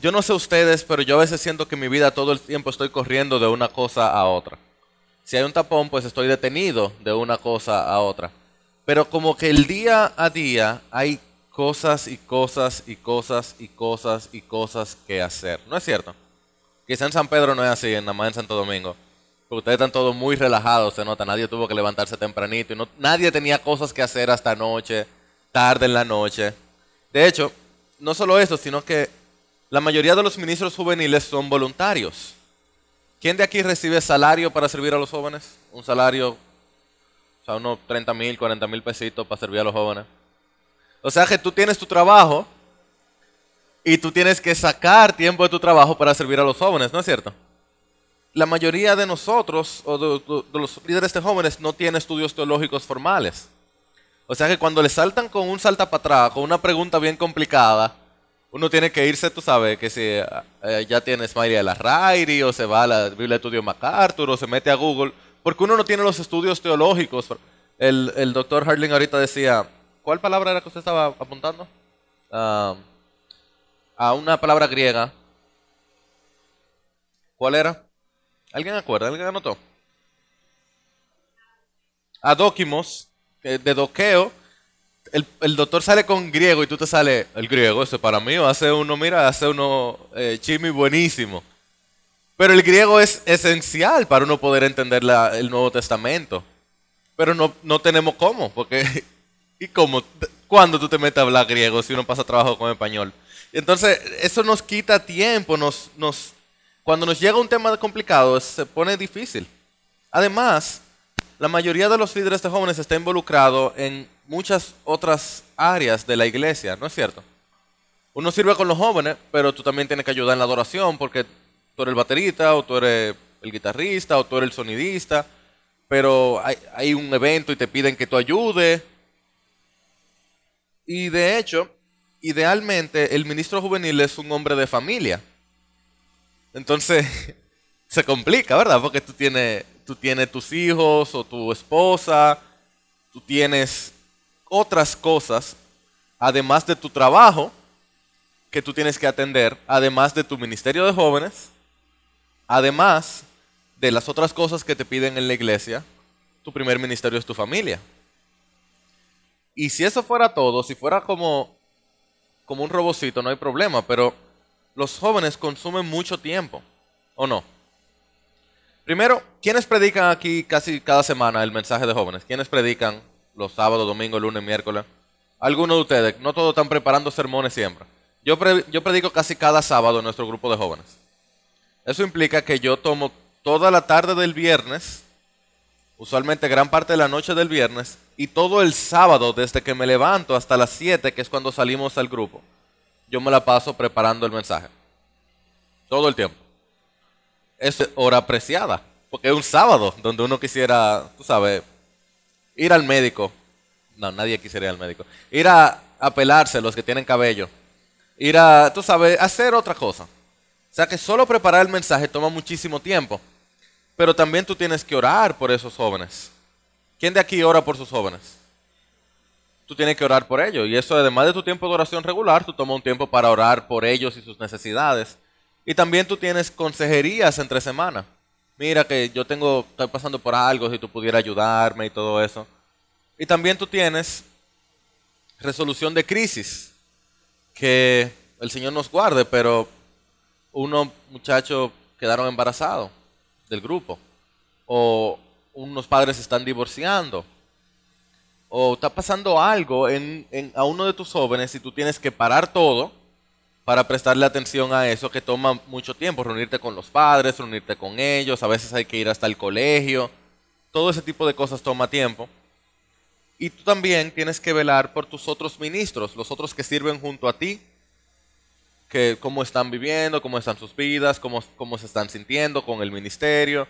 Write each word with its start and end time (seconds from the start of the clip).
Yo 0.00 0.10
no 0.10 0.22
sé 0.22 0.32
ustedes, 0.32 0.82
pero 0.82 1.02
yo 1.02 1.16
a 1.16 1.20
veces 1.20 1.42
siento 1.42 1.68
que 1.68 1.76
mi 1.76 1.86
vida 1.86 2.10
todo 2.10 2.32
el 2.32 2.40
tiempo 2.40 2.70
estoy 2.70 2.88
corriendo 2.88 3.38
de 3.38 3.46
una 3.46 3.68
cosa 3.68 4.10
a 4.10 4.24
otra. 4.24 4.58
Si 5.24 5.36
hay 5.36 5.42
un 5.42 5.52
tapón, 5.52 5.90
pues 5.90 6.06
estoy 6.06 6.26
detenido 6.26 6.90
de 7.00 7.12
una 7.12 7.36
cosa 7.36 7.84
a 7.84 8.00
otra. 8.00 8.30
Pero 8.86 9.08
como 9.10 9.36
que 9.36 9.50
el 9.50 9.66
día 9.66 10.12
a 10.16 10.30
día 10.30 10.80
hay 10.90 11.20
cosas 11.50 12.08
y 12.08 12.16
cosas 12.16 12.82
y 12.86 12.96
cosas 12.96 13.54
y 13.58 13.68
cosas 13.68 14.30
y 14.32 14.40
cosas 14.40 14.96
que 15.06 15.20
hacer. 15.20 15.60
¿No 15.68 15.76
es 15.76 15.84
cierto? 15.84 16.14
Quizá 16.86 17.04
en 17.04 17.12
San 17.12 17.28
Pedro 17.28 17.54
no 17.54 17.62
es 17.62 17.70
así, 17.70 17.92
nada 17.92 18.14
más 18.14 18.28
en 18.28 18.34
Santo 18.34 18.54
Domingo. 18.54 18.96
Porque 19.48 19.58
ustedes 19.58 19.74
están 19.74 19.92
todos 19.92 20.16
muy 20.16 20.34
relajados, 20.34 20.94
se 20.94 21.04
nota. 21.04 21.26
Nadie 21.26 21.46
tuvo 21.46 21.68
que 21.68 21.74
levantarse 21.74 22.16
tempranito. 22.16 22.72
Y 22.72 22.76
no, 22.76 22.88
nadie 22.98 23.30
tenía 23.30 23.58
cosas 23.58 23.92
que 23.92 24.00
hacer 24.00 24.30
hasta 24.30 24.56
noche, 24.56 25.06
tarde 25.52 25.84
en 25.84 25.92
la 25.92 26.06
noche. 26.06 26.54
De 27.12 27.26
hecho, 27.26 27.52
no 27.98 28.14
solo 28.14 28.40
eso, 28.40 28.56
sino 28.56 28.82
que 28.82 29.19
la 29.70 29.80
mayoría 29.80 30.16
de 30.16 30.22
los 30.22 30.36
ministros 30.36 30.74
juveniles 30.74 31.22
son 31.22 31.48
voluntarios. 31.48 32.34
¿Quién 33.20 33.36
de 33.36 33.44
aquí 33.44 33.62
recibe 33.62 34.00
salario 34.00 34.50
para 34.50 34.68
servir 34.68 34.92
a 34.92 34.98
los 34.98 35.08
jóvenes? 35.08 35.56
Un 35.70 35.84
salario, 35.84 36.30
o 36.30 37.44
sea, 37.44 37.54
unos 37.54 37.78
30 37.86 38.12
mil, 38.12 38.36
40 38.36 38.66
mil 38.66 38.82
pesitos 38.82 39.24
para 39.24 39.38
servir 39.38 39.60
a 39.60 39.64
los 39.64 39.72
jóvenes. 39.72 40.04
O 41.02 41.10
sea 41.10 41.24
que 41.24 41.38
tú 41.38 41.52
tienes 41.52 41.78
tu 41.78 41.86
trabajo 41.86 42.46
y 43.84 43.96
tú 43.96 44.10
tienes 44.10 44.40
que 44.40 44.54
sacar 44.56 45.16
tiempo 45.16 45.44
de 45.44 45.48
tu 45.48 45.60
trabajo 45.60 45.96
para 45.96 46.14
servir 46.14 46.40
a 46.40 46.44
los 46.44 46.56
jóvenes, 46.56 46.92
¿no 46.92 46.98
es 46.98 47.06
cierto? 47.06 47.32
La 48.32 48.46
mayoría 48.46 48.96
de 48.96 49.06
nosotros, 49.06 49.82
o 49.84 49.98
de, 49.98 50.44
los 50.52 50.80
líderes 50.84 51.12
de 51.12 51.20
jóvenes, 51.20 51.60
no 51.60 51.72
tiene 51.72 51.98
estudios 51.98 52.34
teológicos 52.34 52.82
formales. 52.82 53.48
O 54.26 54.34
sea 54.34 54.48
que 54.48 54.58
cuando 54.58 54.82
le 54.82 54.88
saltan 54.88 55.28
con 55.28 55.48
un 55.48 55.60
salta 55.60 55.88
para 55.88 56.00
atrás, 56.00 56.30
con 56.32 56.42
una 56.42 56.60
pregunta 56.60 56.98
bien 56.98 57.16
complicada, 57.16 57.94
uno 58.52 58.68
tiene 58.68 58.90
que 58.90 59.06
irse, 59.06 59.30
tú 59.30 59.40
sabes, 59.40 59.78
que 59.78 59.88
si 59.88 60.00
eh, 60.02 60.86
ya 60.88 61.00
tiene 61.00 61.26
Smiley 61.28 61.54
de 61.54 61.62
la 61.62 61.74
Rairi, 61.74 62.42
o 62.42 62.52
se 62.52 62.66
va 62.66 62.82
a 62.82 62.86
la 62.86 63.08
Biblia 63.10 63.28
de 63.28 63.36
Estudio 63.36 63.62
MacArthur, 63.62 64.30
o 64.30 64.36
se 64.36 64.46
mete 64.46 64.70
a 64.70 64.74
Google, 64.74 65.12
porque 65.42 65.64
uno 65.64 65.76
no 65.76 65.84
tiene 65.84 66.02
los 66.02 66.18
estudios 66.18 66.60
teológicos. 66.60 67.28
El, 67.78 68.12
el 68.16 68.32
doctor 68.32 68.68
Harling 68.68 68.92
ahorita 68.92 69.18
decía, 69.18 69.66
¿cuál 70.02 70.20
palabra 70.20 70.50
era 70.50 70.60
que 70.60 70.68
usted 70.68 70.80
estaba 70.80 71.06
apuntando? 71.06 71.66
Ah, 72.32 72.74
a 73.96 74.14
una 74.14 74.40
palabra 74.40 74.66
griega. 74.66 75.12
¿Cuál 77.36 77.54
era? 77.54 77.84
¿Alguien 78.52 78.74
acuerda? 78.74 79.08
¿Alguien 79.08 79.28
anotó? 79.28 79.56
Adóquimos, 82.20 83.08
de 83.42 83.74
doqueo, 83.74 84.30
el, 85.12 85.26
el, 85.40 85.56
doctor 85.56 85.82
sale 85.82 86.04
con 86.04 86.30
griego 86.30 86.62
y 86.62 86.66
tú 86.66 86.76
te 86.76 86.86
sales, 86.86 87.26
el 87.34 87.48
griego, 87.48 87.82
eso 87.82 87.98
para 87.98 88.20
mí, 88.20 88.34
hace 88.36 88.70
uno, 88.70 88.96
mira, 88.96 89.26
hace 89.28 89.48
uno 89.48 89.98
eh, 90.14 90.38
chimi 90.40 90.70
buenísimo. 90.70 91.42
Pero 92.36 92.54
el 92.54 92.62
griego 92.62 93.00
es 93.00 93.22
esencial 93.26 94.06
para 94.06 94.24
uno 94.24 94.38
poder 94.38 94.64
entender 94.64 95.04
la, 95.04 95.36
el 95.38 95.50
Nuevo 95.50 95.70
Testamento. 95.70 96.42
Pero 97.16 97.34
no, 97.34 97.52
no 97.62 97.78
tenemos 97.80 98.14
cómo, 98.14 98.50
porque, 98.50 99.04
¿y 99.58 99.68
cómo? 99.68 100.02
¿Cuándo 100.46 100.80
tú 100.80 100.88
te 100.88 100.98
metes 100.98 101.18
a 101.18 101.22
hablar 101.22 101.46
griego 101.46 101.82
si 101.82 101.92
uno 101.92 102.06
pasa 102.06 102.24
trabajo 102.24 102.56
con 102.56 102.70
español? 102.70 103.12
Entonces, 103.52 104.00
eso 104.22 104.42
nos 104.42 104.62
quita 104.62 105.04
tiempo, 105.04 105.56
nos, 105.56 105.90
nos, 105.96 106.32
cuando 106.82 107.04
nos 107.04 107.20
llega 107.20 107.36
un 107.36 107.48
tema 107.48 107.76
complicado, 107.76 108.40
se 108.40 108.64
pone 108.64 108.96
difícil. 108.96 109.46
Además, 110.10 110.80
la 111.38 111.48
mayoría 111.48 111.88
de 111.88 111.98
los 111.98 112.14
líderes 112.14 112.42
de 112.42 112.48
jóvenes 112.48 112.78
está 112.78 112.94
involucrado 112.94 113.72
en 113.76 114.08
muchas 114.30 114.76
otras 114.84 115.42
áreas 115.56 116.06
de 116.06 116.16
la 116.16 116.24
iglesia, 116.24 116.76
¿no 116.76 116.86
es 116.86 116.94
cierto? 116.94 117.20
Uno 118.12 118.30
sirve 118.30 118.54
con 118.54 118.68
los 118.68 118.78
jóvenes, 118.78 119.16
pero 119.32 119.52
tú 119.52 119.64
también 119.64 119.88
tienes 119.88 120.04
que 120.04 120.12
ayudar 120.12 120.34
en 120.34 120.38
la 120.38 120.44
adoración 120.44 120.96
porque 120.96 121.24
tú 121.74 121.82
eres 121.82 121.90
el 121.90 121.96
baterista 121.96 122.54
o 122.54 122.62
tú 122.62 122.76
eres 122.76 123.16
el 123.42 123.50
guitarrista 123.50 124.16
o 124.16 124.24
tú 124.24 124.36
eres 124.36 124.50
el 124.50 124.54
sonidista, 124.54 125.26
pero 125.88 126.40
hay, 126.76 126.94
un 126.94 127.12
evento 127.12 127.50
y 127.50 127.56
te 127.56 127.66
piden 127.66 127.96
que 127.96 128.06
tú 128.06 128.16
ayudes. 128.16 128.80
Y 130.86 131.08
de 131.08 131.36
hecho, 131.36 131.68
idealmente 132.20 133.16
el 133.16 133.24
ministro 133.24 133.60
juvenil 133.60 134.00
es 134.00 134.16
un 134.16 134.30
hombre 134.30 134.54
de 134.54 134.68
familia. 134.68 135.20
Entonces, 136.54 137.34
se 137.88 138.04
complica, 138.04 138.56
¿verdad? 138.56 138.80
Porque 138.80 139.00
tú 139.00 139.12
tienes 139.12 139.64
tú 139.84 139.96
tienes 139.96 140.30
tus 140.30 140.52
hijos 140.52 141.16
o 141.16 141.24
tu 141.24 141.50
esposa, 141.50 142.38
tú 143.12 143.20
tienes 143.20 143.92
otras 144.50 144.96
cosas, 144.96 145.56
además 146.18 146.66
de 146.66 146.76
tu 146.76 146.90
trabajo, 146.90 147.50
que 148.50 148.60
tú 148.60 148.74
tienes 148.74 148.98
que 148.98 149.06
atender, 149.06 149.56
además 149.66 150.12
de 150.12 150.24
tu 150.24 150.36
ministerio 150.36 150.84
de 150.84 150.92
jóvenes, 150.92 151.48
además 152.48 153.22
de 153.76 153.92
las 153.92 154.08
otras 154.08 154.34
cosas 154.34 154.64
que 154.64 154.74
te 154.74 154.84
piden 154.84 155.16
en 155.16 155.28
la 155.28 155.34
iglesia, 155.34 155.84
tu 156.42 156.52
primer 156.52 156.78
ministerio 156.78 157.18
es 157.18 157.24
tu 157.24 157.32
familia. 157.32 157.80
Y 159.54 159.70
si 159.70 159.84
eso 159.84 160.02
fuera 160.02 160.34
todo, 160.34 160.62
si 160.64 160.74
fuera 160.74 161.00
como, 161.00 161.54
como 162.44 162.64
un 162.64 162.70
robocito, 162.70 163.22
no 163.22 163.30
hay 163.30 163.36
problema, 163.36 163.86
pero 163.86 164.12
los 164.74 164.98
jóvenes 164.98 165.36
consumen 165.36 165.86
mucho 165.86 166.18
tiempo, 166.18 166.60
¿o 167.14 167.26
no? 167.26 167.44
Primero, 168.84 169.22
¿quiénes 169.40 169.64
predican 169.64 170.10
aquí 170.10 170.42
casi 170.42 170.80
cada 170.80 171.04
semana 171.04 171.44
el 171.44 171.52
mensaje 171.52 171.86
de 171.86 171.92
jóvenes? 171.92 172.24
¿Quiénes 172.24 172.48
predican 172.48 173.00
los 173.40 173.52
sábados, 173.52 173.86
domingos, 173.86 174.20
lunes, 174.20 174.42
miércoles? 174.42 174.84
Algunos 175.40 175.78
de 175.78 175.80
ustedes, 175.82 176.20
no 176.20 176.32
todos 176.32 176.50
están 176.50 176.68
preparando 176.68 177.10
sermones 177.10 177.52
siempre. 177.52 177.86
Yo, 178.24 178.38
yo 178.70 178.82
predico 178.82 179.10
casi 179.10 179.34
cada 179.34 179.62
sábado 179.62 179.98
en 179.98 180.04
nuestro 180.04 180.26
grupo 180.26 180.50
de 180.50 180.56
jóvenes. 180.56 180.86
Eso 181.84 182.02
implica 182.02 182.42
que 182.42 182.60
yo 182.60 182.76
tomo 182.76 183.10
toda 183.42 183.70
la 183.70 183.86
tarde 183.86 184.14
del 184.14 184.34
viernes, 184.34 185.02
usualmente 185.96 186.46
gran 186.46 186.68
parte 186.68 186.92
de 186.92 186.98
la 186.98 187.08
noche 187.08 187.34
del 187.34 187.48
viernes, 187.48 187.98
y 188.16 188.26
todo 188.28 188.62
el 188.62 188.74
sábado, 188.74 189.32
desde 189.32 189.62
que 189.62 189.74
me 189.74 189.86
levanto 189.86 190.36
hasta 190.36 190.56
las 190.56 190.70
7, 190.70 191.12
que 191.12 191.22
es 191.22 191.28
cuando 191.28 191.50
salimos 191.50 191.96
al 191.98 192.08
grupo, 192.08 192.42
yo 193.08 193.20
me 193.20 193.30
la 193.30 193.44
paso 193.44 193.74
preparando 193.74 194.26
el 194.26 194.32
mensaje. 194.32 194.68
Todo 195.88 196.06
el 196.08 196.14
tiempo 196.14 196.36
es 197.60 197.88
hora 197.94 198.16
apreciada. 198.16 198.82
Porque 199.10 199.28
es 199.28 199.34
un 199.34 199.42
sábado 199.42 199.94
donde 200.02 200.22
uno 200.22 200.38
quisiera, 200.38 201.10
tú 201.16 201.24
sabes, 201.24 201.62
ir 202.60 202.72
al 202.74 202.82
médico. 202.84 203.32
No, 203.96 204.12
nadie 204.12 204.38
quisiera 204.38 204.66
ir 204.66 204.70
al 204.70 204.78
médico. 204.78 205.04
Ir 205.30 205.48
a, 205.48 205.80
a 205.98 206.14
pelarse 206.14 206.60
los 206.60 206.74
que 206.74 206.82
tienen 206.82 207.04
cabello. 207.04 207.48
Ir 208.18 208.36
a, 208.36 208.70
tú 208.72 208.82
sabes, 208.82 209.18
hacer 209.18 209.54
otra 209.54 209.74
cosa. 209.74 210.04
O 210.04 210.74
sea 210.74 210.86
que 210.86 210.98
solo 210.98 211.26
preparar 211.26 211.62
el 211.64 211.72
mensaje 211.72 212.06
toma 212.06 212.28
muchísimo 212.28 212.78
tiempo. 212.78 213.18
Pero 213.96 214.14
también 214.14 214.44
tú 214.44 214.54
tienes 214.54 214.84
que 214.84 214.94
orar 214.94 215.36
por 215.36 215.50
esos 215.50 215.74
jóvenes. 215.74 216.30
¿Quién 216.98 217.14
de 217.14 217.20
aquí 217.20 217.42
ora 217.42 217.64
por 217.64 217.78
sus 217.78 217.88
jóvenes? 217.88 218.36
Tú 219.66 219.74
tienes 219.74 219.96
que 219.96 220.04
orar 220.04 220.26
por 220.26 220.40
ellos. 220.40 220.68
Y 220.68 220.76
eso, 220.76 220.94
además 220.96 221.26
de 221.26 221.32
tu 221.32 221.42
tiempo 221.42 221.66
de 221.66 221.74
oración 221.74 222.02
regular, 222.02 222.44
tú 222.44 222.52
tomas 222.52 222.76
un 222.76 222.82
tiempo 222.82 223.06
para 223.06 223.30
orar 223.30 223.66
por 223.66 223.86
ellos 223.86 224.16
y 224.18 224.22
sus 224.22 224.38
necesidades. 224.38 225.16
Y 225.64 225.74
también 225.74 226.06
tú 226.06 226.16
tienes 226.16 226.50
consejerías 226.50 227.38
entre 227.38 227.60
semana. 227.60 228.04
Mira 228.60 228.84
que 228.84 229.08
yo 229.08 229.24
tengo, 229.24 229.64
estoy 229.70 229.86
pasando 229.86 230.18
por 230.18 230.34
algo, 230.34 230.70
si 230.70 230.78
tú 230.78 230.86
pudieras 230.86 231.20
ayudarme 231.20 231.86
y 231.86 231.90
todo 231.90 232.22
eso. 232.22 232.46
Y 233.18 233.24
también 233.24 233.56
tú 233.56 233.66
tienes 233.66 234.22
resolución 235.38 235.94
de 235.94 236.04
crisis. 236.04 236.70
Que 237.54 238.12
el 238.38 238.50
Señor 238.50 238.74
nos 238.74 238.90
guarde, 238.90 239.24
pero 239.24 239.66
unos 240.52 240.88
muchachos 241.08 241.70
quedaron 241.98 242.28
embarazados 242.28 242.90
del 243.48 243.62
grupo. 243.62 243.98
O 244.66 245.18
unos 245.54 245.86
padres 245.86 246.18
están 246.18 246.44
divorciando. 246.44 247.24
O 248.50 248.74
está 248.74 248.90
pasando 248.90 249.40
algo 249.40 249.88
en, 249.88 250.52
a 250.54 250.64
uno 250.64 250.84
de 250.84 250.92
tus 250.92 251.10
jóvenes 251.10 251.54
y 251.54 251.60
tú 251.60 251.72
tienes 251.72 251.98
que 251.98 252.12
parar 252.12 252.52
todo 252.52 252.92
para 253.64 253.86
prestarle 253.86 254.26
atención 254.26 254.72
a 254.72 254.88
eso 254.88 255.10
que 255.10 255.20
toma 255.20 255.60
mucho 255.66 255.94
tiempo. 255.94 256.24
Reunirte 256.24 256.58
con 256.58 256.74
los 256.74 256.86
padres, 256.86 257.38
reunirte 257.38 257.76
con 257.76 257.98
ellos. 257.98 258.42
A 258.42 258.46
veces 258.46 258.72
hay 258.72 258.84
que 258.84 258.96
ir 258.96 259.08
hasta 259.08 259.26
el 259.26 259.36
colegio. 259.36 260.10
Todo 260.70 260.90
ese 260.90 261.02
tipo 261.02 261.26
de 261.26 261.34
cosas 261.34 261.62
toma 261.62 261.88
tiempo. 261.88 262.28
Y 263.38 263.50
tú 263.50 263.62
también 263.62 264.10
tienes 264.10 264.38
que 264.38 264.52
velar 264.52 264.92
por 264.92 265.06
tus 265.06 265.26
otros 265.26 265.58
ministros, 265.58 266.14
los 266.14 266.30
otros 266.30 266.52
que 266.52 266.62
sirven 266.62 267.00
junto 267.00 267.26
a 267.26 267.32
ti 267.32 267.60
que 268.90 269.16
cómo 269.20 269.42
están 269.42 269.70
viviendo, 269.70 270.20
cómo 270.20 270.36
están 270.36 270.58
sus 270.58 270.74
vidas, 270.74 271.20
cómo, 271.20 271.42
cómo 271.56 271.78
se 271.78 271.86
están 271.86 272.10
sintiendo 272.10 272.64
con 272.64 272.82
el 272.82 272.90
ministerio. 272.90 273.66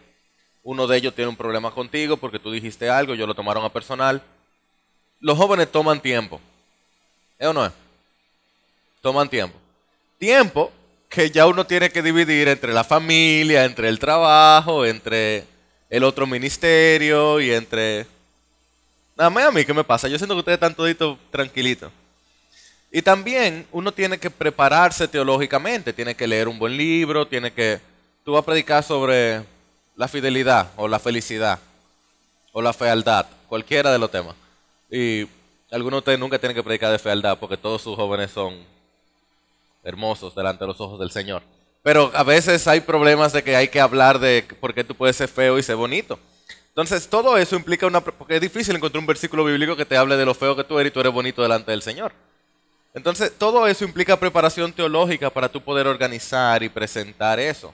Uno 0.62 0.86
de 0.86 0.96
ellos 0.96 1.14
tiene 1.14 1.28
un 1.28 1.36
problema 1.36 1.70
contigo 1.70 2.16
porque 2.16 2.38
tú 2.38 2.50
dijiste 2.50 2.88
algo, 2.88 3.14
yo 3.14 3.26
lo 3.26 3.34
tomaron 3.34 3.64
a 3.64 3.68
personal. 3.68 4.22
Los 5.20 5.36
jóvenes 5.36 5.70
toman 5.70 6.00
tiempo. 6.00 6.40
¿Es 7.38 7.46
o 7.46 7.52
no? 7.52 7.70
Toman 9.02 9.28
tiempo. 9.28 9.58
Tiempo 10.20 10.70
que 11.08 11.30
ya 11.30 11.46
uno 11.46 11.66
tiene 11.66 11.88
que 11.88 12.02
dividir 12.02 12.46
entre 12.48 12.74
la 12.74 12.84
familia, 12.84 13.64
entre 13.64 13.88
el 13.88 13.98
trabajo, 13.98 14.84
entre 14.84 15.44
el 15.88 16.04
otro 16.04 16.26
ministerio 16.26 17.40
y 17.40 17.50
entre... 17.50 18.06
Nada 19.16 19.30
más 19.30 19.44
a 19.44 19.50
mí, 19.50 19.64
¿qué 19.64 19.72
me 19.72 19.82
pasa? 19.82 20.08
Yo 20.08 20.18
siento 20.18 20.34
que 20.34 20.40
ustedes 20.40 20.56
están 20.56 20.74
toditos 20.74 21.16
tranquilitos. 21.30 21.90
Y 22.92 23.00
también 23.00 23.66
uno 23.72 23.92
tiene 23.92 24.18
que 24.18 24.28
prepararse 24.28 25.08
teológicamente, 25.08 25.94
tiene 25.94 26.14
que 26.14 26.26
leer 26.26 26.48
un 26.48 26.58
buen 26.58 26.76
libro, 26.76 27.26
tiene 27.26 27.50
que... 27.50 27.80
Tú 28.22 28.32
vas 28.32 28.42
a 28.42 28.46
predicar 28.46 28.84
sobre 28.84 29.42
la 29.96 30.06
fidelidad 30.06 30.70
o 30.76 30.86
la 30.86 30.98
felicidad 30.98 31.58
o 32.52 32.60
la 32.60 32.74
fealdad, 32.74 33.24
cualquiera 33.48 33.90
de 33.90 33.98
los 33.98 34.10
temas. 34.10 34.36
Y 34.90 35.26
algunos 35.70 35.96
de 35.96 36.00
ustedes 36.00 36.18
nunca 36.18 36.38
tienen 36.38 36.54
que 36.54 36.62
predicar 36.62 36.92
de 36.92 36.98
fealdad 36.98 37.38
porque 37.38 37.56
todos 37.56 37.80
sus 37.80 37.96
jóvenes 37.96 38.30
son 38.30 38.54
hermosos 39.82 40.34
delante 40.34 40.64
de 40.64 40.68
los 40.68 40.80
ojos 40.80 40.98
del 40.98 41.10
Señor. 41.10 41.42
Pero 41.82 42.10
a 42.14 42.22
veces 42.22 42.66
hay 42.68 42.80
problemas 42.80 43.32
de 43.32 43.42
que 43.42 43.56
hay 43.56 43.68
que 43.68 43.80
hablar 43.80 44.18
de 44.18 44.46
por 44.60 44.74
qué 44.74 44.84
tú 44.84 44.94
puedes 44.94 45.16
ser 45.16 45.28
feo 45.28 45.58
y 45.58 45.62
ser 45.62 45.76
bonito. 45.76 46.18
Entonces, 46.68 47.08
todo 47.08 47.36
eso 47.36 47.56
implica 47.56 47.86
una... 47.86 48.00
Porque 48.00 48.36
es 48.36 48.40
difícil 48.40 48.76
encontrar 48.76 49.00
un 49.00 49.06
versículo 49.06 49.44
bíblico 49.44 49.76
que 49.76 49.84
te 49.84 49.96
hable 49.96 50.16
de 50.16 50.24
lo 50.24 50.34
feo 50.34 50.54
que 50.54 50.64
tú 50.64 50.78
eres 50.78 50.90
y 50.90 50.94
tú 50.94 51.00
eres 51.00 51.12
bonito 51.12 51.42
delante 51.42 51.70
del 51.70 51.82
Señor. 51.82 52.12
Entonces, 52.92 53.32
todo 53.36 53.66
eso 53.66 53.84
implica 53.84 54.18
preparación 54.18 54.72
teológica 54.72 55.30
para 55.30 55.48
tú 55.48 55.62
poder 55.62 55.86
organizar 55.86 56.62
y 56.62 56.68
presentar 56.68 57.38
eso. 57.38 57.72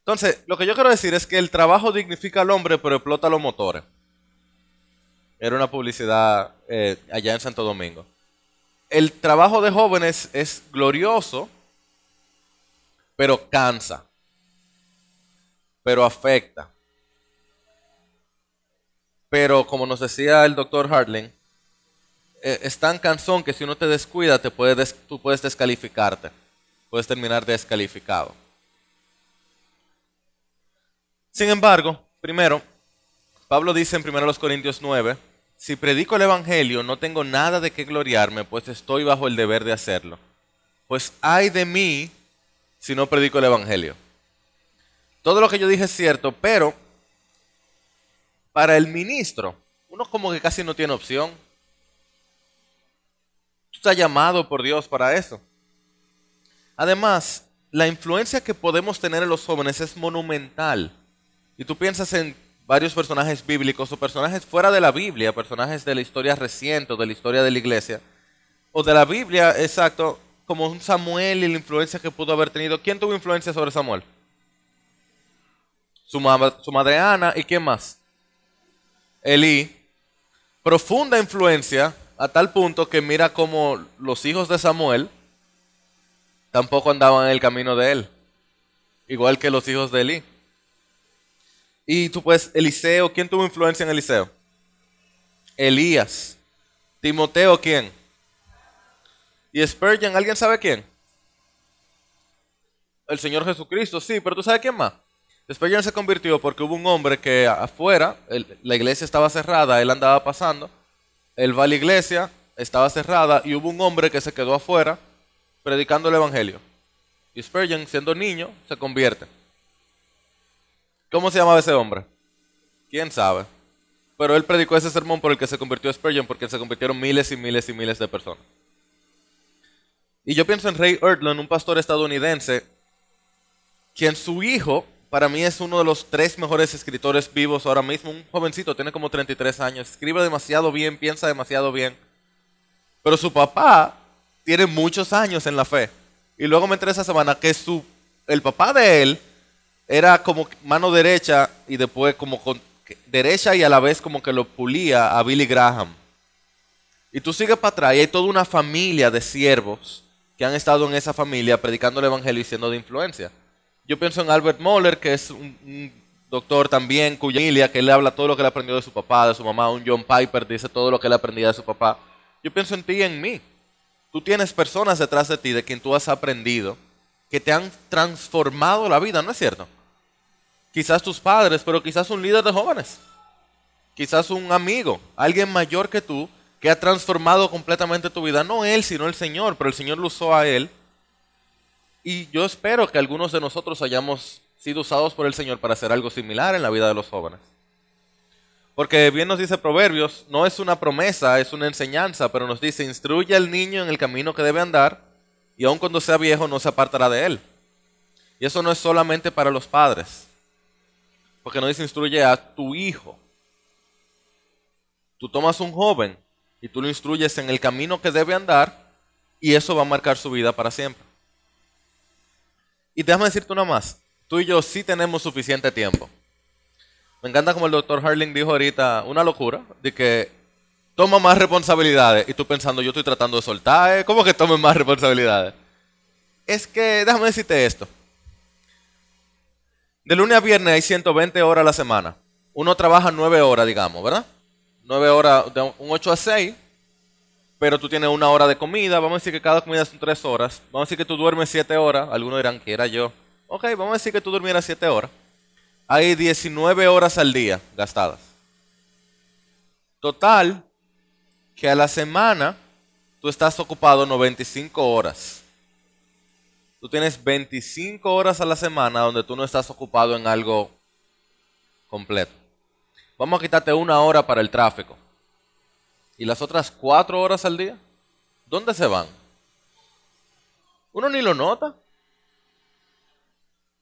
Entonces, 0.00 0.42
lo 0.46 0.56
que 0.56 0.66
yo 0.66 0.74
quiero 0.74 0.90
decir 0.90 1.14
es 1.14 1.26
que 1.26 1.38
el 1.38 1.50
trabajo 1.50 1.90
dignifica 1.90 2.42
al 2.42 2.50
hombre, 2.50 2.78
pero 2.78 2.96
explota 2.96 3.28
los 3.28 3.40
motores. 3.40 3.82
Era 5.38 5.56
una 5.56 5.70
publicidad 5.70 6.54
eh, 6.68 6.96
allá 7.10 7.34
en 7.34 7.40
Santo 7.40 7.64
Domingo. 7.64 8.06
El 8.88 9.12
trabajo 9.12 9.60
de 9.60 9.70
jóvenes 9.70 10.28
es 10.32 10.62
glorioso, 10.70 11.48
pero 13.16 13.48
cansa, 13.48 14.04
pero 15.82 16.04
afecta. 16.04 16.68
Pero 19.28 19.66
como 19.66 19.86
nos 19.86 20.00
decía 20.00 20.44
el 20.44 20.54
doctor 20.54 20.92
Hartling, 20.92 21.32
eh, 22.42 22.60
es 22.62 22.78
tan 22.78 22.98
cansón 22.98 23.42
que 23.42 23.52
si 23.52 23.64
uno 23.64 23.76
te 23.76 23.86
descuida, 23.86 24.38
te 24.38 24.50
tú 25.08 25.20
puedes 25.20 25.42
descalificarte. 25.42 26.30
Puedes 26.90 27.06
terminar 27.06 27.44
descalificado. 27.44 28.34
Sin 31.32 31.50
embargo, 31.50 32.00
primero, 32.20 32.62
Pablo 33.48 33.74
dice 33.74 33.96
en 33.96 34.08
1 34.08 34.34
Corintios 34.34 34.80
9, 34.80 35.16
si 35.64 35.76
predico 35.76 36.16
el 36.16 36.20
Evangelio 36.20 36.82
no 36.82 36.98
tengo 36.98 37.24
nada 37.24 37.58
de 37.58 37.70
qué 37.70 37.84
gloriarme, 37.84 38.44
pues 38.44 38.68
estoy 38.68 39.02
bajo 39.02 39.26
el 39.26 39.34
deber 39.34 39.64
de 39.64 39.72
hacerlo. 39.72 40.18
Pues 40.86 41.14
hay 41.22 41.48
de 41.48 41.64
mí 41.64 42.10
si 42.78 42.94
no 42.94 43.06
predico 43.06 43.38
el 43.38 43.46
Evangelio. 43.46 43.96
Todo 45.22 45.40
lo 45.40 45.48
que 45.48 45.58
yo 45.58 45.66
dije 45.66 45.84
es 45.84 45.90
cierto, 45.90 46.32
pero 46.32 46.74
para 48.52 48.76
el 48.76 48.88
ministro, 48.88 49.56
uno 49.88 50.04
como 50.04 50.30
que 50.32 50.40
casi 50.42 50.62
no 50.62 50.74
tiene 50.74 50.92
opción 50.92 51.32
está 53.72 53.94
llamado 53.94 54.46
por 54.46 54.62
Dios 54.62 54.86
para 54.86 55.14
eso. 55.14 55.40
Además, 56.76 57.46
la 57.70 57.86
influencia 57.86 58.44
que 58.44 58.52
podemos 58.52 59.00
tener 59.00 59.22
en 59.22 59.30
los 59.30 59.46
jóvenes 59.46 59.80
es 59.80 59.96
monumental. 59.96 60.92
Y 61.56 61.64
tú 61.64 61.74
piensas 61.74 62.12
en 62.12 62.36
varios 62.66 62.94
personajes 62.94 63.44
bíblicos 63.46 63.90
o 63.92 63.96
personajes 63.96 64.44
fuera 64.44 64.70
de 64.70 64.80
la 64.80 64.90
Biblia, 64.90 65.34
personajes 65.34 65.84
de 65.84 65.94
la 65.94 66.00
historia 66.00 66.34
reciente 66.34 66.92
o 66.92 66.96
de 66.96 67.06
la 67.06 67.12
historia 67.12 67.42
de 67.42 67.50
la 67.50 67.58
iglesia, 67.58 68.00
o 68.72 68.82
de 68.82 68.94
la 68.94 69.04
Biblia, 69.04 69.50
exacto, 69.60 70.18
como 70.46 70.66
un 70.66 70.80
Samuel 70.80 71.44
y 71.44 71.48
la 71.48 71.58
influencia 71.58 71.98
que 71.98 72.10
pudo 72.10 72.32
haber 72.32 72.50
tenido. 72.50 72.80
¿Quién 72.80 72.98
tuvo 72.98 73.14
influencia 73.14 73.52
sobre 73.52 73.70
Samuel? 73.70 74.02
Su, 76.04 76.20
su 76.62 76.72
madre 76.72 76.98
Ana 76.98 77.32
y 77.36 77.44
quién 77.44 77.62
más? 77.62 77.98
Elí. 79.22 79.74
Profunda 80.62 81.18
influencia 81.18 81.94
a 82.16 82.28
tal 82.28 82.52
punto 82.52 82.88
que 82.88 83.00
mira 83.00 83.32
como 83.32 83.84
los 83.98 84.24
hijos 84.24 84.48
de 84.48 84.58
Samuel 84.58 85.10
tampoco 86.50 86.90
andaban 86.90 87.26
en 87.26 87.32
el 87.32 87.40
camino 87.40 87.74
de 87.74 87.92
él, 87.92 88.08
igual 89.08 89.38
que 89.38 89.50
los 89.50 89.66
hijos 89.66 89.90
de 89.90 90.00
Eli. 90.00 90.22
Y 91.86 92.08
tú 92.08 92.22
pues, 92.22 92.50
Eliseo, 92.54 93.12
¿quién 93.12 93.28
tuvo 93.28 93.44
influencia 93.44 93.84
en 93.84 93.90
Eliseo? 93.90 94.30
Elías. 95.56 96.36
Timoteo, 97.00 97.60
¿quién? 97.60 97.92
Y 99.52 99.66
Spurgeon, 99.66 100.16
¿alguien 100.16 100.36
sabe 100.36 100.58
quién? 100.58 100.84
El 103.06 103.18
Señor 103.18 103.44
Jesucristo, 103.44 104.00
sí, 104.00 104.18
pero 104.20 104.36
tú 104.36 104.42
sabes 104.42 104.60
quién 104.60 104.74
más. 104.74 104.94
Spurgeon 105.52 105.82
se 105.82 105.92
convirtió 105.92 106.40
porque 106.40 106.62
hubo 106.62 106.74
un 106.74 106.86
hombre 106.86 107.18
que 107.18 107.46
afuera, 107.46 108.16
la 108.62 108.74
iglesia 108.74 109.04
estaba 109.04 109.28
cerrada, 109.28 109.82
él 109.82 109.90
andaba 109.90 110.24
pasando 110.24 110.70
él 111.36 111.58
va 111.58 111.64
a 111.64 111.66
la 111.66 111.74
iglesia, 111.74 112.30
estaba 112.56 112.88
cerrada 112.88 113.42
y 113.44 113.54
hubo 113.54 113.68
un 113.68 113.80
hombre 113.80 114.10
que 114.10 114.20
se 114.20 114.32
quedó 114.32 114.54
afuera 114.54 114.98
predicando 115.62 116.08
el 116.08 116.14
evangelio. 116.14 116.60
Y 117.34 117.42
Spurgeon, 117.42 117.86
siendo 117.86 118.14
niño, 118.14 118.50
se 118.68 118.76
convierte. 118.76 119.26
¿Cómo 121.14 121.30
se 121.30 121.38
llamaba 121.38 121.60
ese 121.60 121.72
hombre? 121.72 122.04
¿Quién 122.90 123.12
sabe? 123.12 123.44
Pero 124.18 124.34
él 124.34 124.42
predicó 124.42 124.76
ese 124.76 124.90
sermón 124.90 125.20
por 125.20 125.30
el 125.30 125.38
que 125.38 125.46
se 125.46 125.56
convirtió 125.56 125.92
Spurgeon, 125.92 126.26
porque 126.26 126.48
se 126.48 126.58
convirtieron 126.58 126.98
miles 126.98 127.30
y 127.30 127.36
miles 127.36 127.68
y 127.68 127.72
miles 127.72 128.00
de 128.00 128.08
personas. 128.08 128.42
Y 130.24 130.34
yo 130.34 130.44
pienso 130.44 130.68
en 130.68 130.74
Ray 130.74 130.98
Erdlund, 131.00 131.38
un 131.38 131.46
pastor 131.46 131.78
estadounidense, 131.78 132.64
quien 133.94 134.16
su 134.16 134.42
hijo 134.42 134.84
para 135.08 135.28
mí 135.28 135.44
es 135.44 135.60
uno 135.60 135.78
de 135.78 135.84
los 135.84 136.04
tres 136.10 136.36
mejores 136.36 136.74
escritores 136.74 137.32
vivos 137.32 137.64
ahora 137.64 137.82
mismo. 137.82 138.10
Un 138.10 138.24
jovencito, 138.32 138.74
tiene 138.74 138.90
como 138.90 139.08
33 139.08 139.60
años, 139.60 139.88
escribe 139.88 140.20
demasiado 140.20 140.72
bien, 140.72 140.98
piensa 140.98 141.28
demasiado 141.28 141.70
bien. 141.70 141.96
Pero 143.04 143.16
su 143.16 143.32
papá 143.32 143.96
tiene 144.42 144.66
muchos 144.66 145.12
años 145.12 145.46
en 145.46 145.54
la 145.54 145.64
fe. 145.64 145.90
Y 146.36 146.48
luego 146.48 146.66
me 146.66 146.74
enteré 146.74 146.90
esa 146.90 147.04
semana 147.04 147.36
que 147.36 147.54
su, 147.54 147.84
el 148.26 148.42
papá 148.42 148.72
de 148.72 149.02
él 149.02 149.20
era 149.86 150.22
como 150.22 150.48
mano 150.64 150.90
derecha 150.90 151.50
y 151.68 151.76
después 151.76 152.14
como 152.14 152.40
con, 152.40 152.60
derecha 153.06 153.54
y 153.54 153.62
a 153.62 153.68
la 153.68 153.80
vez 153.80 154.00
como 154.00 154.22
que 154.22 154.32
lo 154.32 154.44
pulía 154.44 155.18
a 155.18 155.22
Billy 155.22 155.46
Graham. 155.46 155.94
Y 157.12 157.20
tú 157.20 157.32
sigues 157.32 157.56
para 157.56 157.72
atrás 157.72 157.94
y 157.94 158.00
hay 158.00 158.06
toda 158.06 158.28
una 158.28 158.44
familia 158.44 159.10
de 159.10 159.20
siervos 159.20 160.02
que 160.36 160.44
han 160.44 160.54
estado 160.54 160.88
en 160.88 160.94
esa 160.94 161.12
familia 161.12 161.60
predicando 161.60 162.00
el 162.00 162.06
evangelio 162.06 162.40
y 162.40 162.44
siendo 162.44 162.70
de 162.70 162.76
influencia. 162.76 163.30
Yo 163.86 163.98
pienso 163.98 164.22
en 164.22 164.30
Albert 164.30 164.60
Moller, 164.60 164.98
que 164.98 165.12
es 165.12 165.30
un, 165.30 165.92
doctor 166.30 166.68
también 166.68 167.16
cuya 167.16 167.38
familia, 167.38 167.70
que 167.70 167.80
le 167.80 167.92
habla 167.92 168.10
todo 168.10 168.26
lo 168.28 168.36
que 168.36 168.42
le 168.42 168.48
aprendió 168.48 168.74
de 168.74 168.82
su 168.82 168.90
papá, 168.90 169.28
de 169.28 169.34
su 169.34 169.44
mamá. 169.44 169.70
Un 169.70 169.84
John 169.86 170.02
Piper 170.02 170.46
dice 170.46 170.68
todo 170.68 170.90
lo 170.90 170.98
que 170.98 171.08
le 171.08 171.14
aprendía 171.14 171.48
de 171.48 171.54
su 171.54 171.62
papá. 171.62 171.98
Yo 172.42 172.50
pienso 172.50 172.74
en 172.74 172.82
ti 172.82 172.94
y 172.94 173.02
en 173.02 173.20
mí. 173.20 173.40
Tú 174.10 174.20
tienes 174.20 174.52
personas 174.52 174.98
detrás 174.98 175.28
de 175.28 175.38
ti 175.38 175.52
de 175.52 175.62
quien 175.62 175.78
tú 175.78 175.94
has 175.94 176.08
aprendido, 176.08 176.76
que 177.34 177.40
te 177.40 177.52
han 177.52 177.68
transformado 177.88 178.88
la 178.88 179.00
vida, 179.00 179.20
¿no 179.20 179.32
es 179.32 179.36
cierto? 179.36 179.66
Quizás 180.72 181.02
tus 181.02 181.18
padres, 181.18 181.62
pero 181.64 181.82
quizás 181.82 182.08
un 182.10 182.22
líder 182.22 182.44
de 182.44 182.52
jóvenes. 182.52 183.00
Quizás 183.96 184.30
un 184.30 184.52
amigo, 184.52 185.00
alguien 185.16 185.52
mayor 185.52 185.88
que 185.88 186.00
tú, 186.00 186.28
que 186.60 186.70
ha 186.70 186.78
transformado 186.78 187.50
completamente 187.50 188.08
tu 188.08 188.22
vida. 188.22 188.44
No 188.44 188.64
él, 188.64 188.84
sino 188.84 189.08
el 189.08 189.14
Señor, 189.14 189.56
pero 189.56 189.66
el 189.66 189.74
Señor 189.74 189.98
lo 189.98 190.06
usó 190.06 190.32
a 190.32 190.46
él. 190.46 190.70
Y 192.04 192.28
yo 192.30 192.44
espero 192.44 192.86
que 192.86 192.98
algunos 192.98 193.32
de 193.32 193.40
nosotros 193.40 193.82
hayamos 193.82 194.40
sido 194.56 194.82
usados 194.82 195.12
por 195.12 195.26
el 195.26 195.34
Señor 195.34 195.58
para 195.58 195.74
hacer 195.74 195.90
algo 195.90 196.10
similar 196.10 196.54
en 196.54 196.62
la 196.62 196.70
vida 196.70 196.86
de 196.86 196.94
los 196.94 197.08
jóvenes. 197.08 197.40
Porque 198.76 199.10
bien 199.10 199.26
nos 199.26 199.40
dice 199.40 199.58
Proverbios, 199.58 200.24
no 200.28 200.46
es 200.46 200.60
una 200.60 200.78
promesa, 200.78 201.40
es 201.40 201.52
una 201.52 201.66
enseñanza, 201.66 202.30
pero 202.30 202.46
nos 202.46 202.60
dice, 202.60 202.84
instruye 202.84 203.34
al 203.34 203.50
niño 203.50 203.82
en 203.82 203.88
el 203.88 203.98
camino 203.98 204.34
que 204.34 204.44
debe 204.44 204.60
andar 204.60 205.13
y 205.56 205.64
aun 205.64 205.78
cuando 205.78 206.00
sea 206.00 206.16
viejo 206.16 206.48
no 206.48 206.58
se 206.58 206.68
apartará 206.68 207.08
de 207.08 207.26
él. 207.26 207.40
Y 208.38 208.46
eso 208.46 208.62
no 208.62 208.72
es 208.72 208.78
solamente 208.78 209.30
para 209.30 209.50
los 209.50 209.66
padres, 209.66 210.26
porque 211.42 211.60
no 211.60 211.66
dice 211.66 211.82
instruye 211.82 212.22
a 212.22 212.36
tu 212.36 212.74
hijo. 212.74 213.18
Tú 215.18 215.28
tomas 215.28 215.60
un 215.60 215.72
joven 215.72 216.18
y 216.60 216.68
tú 216.68 216.82
lo 216.82 216.88
instruyes 216.88 217.38
en 217.38 217.48
el 217.48 217.60
camino 217.60 218.00
que 218.00 218.10
debe 218.10 218.34
andar 218.34 218.90
y 219.40 219.54
eso 219.54 219.74
va 219.74 219.82
a 219.82 219.86
marcar 219.86 220.16
su 220.16 220.30
vida 220.30 220.52
para 220.52 220.70
siempre. 220.70 221.02
Y 222.94 223.02
déjame 223.02 223.24
decirte 223.26 223.52
una 223.52 223.64
más, 223.64 223.98
tú 224.28 224.40
y 224.40 224.46
yo 224.46 224.60
sí 224.62 224.84
tenemos 224.84 225.22
suficiente 225.22 225.70
tiempo. 225.70 226.08
Me 227.22 227.30
encanta 227.30 227.54
como 227.54 227.66
el 227.66 227.72
doctor 227.72 228.04
Harling 228.04 228.34
dijo 228.34 228.50
ahorita, 228.50 229.04
una 229.06 229.24
locura, 229.24 229.62
de 229.82 229.94
que 229.94 230.30
toma 230.94 231.18
más 231.18 231.38
responsabilidades. 231.38 232.28
Y 232.28 232.34
tú 232.34 232.46
pensando, 232.46 232.82
yo 232.82 232.90
estoy 232.90 233.02
tratando 233.02 233.36
de 233.36 233.42
soltar, 233.42 233.98
¿eh? 233.98 234.04
¿cómo 234.04 234.24
que 234.24 234.34
tome 234.34 234.56
más 234.56 234.76
responsabilidades? 234.76 235.54
Es 236.46 236.66
que, 236.66 237.04
déjame 237.04 237.26
decirte 237.26 237.64
esto. 237.64 237.88
De 240.04 240.14
lunes 240.14 240.36
a 240.36 240.40
viernes 240.40 240.74
hay 240.74 240.82
120 240.82 241.42
horas 241.42 241.62
a 241.62 241.64
la 241.64 241.72
semana. 241.72 242.16
Uno 242.52 242.74
trabaja 242.74 243.10
9 243.10 243.40
horas, 243.40 243.66
digamos, 243.66 244.02
¿verdad? 244.04 244.26
9 244.84 245.08
horas, 245.08 245.54
de 245.54 245.62
un 245.62 245.74
8 245.78 246.12
a 246.12 246.16
6. 246.16 246.54
Pero 247.58 247.78
tú 247.78 247.88
tienes 247.88 248.10
una 248.10 248.28
hora 248.28 248.46
de 248.46 248.56
comida. 248.56 249.00
Vamos 249.00 249.16
a 249.16 249.20
decir 249.20 249.32
que 249.32 249.40
cada 249.40 249.60
comida 249.62 249.84
son 249.84 249.98
3 249.98 250.24
horas. 250.24 250.60
Vamos 250.70 250.86
a 250.86 250.86
decir 250.86 250.98
que 250.98 251.04
tú 251.04 251.16
duermes 251.16 251.48
7 251.48 251.76
horas. 251.76 252.08
Algunos 252.12 252.38
dirán 252.38 252.60
que 252.60 252.72
era 252.72 252.86
yo. 252.86 253.12
Ok, 253.46 253.62
vamos 253.70 253.90
a 253.90 253.92
decir 253.94 254.12
que 254.12 254.20
tú 254.20 254.30
durmieras 254.30 254.64
7 254.64 254.86
horas 254.88 255.10
hay 255.86 256.14
19 256.14 256.88
horas 256.88 257.18
al 257.18 257.32
día 257.32 257.60
gastadas. 257.76 258.18
Total, 260.00 260.62
que 261.64 261.70
a 261.70 261.74
la 261.74 261.88
semana 261.88 262.54
tú 263.22 263.28
estás 263.30 263.58
ocupado 263.58 264.04
95 264.04 264.86
horas. 264.86 265.42
Tú 266.78 266.90
tienes 266.90 267.24
25 267.24 268.14
horas 268.14 268.38
a 268.42 268.44
la 268.44 268.54
semana 268.54 269.00
donde 269.00 269.24
tú 269.24 269.34
no 269.34 269.44
estás 269.44 269.70
ocupado 269.70 270.14
en 270.14 270.26
algo 270.26 270.70
completo. 271.88 272.32
Vamos 273.16 273.38
a 273.38 273.42
quitarte 273.42 273.72
una 273.72 273.98
hora 274.00 274.26
para 274.26 274.42
el 274.42 274.50
tráfico. 274.50 274.94
¿Y 276.18 276.26
las 276.26 276.42
otras 276.42 276.70
cuatro 276.70 277.18
horas 277.18 277.46
al 277.46 277.56
día? 277.56 277.78
¿Dónde 278.44 278.74
se 278.74 278.86
van? 278.86 279.06
Uno 280.92 281.08
ni 281.08 281.22
lo 281.22 281.32
nota. 281.32 281.74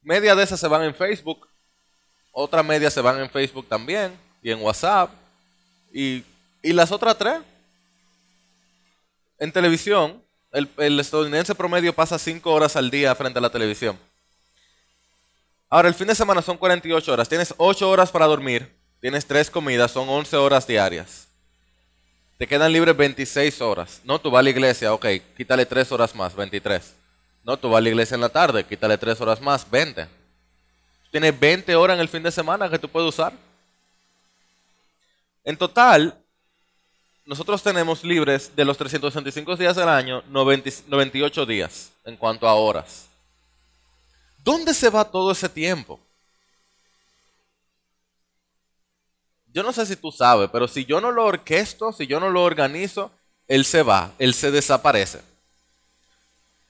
Media 0.03 0.37
de 0.37 0.45
esas 0.45 0.61
se 0.61 0.69
van 0.69 0.85
en 0.85 0.95
Facebook, 0.95 1.49
otras 2.31 2.65
medias 2.65 2.93
se 2.93 3.01
van 3.01 3.19
en 3.19 3.29
Facebook 3.29 3.67
también 3.69 4.17
y 4.41 4.53
en 4.53 4.62
WhatsApp. 4.62 5.11
Y, 5.93 6.23
las 6.62 6.93
otras 6.93 7.19
tres, 7.19 7.41
en 9.43 9.51
televisión, 9.51 10.23
el, 10.53 10.69
el, 10.77 11.01
estadounidense 11.01 11.57
promedio 11.57 11.93
pasa 11.93 12.17
5 12.17 12.49
horas 12.49 12.77
al 12.77 12.93
día 12.93 13.13
frente 13.17 13.41
a 13.41 13.43
la 13.43 13.51
televisión. 13.51 13.99
Ahora, 15.69 15.89
el 15.89 15.97
fin 15.97 16.07
de 16.07 16.15
semana 16.15 16.41
son 16.43 16.57
48 16.57 17.13
horas. 17.13 17.29
Tienes 17.29 17.53
8 17.57 17.91
horas 17.91 18.13
para 18.13 18.27
dormir. 18.27 18.73
Tienes 19.01 19.27
3 19.27 19.51
comidas. 19.51 19.91
Son 19.91 20.09
11 20.09 20.37
horas 20.37 20.65
diarias. 20.65 21.27
Te 22.39 22.47
quedan 22.47 22.73
libres 22.73 22.97
26 22.97 23.61
horas. 23.63 24.01
No, 24.05 24.21
tú 24.21 24.31
vas 24.31 24.39
a 24.39 24.43
la 24.45 24.51
iglesia. 24.51 24.95
Ok, 24.95 25.07
quítale 25.37 25.67
3 25.67 25.91
horas 25.91 26.15
más. 26.15 26.37
23. 26.37 26.95
No, 27.43 27.57
tú 27.57 27.69
vas 27.69 27.79
a 27.79 27.81
la 27.81 27.89
iglesia 27.89 28.15
en 28.15 28.21
la 28.21 28.29
tarde. 28.29 28.63
Quítale 28.63 28.97
3 28.97 29.21
horas 29.23 29.41
más. 29.41 29.69
20. 29.69 30.07
Tienes 31.11 31.41
20 31.41 31.75
horas 31.75 31.95
en 31.97 32.01
el 32.01 32.09
fin 32.09 32.23
de 32.23 32.31
semana 32.31 32.71
que 32.71 32.79
tú 32.79 32.89
puedes 32.89 33.09
usar. 33.09 33.33
En 35.43 35.57
total, 35.57 36.22
nosotros 37.25 37.62
tenemos 37.62 38.05
libres 38.05 38.55
de 38.55 38.64
los 38.64 38.76
365 38.76 39.57
días 39.57 39.76
del 39.76 39.88
año 39.88 40.23
98 40.29 41.47
días 41.47 41.93
en 42.05 42.17
cuanto 42.17 42.49
a 42.49 42.55
horas. 42.55 43.09
¿Dónde 44.38 44.75
se 44.75 44.91
va 44.91 45.05
todo 45.05 45.33
ese 45.33 45.49
tiempo? 45.49 46.00
Yo 49.47 49.62
no 49.62 49.73
sé 49.73 49.87
si 49.87 49.97
tú 49.97 50.11
sabes, 50.11 50.49
pero 50.50 50.67
si 50.67 50.85
yo 50.85 51.00
no 51.00 51.12
lo 51.12 51.25
orquesto, 51.25 51.93
si 51.93 52.07
yo 52.07 52.19
no 52.19 52.31
lo 52.31 52.43
organizo, 52.43 53.12
él 53.47 53.64
se 53.64 53.83
va, 53.83 54.12
él 54.19 54.35
se 54.35 54.50
desaparece. 54.50 55.21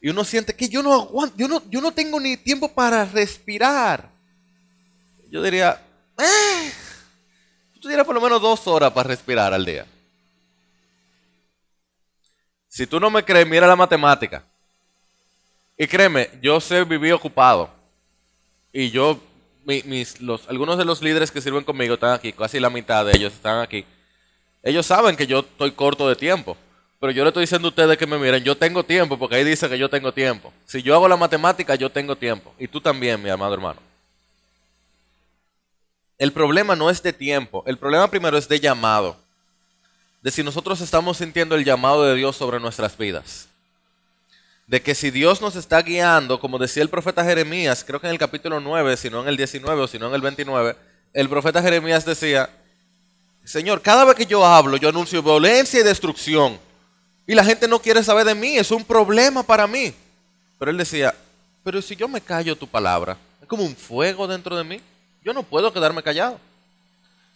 Y 0.01 0.11
uno 0.11 0.25
siente 0.25 0.55
que 0.55 0.69
yo 0.69 0.83
no 0.83 0.93
aguanto, 0.93 1.37
yo 1.37 1.49
no, 1.49 1.63
yo 1.71 1.81
no 1.81 1.93
tengo 1.93 2.19
ni 2.19 2.37
tiempo 2.37 2.69
para 2.75 3.05
respirar 3.05 4.13
yo 5.33 5.43
diría, 5.43 5.81
eh, 6.19 6.73
tú 7.81 7.89
tienes 7.89 8.05
por 8.05 8.15
lo 8.15 8.21
menos 8.21 8.43
dos 8.43 8.67
horas 8.67 8.93
para 8.93 9.09
respirar 9.09 9.55
al 9.55 9.65
día. 9.65 9.87
Si 12.73 12.87
tú 12.87 12.99
no 12.99 13.11
me 13.11 13.23
crees, 13.23 13.47
mira 13.47 13.67
la 13.67 13.77
matemática. 13.77 14.43
Y 15.77 15.87
créeme, 15.87 16.31
yo 16.41 16.59
sé 16.59 16.85
vivir 16.85 17.13
ocupado. 17.13 17.69
Y 18.73 18.91
yo, 18.91 19.21
mis, 19.67 20.23
los, 20.23 20.49
algunos 20.49 20.79
de 20.79 20.87
los 20.87 21.03
líderes 21.03 21.31
que 21.31 21.43
sirven 21.43 21.65
conmigo 21.65 21.95
están 21.95 22.15
aquí, 22.15 22.33
casi 22.33 22.59
la 22.59 22.71
mitad 22.71 23.05
de 23.05 23.15
ellos 23.15 23.35
están 23.35 23.61
aquí. 23.61 23.85
Ellos 24.63 24.87
saben 24.87 25.17
que 25.17 25.27
yo 25.27 25.41
estoy 25.41 25.73
corto 25.73 26.09
de 26.09 26.17
tiempo. 26.17 26.57
Pero 26.99 27.13
yo 27.13 27.25
le 27.25 27.29
estoy 27.29 27.43
diciendo 27.43 27.69
a 27.69 27.73
ustedes 27.73 27.99
que 27.99 28.07
me 28.07 28.17
miren, 28.17 28.43
yo 28.43 28.57
tengo 28.57 28.83
tiempo, 28.83 29.19
porque 29.19 29.37
ahí 29.37 29.45
dice 29.45 29.69
que 29.69 29.77
yo 29.77 29.91
tengo 29.91 30.11
tiempo. 30.15 30.51
Si 30.65 30.83
yo 30.83 30.95
hago 30.95 31.07
la 31.09 31.17
matemática, 31.19 31.75
yo 31.75 31.91
tengo 31.91 32.17
tiempo. 32.17 32.55
Y 32.59 32.69
tú 32.69 32.81
también, 32.81 33.23
mi 33.23 33.29
amado 33.29 33.53
hermano. 33.53 33.81
El 36.17 36.33
problema 36.33 36.75
no 36.75 36.89
es 36.89 37.03
de 37.03 37.13
tiempo, 37.13 37.65
el 37.67 37.77
problema 37.77 38.09
primero 38.09 38.39
es 38.39 38.49
de 38.49 38.59
llamado. 38.59 39.22
De 40.23 40.31
si 40.31 40.43
nosotros 40.43 40.81
estamos 40.81 41.19
sintiendo 41.19 41.55
el 41.55 41.65
llamado 41.65 42.05
de 42.05 42.15
Dios 42.15 42.37
sobre 42.37 42.61
nuestras 42.61 42.97
vidas. 42.97 43.49
De 44.67 44.81
que 44.81 44.95
si 44.95 45.11
Dios 45.11 45.41
nos 45.41 45.57
está 45.57 45.83
guiando, 45.83 46.41
como 46.41 46.59
decía 46.59 46.83
el 46.83 46.89
profeta 46.89 47.25
Jeremías, 47.25 47.85
creo 47.85 48.01
que 48.01 48.07
en 48.07 48.13
el 48.13 48.19
capítulo 48.19 48.61
9, 48.61 48.97
si 48.97 49.11
no 49.11 49.23
en 49.23 49.29
el 49.29 49.37
19 49.37 49.83
o 49.83 49.89
si 49.89 49.99
no 49.99 50.09
en 50.09 50.15
el 50.15 50.23
29, 50.23 50.77
el 51.13 51.29
profeta 51.29 51.61
Jeremías 51.61 52.05
decía, 52.05 52.49
Señor, 53.45 53.83
cada 53.83 54.05
vez 54.05 54.15
que 54.15 54.25
yo 54.25 54.47
hablo, 54.47 54.77
yo 54.77 54.89
anuncio 54.89 55.23
violencia 55.23 55.81
y 55.81 55.83
destrucción. 55.83 56.59
Y 57.27 57.35
la 57.35 57.45
gente 57.45 57.69
no 57.69 57.81
quiere 57.81 58.03
saber 58.03 58.25
de 58.25 58.35
mí, 58.35 58.57
es 58.57 58.71
un 58.71 58.85
problema 58.85 59.43
para 59.43 59.67
mí. 59.67 59.93
Pero 60.59 60.71
él 60.71 60.77
decía, 60.77 61.15
pero 61.65 61.83
si 61.83 61.97
yo 61.97 62.09
me 62.09 62.21
callo 62.21 62.57
tu 62.57 62.67
palabra, 62.67 63.17
es 63.41 63.49
como 63.49 63.65
un 63.65 63.77
fuego 63.77 64.27
dentro 64.27 64.57
de 64.57 64.65
mí. 64.65 64.81
Yo 65.25 65.33
no 65.33 65.43
puedo 65.43 65.73
quedarme 65.73 66.03
callado. 66.03 66.39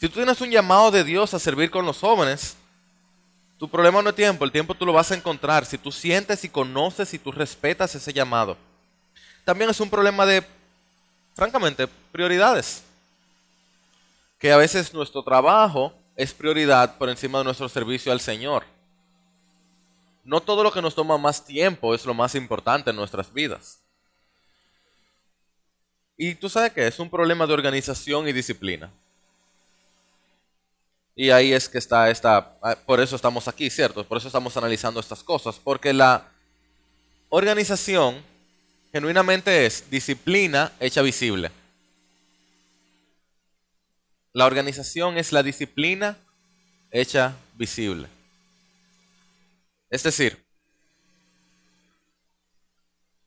Si 0.00 0.09
tú 0.09 0.14
tienes 0.16 0.40
un 0.40 0.50
llamado 0.50 0.90
de 0.90 1.05
Dios 1.05 1.35
a 1.35 1.38
servir 1.38 1.71
con 1.71 1.87
los 1.87 1.99
jóvenes, 1.99 2.57
tu 3.58 3.68
problema 3.68 4.02
no 4.02 4.10
es 4.10 4.16
tiempo, 4.16 4.44
el 4.44 4.52
tiempo 4.52 4.75
tú 4.75 4.84
lo 4.84 4.92
vas 4.92 5.10
a 5.10 5.14
encontrar 5.14 5.64
si 5.64 5.78
tú 5.78 5.90
sientes 5.90 6.44
y 6.44 6.48
conoces 6.48 7.14
y 7.14 7.18
tú 7.18 7.32
respetas 7.32 7.94
ese 7.94 8.12
llamado. 8.12 8.56
También 9.44 9.70
es 9.70 9.80
un 9.80 9.88
problema 9.88 10.26
de, 10.26 10.44
francamente, 11.34 11.86
prioridades. 12.12 12.82
Que 14.38 14.52
a 14.52 14.58
veces 14.58 14.92
nuestro 14.92 15.22
trabajo 15.22 15.94
es 16.14 16.34
prioridad 16.34 16.98
por 16.98 17.08
encima 17.08 17.38
de 17.38 17.44
nuestro 17.44 17.68
servicio 17.68 18.12
al 18.12 18.20
Señor. 18.20 18.64
No 20.25 20.40
todo 20.40 20.62
lo 20.62 20.72
que 20.72 20.82
nos 20.82 20.94
toma 20.94 21.16
más 21.16 21.44
tiempo 21.44 21.94
es 21.94 22.04
lo 22.04 22.12
más 22.12 22.34
importante 22.34 22.90
en 22.90 22.96
nuestras 22.96 23.32
vidas. 23.32 23.78
Y 26.18 26.34
tú 26.34 26.48
sabes 26.48 26.72
que 26.72 26.86
es 26.86 26.98
un 26.98 27.08
problema 27.08 27.46
de 27.46 27.54
organización 27.54 28.26
y 28.28 28.32
disciplina. 28.32 28.90
Y 31.18 31.30
ahí 31.30 31.54
es 31.54 31.66
que 31.66 31.78
está 31.78 32.11
esta, 32.11 32.58
ah, 32.62 32.76
por 32.85 33.00
eso 33.00 33.16
estamos 33.16 33.49
aquí, 33.49 33.70
¿cierto? 33.70 34.04
Por 34.06 34.18
eso 34.18 34.28
estamos 34.28 34.54
analizando 34.58 35.00
estas 35.00 35.23
cosas, 35.23 35.58
porque 35.58 35.94
la 35.94 36.28
organización 37.30 38.23
genuinamente 38.92 39.64
es 39.64 39.88
disciplina 39.90 40.73
hecha 40.78 41.00
visible. 41.00 41.50
La 44.35 44.44
organización 44.44 45.16
es 45.16 45.32
la 45.32 45.42
disciplina 45.42 46.18
hecha 46.90 47.35
visible. 47.54 48.08
Es 49.88 50.02
decir, 50.02 50.44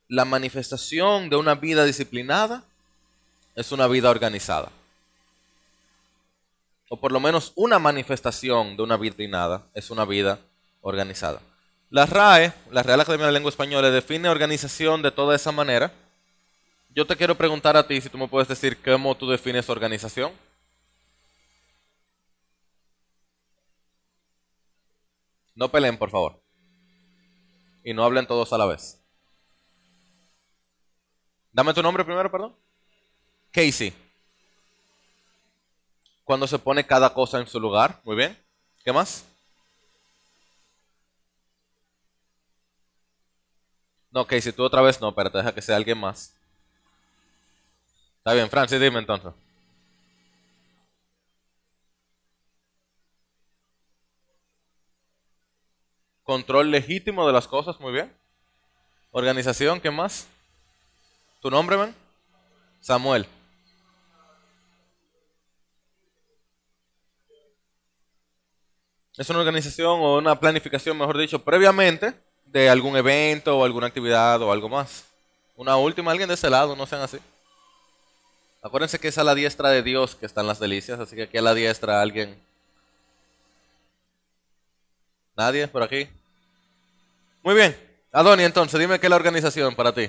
la 0.06 0.24
manifestación 0.24 1.28
de 1.28 1.34
una 1.34 1.56
vida 1.56 1.84
disciplinada 1.84 2.62
es 3.56 3.72
una 3.72 3.88
vida 3.88 4.10
organizada. 4.10 4.70
O 6.92 7.00
por 7.00 7.12
lo 7.12 7.20
menos 7.20 7.52
una 7.54 7.78
manifestación 7.78 8.76
de 8.76 8.82
una 8.82 8.98
vida 8.98 9.12
disciplinada 9.12 9.62
es 9.72 9.90
una 9.90 10.04
vida 10.04 10.40
organizada. 10.82 11.40
La 11.88 12.04
RAE, 12.04 12.52
la 12.70 12.82
Real 12.82 13.00
Academia 13.00 13.26
de 13.26 13.32
Lengua 13.32 13.48
Española, 13.48 13.90
define 13.90 14.28
organización 14.28 15.00
de 15.00 15.10
toda 15.10 15.34
esa 15.34 15.52
manera 15.52 15.90
yo 16.92 17.06
te 17.06 17.16
quiero 17.16 17.36
preguntar 17.36 17.76
a 17.76 17.86
ti 17.86 18.00
si 18.00 18.08
tú 18.08 18.18
me 18.18 18.26
puedes 18.26 18.48
decir 18.48 18.76
cómo 18.82 19.16
tú 19.16 19.28
defines 19.28 19.68
organización. 19.68 20.32
No 25.54 25.70
peleen, 25.70 25.96
por 25.96 26.10
favor. 26.10 26.42
Y 27.84 27.94
no 27.94 28.04
hablen 28.04 28.26
todos 28.26 28.52
a 28.52 28.58
la 28.58 28.66
vez. 28.66 29.00
Dame 31.52 31.74
tu 31.74 31.82
nombre 31.82 32.04
primero, 32.04 32.30
perdón. 32.30 32.56
Casey. 33.52 33.92
Cuando 36.30 36.46
se 36.46 36.60
pone 36.60 36.86
cada 36.86 37.12
cosa 37.12 37.40
en 37.40 37.48
su 37.48 37.58
lugar. 37.58 38.00
Muy 38.04 38.14
bien. 38.14 38.38
¿Qué 38.84 38.92
más? 38.92 39.24
No, 44.12 44.24
Casey, 44.24 44.52
tú 44.52 44.62
otra 44.62 44.80
vez 44.80 45.00
no, 45.00 45.12
pero 45.12 45.28
deja 45.28 45.52
que 45.52 45.60
sea 45.60 45.74
alguien 45.74 45.98
más. 45.98 46.32
Está 48.18 48.32
bien, 48.34 48.48
Francis, 48.48 48.80
dime 48.80 49.00
entonces. 49.00 49.32
Control 56.22 56.70
legítimo 56.70 57.26
de 57.26 57.32
las 57.32 57.48
cosas, 57.48 57.80
muy 57.80 57.90
bien. 57.90 58.16
Organización, 59.10 59.80
¿qué 59.80 59.90
más? 59.90 60.28
¿Tu 61.40 61.50
nombre, 61.50 61.76
man? 61.76 61.92
Samuel. 62.80 63.26
Es 69.20 69.28
una 69.28 69.40
organización 69.40 70.00
o 70.00 70.16
una 70.16 70.40
planificación, 70.40 70.96
mejor 70.96 71.18
dicho, 71.18 71.44
previamente 71.44 72.14
de 72.46 72.70
algún 72.70 72.96
evento 72.96 73.58
o 73.58 73.66
alguna 73.66 73.88
actividad 73.88 74.40
o 74.40 74.50
algo 74.50 74.70
más. 74.70 75.04
Una 75.56 75.76
última, 75.76 76.10
alguien 76.10 76.26
de 76.26 76.36
ese 76.36 76.48
lado, 76.48 76.74
no 76.74 76.86
sean 76.86 77.02
así. 77.02 77.18
Acuérdense 78.62 78.98
que 78.98 79.08
es 79.08 79.18
a 79.18 79.22
la 79.22 79.34
diestra 79.34 79.68
de 79.68 79.82
Dios 79.82 80.14
que 80.14 80.24
están 80.24 80.46
las 80.46 80.58
delicias, 80.58 80.98
así 80.98 81.16
que 81.16 81.24
aquí 81.24 81.36
a 81.36 81.42
la 81.42 81.52
diestra 81.52 82.00
alguien. 82.00 82.34
¿Nadie 85.36 85.68
por 85.68 85.82
aquí? 85.82 86.08
Muy 87.42 87.54
bien. 87.54 87.76
Adoni, 88.12 88.44
entonces, 88.44 88.80
dime 88.80 88.98
qué 89.00 89.06
es 89.06 89.10
la 89.10 89.16
organización 89.16 89.74
para 89.74 89.92
ti. 89.92 90.08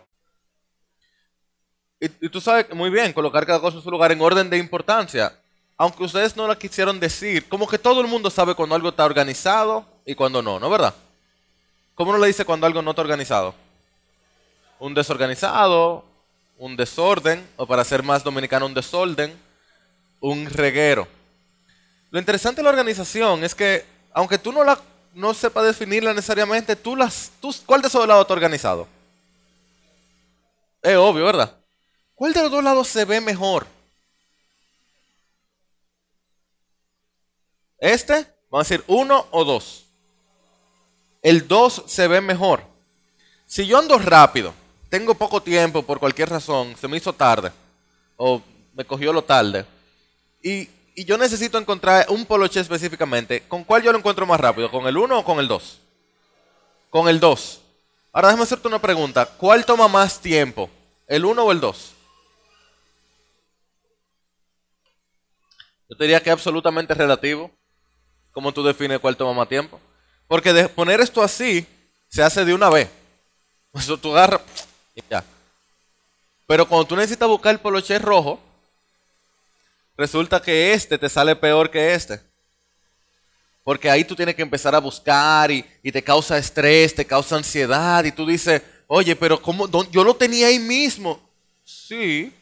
Y, 2.01 2.25
y 2.25 2.29
tú 2.29 2.41
sabes 2.41 2.73
muy 2.73 2.89
bien 2.89 3.13
colocar 3.13 3.45
cada 3.45 3.61
cosa 3.61 3.77
en 3.77 3.83
su 3.83 3.91
lugar 3.91 4.11
en 4.11 4.21
orden 4.21 4.49
de 4.49 4.57
importancia. 4.57 5.31
Aunque 5.77 6.03
ustedes 6.03 6.35
no 6.35 6.47
la 6.47 6.57
quisieron 6.57 6.99
decir, 6.99 7.47
como 7.47 7.67
que 7.67 7.79
todo 7.79 8.01
el 8.01 8.07
mundo 8.07 8.29
sabe 8.29 8.53
cuando 8.53 8.75
algo 8.75 8.89
está 8.89 9.05
organizado 9.05 9.85
y 10.05 10.13
cuando 10.13 10.41
no, 10.41 10.59
¿no 10.59 10.65
es 10.65 10.71
verdad? 10.71 10.93
¿Cómo 11.95 12.11
uno 12.11 12.19
le 12.19 12.27
dice 12.27 12.45
cuando 12.45 12.65
algo 12.65 12.81
no 12.81 12.91
está 12.91 13.01
organizado? 13.01 13.55
Un 14.79 14.93
desorganizado, 14.93 16.03
un 16.57 16.75
desorden, 16.75 17.47
o 17.57 17.65
para 17.65 17.83
ser 17.83 18.03
más 18.03 18.23
dominicano, 18.23 18.65
un 18.65 18.73
desorden, 18.73 19.35
un 20.19 20.47
reguero. 20.47 21.07
Lo 22.09 22.19
interesante 22.19 22.61
de 22.61 22.63
la 22.63 22.69
organización 22.69 23.43
es 23.43 23.55
que, 23.55 23.85
aunque 24.13 24.37
tú 24.37 24.51
no 24.51 24.63
la 24.63 24.79
no 25.13 25.33
sepas 25.33 25.65
definirla 25.65 26.13
necesariamente, 26.13 26.75
tú 26.75 26.95
las, 26.95 27.31
tú, 27.41 27.53
¿cuál 27.65 27.81
de 27.81 27.87
esos 27.87 27.99
dos 28.01 28.07
lados 28.07 28.23
está 28.23 28.33
organizado? 28.33 28.87
Es 30.81 30.95
obvio, 30.95 31.25
¿verdad? 31.25 31.55
¿Cuál 32.21 32.33
de 32.33 32.43
los 32.43 32.51
dos 32.51 32.63
lados 32.63 32.87
se 32.87 33.03
ve 33.03 33.19
mejor? 33.19 33.65
Este, 37.79 38.27
vamos 38.51 38.67
a 38.67 38.69
decir 38.69 38.83
uno 38.85 39.25
o 39.31 39.43
dos. 39.43 39.87
El 41.23 41.47
dos 41.47 41.81
se 41.87 42.07
ve 42.07 42.21
mejor. 42.21 42.61
Si 43.47 43.65
yo 43.65 43.79
ando 43.79 43.97
rápido, 43.97 44.53
tengo 44.91 45.15
poco 45.15 45.41
tiempo 45.41 45.81
por 45.81 45.99
cualquier 45.99 46.29
razón, 46.29 46.75
se 46.79 46.87
me 46.87 46.97
hizo 46.97 47.11
tarde, 47.11 47.51
o 48.17 48.39
me 48.75 48.85
cogió 48.85 49.11
lo 49.11 49.23
tarde, 49.23 49.65
y, 50.43 50.69
y 50.93 51.05
yo 51.05 51.17
necesito 51.17 51.57
encontrar 51.57 52.05
un 52.09 52.27
poloche 52.27 52.59
específicamente, 52.59 53.41
¿con 53.47 53.63
cuál 53.63 53.81
yo 53.81 53.91
lo 53.91 53.97
encuentro 53.97 54.27
más 54.27 54.39
rápido? 54.39 54.69
¿Con 54.69 54.85
el 54.85 54.95
uno 54.95 55.17
o 55.17 55.25
con 55.25 55.39
el 55.39 55.47
dos? 55.47 55.79
Con 56.91 57.09
el 57.09 57.19
dos. 57.19 57.61
Ahora 58.13 58.27
déjame 58.27 58.43
hacerte 58.43 58.67
una 58.67 58.79
pregunta. 58.79 59.25
¿Cuál 59.25 59.65
toma 59.65 59.87
más 59.87 60.19
tiempo? 60.19 60.69
¿El 61.07 61.25
uno 61.25 61.45
o 61.45 61.51
el 61.51 61.59
dos? 61.59 61.95
Yo 65.91 65.97
te 65.97 66.05
diría 66.05 66.23
que 66.23 66.29
es 66.29 66.33
absolutamente 66.33 66.93
relativo. 66.93 67.51
¿Cómo 68.31 68.53
tú 68.53 68.63
defines 68.63 68.97
cuál 68.99 69.17
toma 69.17 69.33
más 69.33 69.49
tiempo? 69.49 69.77
Porque 70.25 70.53
de 70.53 70.69
poner 70.69 71.01
esto 71.01 71.21
así 71.21 71.67
se 72.07 72.23
hace 72.23 72.45
de 72.45 72.53
una 72.53 72.69
vez. 72.69 72.89
Eso 73.73 73.97
tú 73.97 74.13
agarras 74.13 74.39
y 74.95 75.01
ya. 75.09 75.21
Pero 76.47 76.65
cuando 76.65 76.87
tú 76.87 76.95
necesitas 76.95 77.27
buscar 77.27 77.51
el 77.53 77.59
poloche 77.59 77.99
rojo, 77.99 78.39
resulta 79.97 80.41
que 80.41 80.71
este 80.71 80.97
te 80.97 81.09
sale 81.09 81.35
peor 81.35 81.69
que 81.69 81.93
este. 81.93 82.21
Porque 83.61 83.89
ahí 83.89 84.05
tú 84.05 84.15
tienes 84.15 84.35
que 84.35 84.43
empezar 84.43 84.73
a 84.73 84.79
buscar 84.79 85.51
y, 85.51 85.65
y 85.83 85.91
te 85.91 86.01
causa 86.01 86.37
estrés, 86.37 86.95
te 86.95 87.05
causa 87.05 87.35
ansiedad 87.35 88.05
y 88.05 88.13
tú 88.13 88.25
dices, 88.25 88.61
oye, 88.87 89.13
pero 89.13 89.41
¿cómo? 89.41 89.67
Yo 89.91 90.05
lo 90.05 90.15
tenía 90.15 90.47
ahí 90.47 90.57
mismo. 90.57 91.19
Sí, 91.65 92.33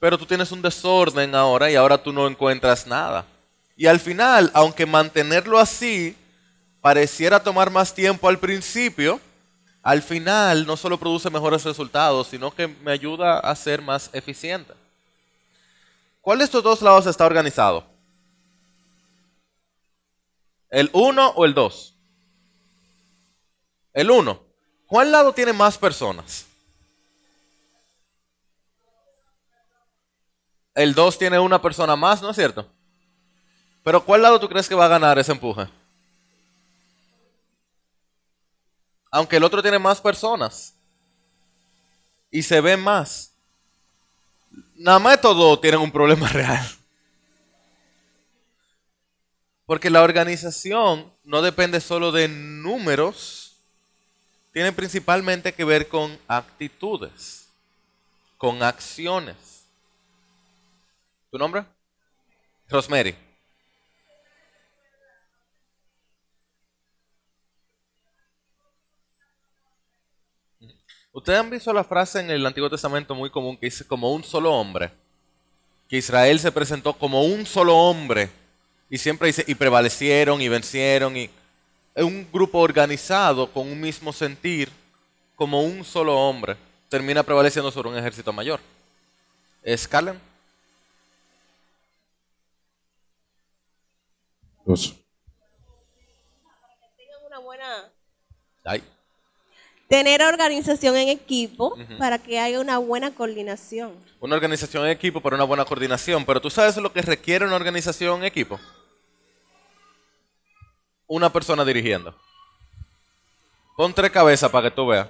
pero 0.00 0.18
tú 0.18 0.26
tienes 0.26 0.52
un 0.52 0.62
desorden 0.62 1.34
ahora 1.34 1.70
y 1.70 1.74
ahora 1.74 1.98
tú 1.98 2.12
no 2.12 2.26
encuentras 2.26 2.86
nada. 2.86 3.24
Y 3.76 3.86
al 3.86 4.00
final, 4.00 4.50
aunque 4.54 4.86
mantenerlo 4.86 5.58
así 5.58 6.16
pareciera 6.80 7.42
tomar 7.42 7.70
más 7.70 7.94
tiempo 7.94 8.28
al 8.28 8.38
principio, 8.38 9.20
al 9.82 10.02
final 10.02 10.66
no 10.66 10.76
solo 10.76 10.98
produce 10.98 11.30
mejores 11.30 11.64
resultados, 11.64 12.28
sino 12.28 12.54
que 12.54 12.66
me 12.66 12.92
ayuda 12.92 13.38
a 13.38 13.54
ser 13.54 13.82
más 13.82 14.10
eficiente. 14.12 14.72
¿Cuál 16.20 16.38
de 16.38 16.44
estos 16.44 16.62
dos 16.62 16.82
lados 16.82 17.06
está 17.06 17.24
organizado? 17.24 17.84
¿El 20.70 20.90
1 20.92 21.28
o 21.30 21.44
el 21.44 21.54
2? 21.54 21.94
El 23.94 24.10
1. 24.10 24.40
¿Cuál 24.86 25.12
lado 25.12 25.32
tiene 25.32 25.52
más 25.52 25.78
personas? 25.78 26.47
El 30.78 30.94
2 30.94 31.18
tiene 31.18 31.40
una 31.40 31.60
persona 31.60 31.96
más, 31.96 32.22
¿no 32.22 32.30
es 32.30 32.36
cierto? 32.36 32.64
Pero 33.82 34.04
¿cuál 34.04 34.22
lado 34.22 34.38
tú 34.38 34.48
crees 34.48 34.68
que 34.68 34.76
va 34.76 34.84
a 34.84 34.88
ganar 34.96 35.18
ese 35.18 35.32
empuje? 35.32 35.68
Aunque 39.10 39.38
el 39.38 39.42
otro 39.42 39.60
tiene 39.60 39.80
más 39.80 40.00
personas 40.00 40.74
y 42.30 42.44
se 42.44 42.60
ve 42.60 42.76
más. 42.76 43.32
Nada 44.76 45.00
más 45.00 45.20
todos 45.20 45.60
tienen 45.60 45.80
un 45.80 45.90
problema 45.90 46.28
real. 46.32 46.64
Porque 49.66 49.90
la 49.90 50.02
organización 50.04 51.12
no 51.24 51.42
depende 51.42 51.80
solo 51.80 52.12
de 52.12 52.28
números, 52.28 53.56
tiene 54.52 54.70
principalmente 54.70 55.52
que 55.52 55.64
ver 55.64 55.88
con 55.88 56.16
actitudes, 56.28 57.48
con 58.36 58.62
acciones. 58.62 59.57
¿Tu 61.30 61.36
nombre? 61.36 61.64
Rosemary. 62.68 63.14
Ustedes 71.12 71.38
han 71.38 71.50
visto 71.50 71.72
la 71.72 71.84
frase 71.84 72.20
en 72.20 72.30
el 72.30 72.46
Antiguo 72.46 72.70
Testamento 72.70 73.14
muy 73.14 73.28
común 73.28 73.56
que 73.56 73.66
dice 73.66 73.86
como 73.86 74.12
un 74.12 74.24
solo 74.24 74.52
hombre. 74.52 74.90
Que 75.88 75.96
Israel 75.96 76.38
se 76.38 76.52
presentó 76.52 76.94
como 76.94 77.24
un 77.24 77.44
solo 77.44 77.76
hombre. 77.76 78.30
Y 78.88 78.96
siempre 78.96 79.26
dice, 79.26 79.44
y 79.46 79.54
prevalecieron 79.54 80.40
y 80.40 80.48
vencieron. 80.48 81.16
Y 81.16 81.28
un 81.96 82.26
grupo 82.32 82.58
organizado 82.60 83.50
con 83.52 83.66
un 83.66 83.80
mismo 83.80 84.12
sentir, 84.12 84.70
como 85.36 85.62
un 85.62 85.84
solo 85.84 86.16
hombre. 86.16 86.56
Termina 86.88 87.22
prevaleciendo 87.22 87.70
sobre 87.70 87.88
un 87.90 87.98
ejército 87.98 88.32
mayor. 88.32 88.60
¿Es? 89.62 89.88
Para 94.68 94.76
que 96.76 96.86
tengan 96.96 97.24
una 97.26 97.38
buena 97.38 97.90
Ay. 98.64 98.82
Tener 99.88 100.22
organización 100.22 100.96
en 100.96 101.08
equipo 101.08 101.74
para 101.98 102.18
que 102.18 102.38
haya 102.38 102.60
una 102.60 102.76
buena 102.76 103.14
coordinación. 103.14 103.94
Una 104.20 104.36
organización 104.36 104.84
en 104.84 104.90
equipo 104.90 105.22
para 105.22 105.36
una 105.36 105.44
buena 105.44 105.64
coordinación. 105.64 106.26
Pero 106.26 106.42
tú 106.42 106.50
sabes 106.50 106.76
lo 106.76 106.92
que 106.92 107.00
requiere 107.00 107.46
una 107.46 107.56
organización 107.56 108.18
en 108.18 108.26
equipo. 108.26 108.60
Una 111.06 111.32
persona 111.32 111.64
dirigiendo. 111.64 112.14
Pon 113.78 113.94
tres 113.94 114.10
cabezas 114.10 114.50
para 114.50 114.68
que 114.68 114.76
tú 114.76 114.88
veas. 114.88 115.08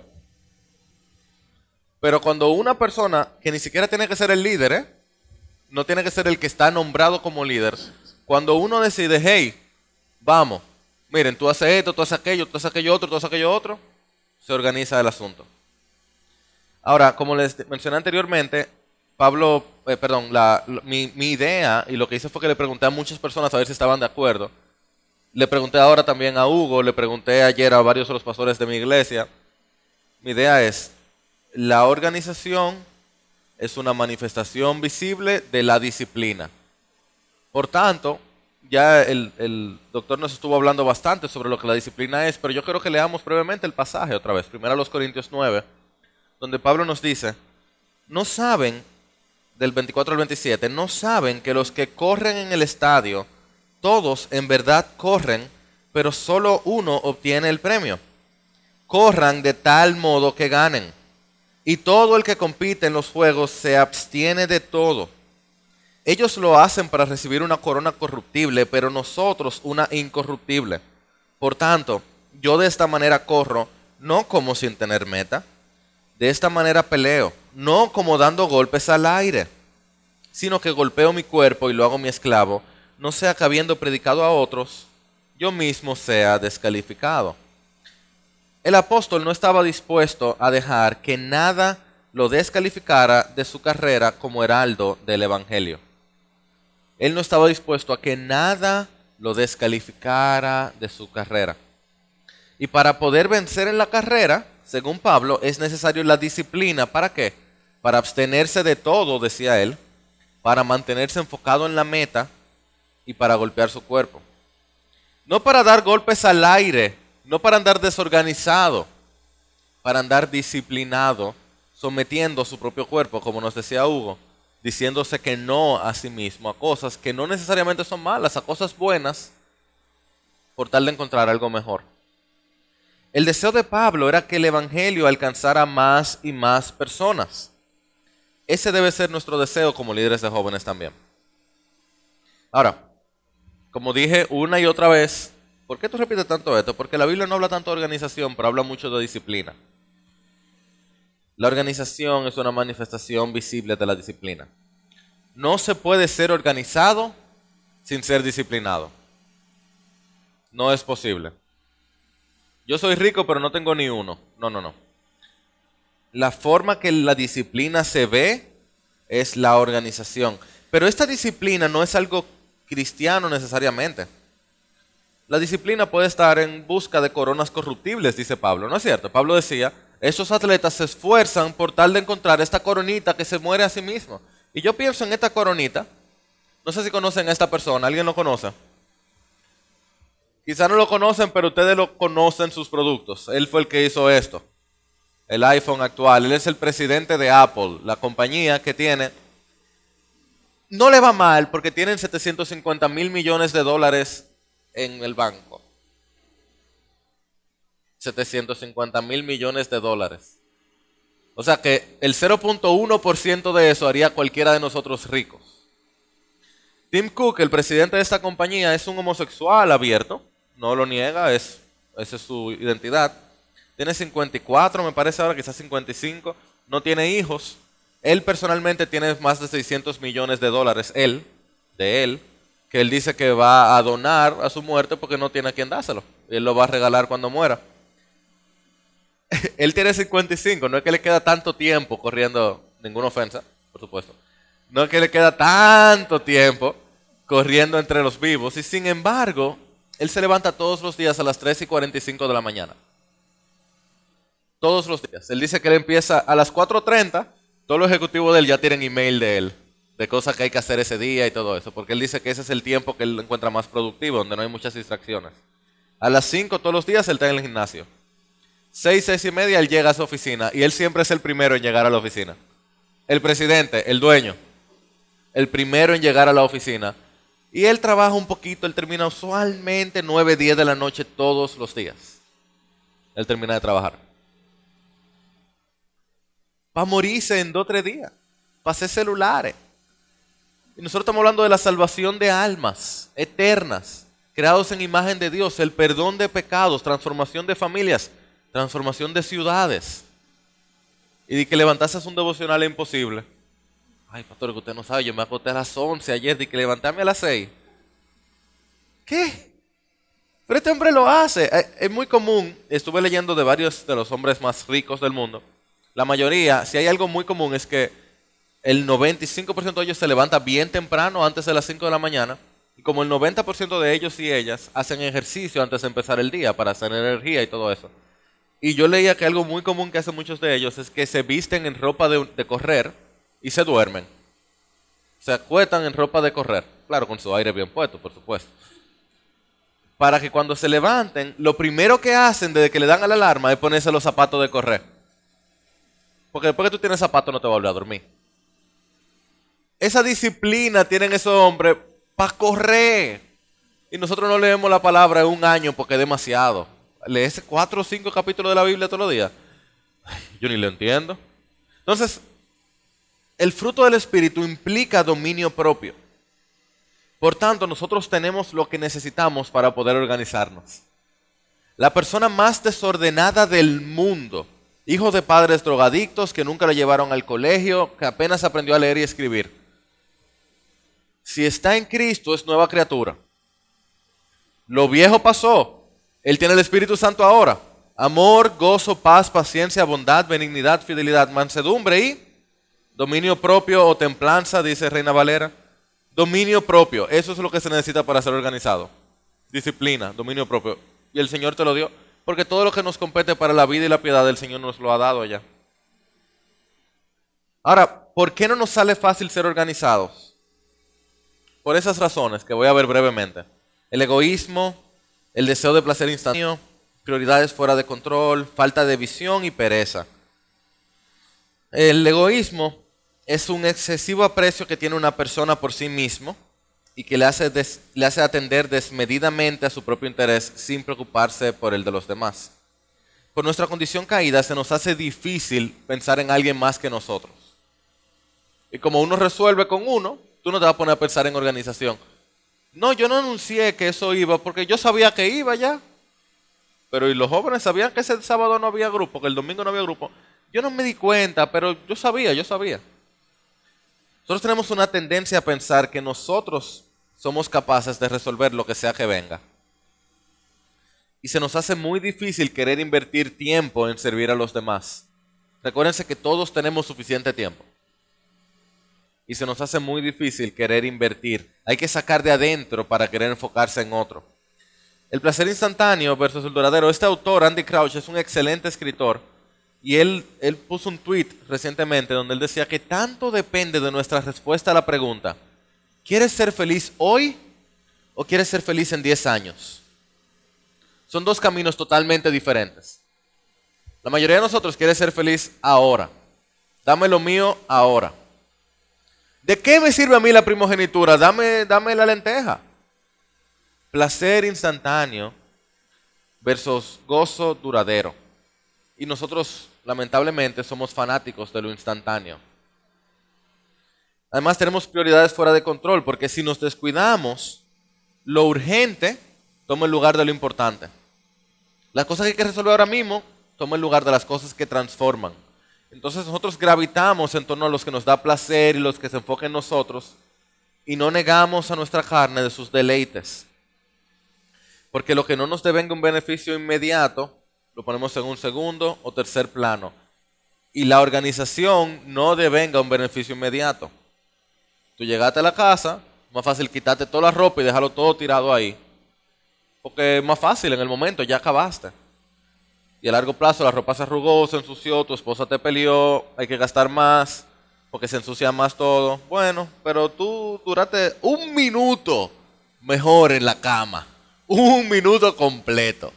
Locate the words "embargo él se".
248.86-250.20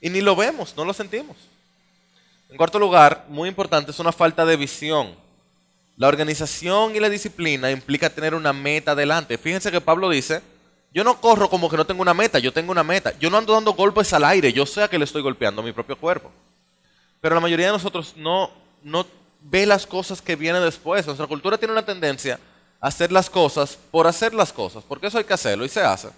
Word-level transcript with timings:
Y 0.00 0.10
ni 0.10 0.20
lo 0.20 0.36
vemos, 0.36 0.74
no 0.76 0.84
lo 0.84 0.92
sentimos. 0.92 1.36
En 2.50 2.56
cuarto 2.56 2.78
lugar, 2.78 3.24
muy 3.28 3.48
importante, 3.48 3.90
es 3.90 3.98
una 3.98 4.12
falta 4.12 4.44
de 4.44 4.56
visión. 4.56 5.14
La 5.96 6.08
organización 6.08 6.94
y 6.94 7.00
la 7.00 7.08
disciplina 7.08 7.70
implica 7.70 8.10
tener 8.10 8.34
una 8.34 8.52
meta 8.52 8.92
adelante. 8.92 9.38
Fíjense 9.38 9.72
que 9.72 9.80
Pablo 9.80 10.10
dice, 10.10 10.42
yo 10.96 11.04
no 11.04 11.20
corro 11.20 11.50
como 11.50 11.68
que 11.68 11.76
no 11.76 11.84
tengo 11.84 12.00
una 12.00 12.14
meta, 12.14 12.38
yo 12.38 12.50
tengo 12.54 12.72
una 12.72 12.82
meta. 12.82 13.12
Yo 13.18 13.28
no 13.28 13.36
ando 13.36 13.52
dando 13.52 13.74
golpes 13.74 14.14
al 14.14 14.24
aire, 14.24 14.50
yo 14.50 14.64
sé 14.64 14.82
a 14.82 14.88
que 14.88 14.96
le 14.96 15.04
estoy 15.04 15.20
golpeando 15.20 15.60
a 15.60 15.64
mi 15.64 15.70
propio 15.70 15.94
cuerpo. 15.94 16.32
Pero 17.20 17.34
la 17.34 17.40
mayoría 17.42 17.66
de 17.66 17.72
nosotros 17.72 18.14
no, 18.16 18.50
no 18.82 19.04
ve 19.42 19.66
las 19.66 19.86
cosas 19.86 20.22
que 20.22 20.36
vienen 20.36 20.62
después. 20.62 21.04
Nuestra 21.04 21.26
cultura 21.26 21.58
tiene 21.58 21.72
una 21.72 21.84
tendencia 21.84 22.40
a 22.80 22.86
hacer 22.86 23.12
las 23.12 23.28
cosas 23.28 23.76
por 23.90 24.06
hacer 24.06 24.32
las 24.32 24.50
cosas, 24.54 24.82
porque 24.88 25.08
eso 25.08 25.18
hay 25.18 25.24
que 25.24 25.34
hacerlo 25.34 25.66
y 25.66 25.68
se 25.68 25.82
hace. 25.82 26.08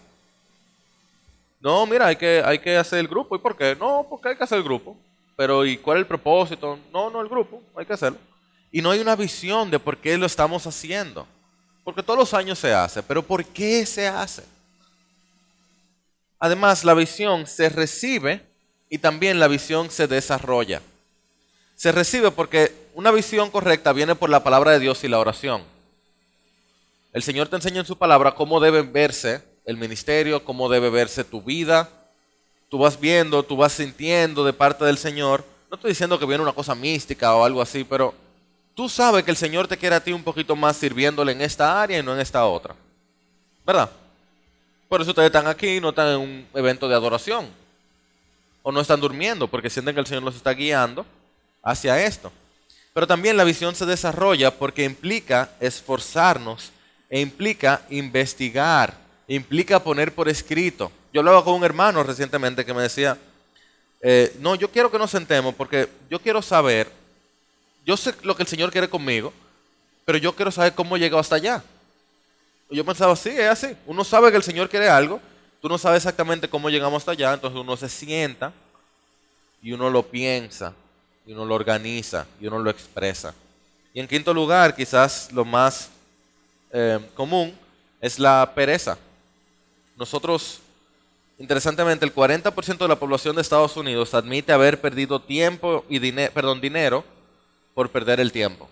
No, 1.58 1.84
mira, 1.84 2.06
hay 2.06 2.14
que, 2.14 2.40
hay 2.46 2.60
que 2.60 2.76
hacer 2.76 3.00
el 3.00 3.08
grupo. 3.08 3.34
¿Y 3.34 3.40
por 3.40 3.56
qué? 3.56 3.74
No, 3.74 4.06
porque 4.08 4.28
hay 4.28 4.36
que 4.36 4.44
hacer 4.44 4.58
el 4.58 4.64
grupo. 4.64 4.96
Pero 5.36 5.66
¿y 5.66 5.76
cuál 5.78 5.96
es 5.96 6.02
el 6.02 6.06
propósito? 6.06 6.78
No, 6.92 7.10
no 7.10 7.20
el 7.20 7.28
grupo, 7.28 7.60
hay 7.74 7.84
que 7.84 7.94
hacerlo. 7.94 8.20
Y 8.70 8.80
no 8.80 8.92
hay 8.92 9.00
una 9.00 9.16
visión 9.16 9.72
de 9.72 9.80
por 9.80 9.96
qué 9.96 10.16
lo 10.16 10.26
estamos 10.26 10.64
haciendo. 10.68 11.26
Porque 11.82 12.00
todos 12.00 12.20
los 12.20 12.32
años 12.32 12.60
se 12.60 12.72
hace, 12.72 13.02
pero 13.02 13.24
¿por 13.24 13.44
qué 13.44 13.84
se 13.84 14.06
hace? 14.06 14.44
Además, 16.38 16.84
la 16.84 16.94
visión 16.94 17.46
se 17.46 17.68
recibe 17.68 18.42
y 18.88 18.98
también 18.98 19.40
la 19.40 19.48
visión 19.48 19.90
se 19.90 20.06
desarrolla. 20.06 20.80
Se 21.74 21.92
recibe 21.92 22.30
porque 22.30 22.72
una 22.94 23.10
visión 23.10 23.50
correcta 23.50 23.92
viene 23.92 24.14
por 24.14 24.30
la 24.30 24.42
palabra 24.42 24.72
de 24.72 24.80
Dios 24.80 25.04
y 25.04 25.08
la 25.08 25.18
oración. 25.18 25.62
El 27.12 27.22
Señor 27.22 27.48
te 27.48 27.56
enseña 27.56 27.80
en 27.80 27.86
su 27.86 27.96
palabra 27.96 28.34
cómo 28.34 28.60
debe 28.60 28.82
verse 28.82 29.42
el 29.64 29.76
ministerio, 29.76 30.44
cómo 30.44 30.68
debe 30.68 30.90
verse 30.90 31.24
tu 31.24 31.42
vida. 31.42 31.88
Tú 32.68 32.78
vas 32.78 32.98
viendo, 32.98 33.42
tú 33.42 33.56
vas 33.56 33.72
sintiendo 33.72 34.44
de 34.44 34.52
parte 34.52 34.84
del 34.84 34.98
Señor. 34.98 35.44
No 35.70 35.76
estoy 35.76 35.90
diciendo 35.90 36.18
que 36.18 36.26
viene 36.26 36.42
una 36.42 36.52
cosa 36.52 36.74
mística 36.74 37.34
o 37.34 37.44
algo 37.44 37.62
así, 37.62 37.84
pero 37.84 38.14
tú 38.74 38.88
sabes 38.88 39.24
que 39.24 39.30
el 39.30 39.36
Señor 39.36 39.66
te 39.68 39.76
quiere 39.76 39.96
a 39.96 40.02
ti 40.02 40.12
un 40.12 40.22
poquito 40.22 40.54
más 40.54 40.76
sirviéndole 40.76 41.32
en 41.32 41.40
esta 41.40 41.80
área 41.80 41.98
y 41.98 42.02
no 42.02 42.14
en 42.14 42.20
esta 42.20 42.44
otra. 42.46 42.74
¿Verdad? 43.66 43.90
Por 44.88 45.02
eso 45.02 45.10
ustedes 45.10 45.26
están 45.26 45.46
aquí, 45.46 45.80
no 45.80 45.90
están 45.90 46.08
en 46.08 46.18
un 46.18 46.46
evento 46.54 46.88
de 46.88 46.94
adoración. 46.94 47.48
O 48.62 48.72
no 48.72 48.80
están 48.80 49.00
durmiendo 49.00 49.46
porque 49.48 49.70
sienten 49.70 49.94
que 49.94 50.00
el 50.00 50.06
Señor 50.06 50.22
los 50.22 50.36
está 50.36 50.52
guiando 50.52 51.04
hacia 51.62 52.02
esto. 52.04 52.32
Pero 52.94 53.06
también 53.06 53.36
la 53.36 53.44
visión 53.44 53.74
se 53.74 53.86
desarrolla 53.86 54.50
porque 54.50 54.84
implica 54.84 55.50
esforzarnos 55.60 56.72
e 57.10 57.20
implica 57.20 57.82
investigar, 57.90 58.94
implica 59.28 59.82
poner 59.82 60.14
por 60.14 60.28
escrito. 60.28 60.90
Yo 61.12 61.20
hablaba 61.20 61.44
con 61.44 61.54
un 61.54 61.64
hermano 61.64 62.02
recientemente 62.02 62.64
que 62.64 62.74
me 62.74 62.82
decía, 62.82 63.16
eh, 64.00 64.34
no, 64.40 64.54
yo 64.54 64.70
quiero 64.70 64.90
que 64.90 64.98
nos 64.98 65.10
sentemos 65.10 65.54
porque 65.54 65.88
yo 66.10 66.20
quiero 66.20 66.42
saber, 66.42 66.90
yo 67.84 67.96
sé 67.96 68.14
lo 68.22 68.36
que 68.36 68.42
el 68.42 68.48
Señor 68.48 68.70
quiere 68.70 68.88
conmigo, 68.88 69.32
pero 70.04 70.18
yo 70.18 70.34
quiero 70.34 70.50
saber 70.50 70.74
cómo 70.74 70.96
llegó 70.96 71.18
hasta 71.18 71.36
allá. 71.36 71.62
Yo 72.70 72.84
pensaba, 72.84 73.16
sí, 73.16 73.30
es 73.30 73.48
así. 73.48 73.76
Uno 73.86 74.04
sabe 74.04 74.30
que 74.30 74.36
el 74.36 74.42
Señor 74.42 74.68
quiere 74.68 74.88
algo, 74.88 75.20
tú 75.60 75.68
no 75.68 75.78
sabes 75.78 75.98
exactamente 75.98 76.48
cómo 76.48 76.68
llegamos 76.68 77.00
hasta 77.00 77.12
allá, 77.12 77.34
entonces 77.34 77.58
uno 77.58 77.76
se 77.76 77.88
sienta 77.88 78.52
y 79.62 79.72
uno 79.72 79.90
lo 79.90 80.02
piensa, 80.02 80.74
y 81.26 81.32
uno 81.32 81.44
lo 81.44 81.54
organiza, 81.54 82.26
y 82.40 82.46
uno 82.46 82.58
lo 82.58 82.70
expresa. 82.70 83.34
Y 83.92 84.00
en 84.00 84.06
quinto 84.06 84.32
lugar, 84.32 84.76
quizás 84.76 85.32
lo 85.32 85.44
más 85.44 85.90
eh, 86.72 87.00
común 87.14 87.56
es 88.00 88.18
la 88.18 88.52
pereza. 88.54 88.98
Nosotros, 89.96 90.60
interesantemente, 91.38 92.04
el 92.04 92.14
40% 92.14 92.78
de 92.78 92.88
la 92.88 92.98
población 92.98 93.34
de 93.34 93.42
Estados 93.42 93.76
Unidos 93.76 94.14
admite 94.14 94.52
haber 94.52 94.80
perdido 94.80 95.20
tiempo 95.20 95.84
y 95.88 95.98
perdón, 96.28 96.60
dinero 96.60 97.04
por 97.74 97.90
perder 97.90 98.20
el 98.20 98.30
tiempo. 98.30 98.68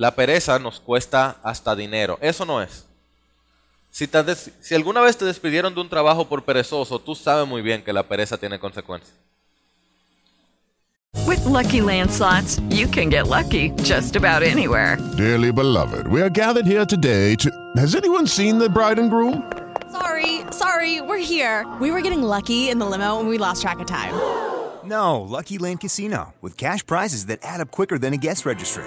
La 0.00 0.14
pereza 0.14 0.58
nos 0.58 0.80
cuesta 0.80 1.36
hasta 1.42 1.76
dinero. 1.76 2.18
Eso 2.22 2.46
no 2.46 2.62
es. 2.62 2.86
Si, 3.90 4.08
si, 4.62 4.74
alguna 4.74 5.02
vez 5.02 5.18
te 5.18 5.26
despidieron 5.26 5.74
de 5.74 5.82
un 5.82 5.90
trabajo 5.90 6.26
por 6.26 6.42
perezoso, 6.42 6.98
tú 6.98 7.14
sabes 7.14 7.46
muy 7.46 7.60
bien 7.60 7.82
que 7.82 7.92
la 7.92 8.02
pereza 8.02 8.38
tiene 8.38 8.58
consecuencias. 8.58 9.12
With 11.26 11.44
lucky 11.44 11.82
landslots, 11.82 12.62
you 12.70 12.88
can 12.88 13.10
get 13.10 13.26
lucky 13.26 13.72
just 13.82 14.16
about 14.16 14.42
anywhere. 14.42 14.96
Dearly 15.18 15.52
beloved, 15.52 16.06
we 16.06 16.22
are 16.22 16.30
gathered 16.30 16.64
here 16.64 16.86
today 16.86 17.36
to. 17.36 17.50
Has 17.76 17.94
anyone 17.94 18.26
seen 18.26 18.58
the 18.58 18.70
bride 18.70 18.98
and 18.98 19.10
groom? 19.10 19.42
Sorry, 19.92 20.46
sorry, 20.50 21.02
we're 21.02 21.18
here. 21.18 21.66
We 21.78 21.90
were 21.90 22.00
getting 22.00 22.22
lucky 22.22 22.70
in 22.70 22.78
the 22.78 22.86
limo 22.86 23.20
and 23.20 23.28
we 23.28 23.36
lost 23.36 23.60
track 23.60 23.80
of 23.80 23.86
time. 23.86 24.14
No, 24.82 25.20
Lucky 25.20 25.58
Land 25.58 25.80
Casino, 25.80 26.32
with 26.40 26.56
cash 26.56 26.86
prizes 26.86 27.26
that 27.26 27.40
add 27.42 27.60
up 27.60 27.70
quicker 27.70 27.98
than 27.98 28.14
a 28.14 28.16
guest 28.16 28.46
registry 28.46 28.86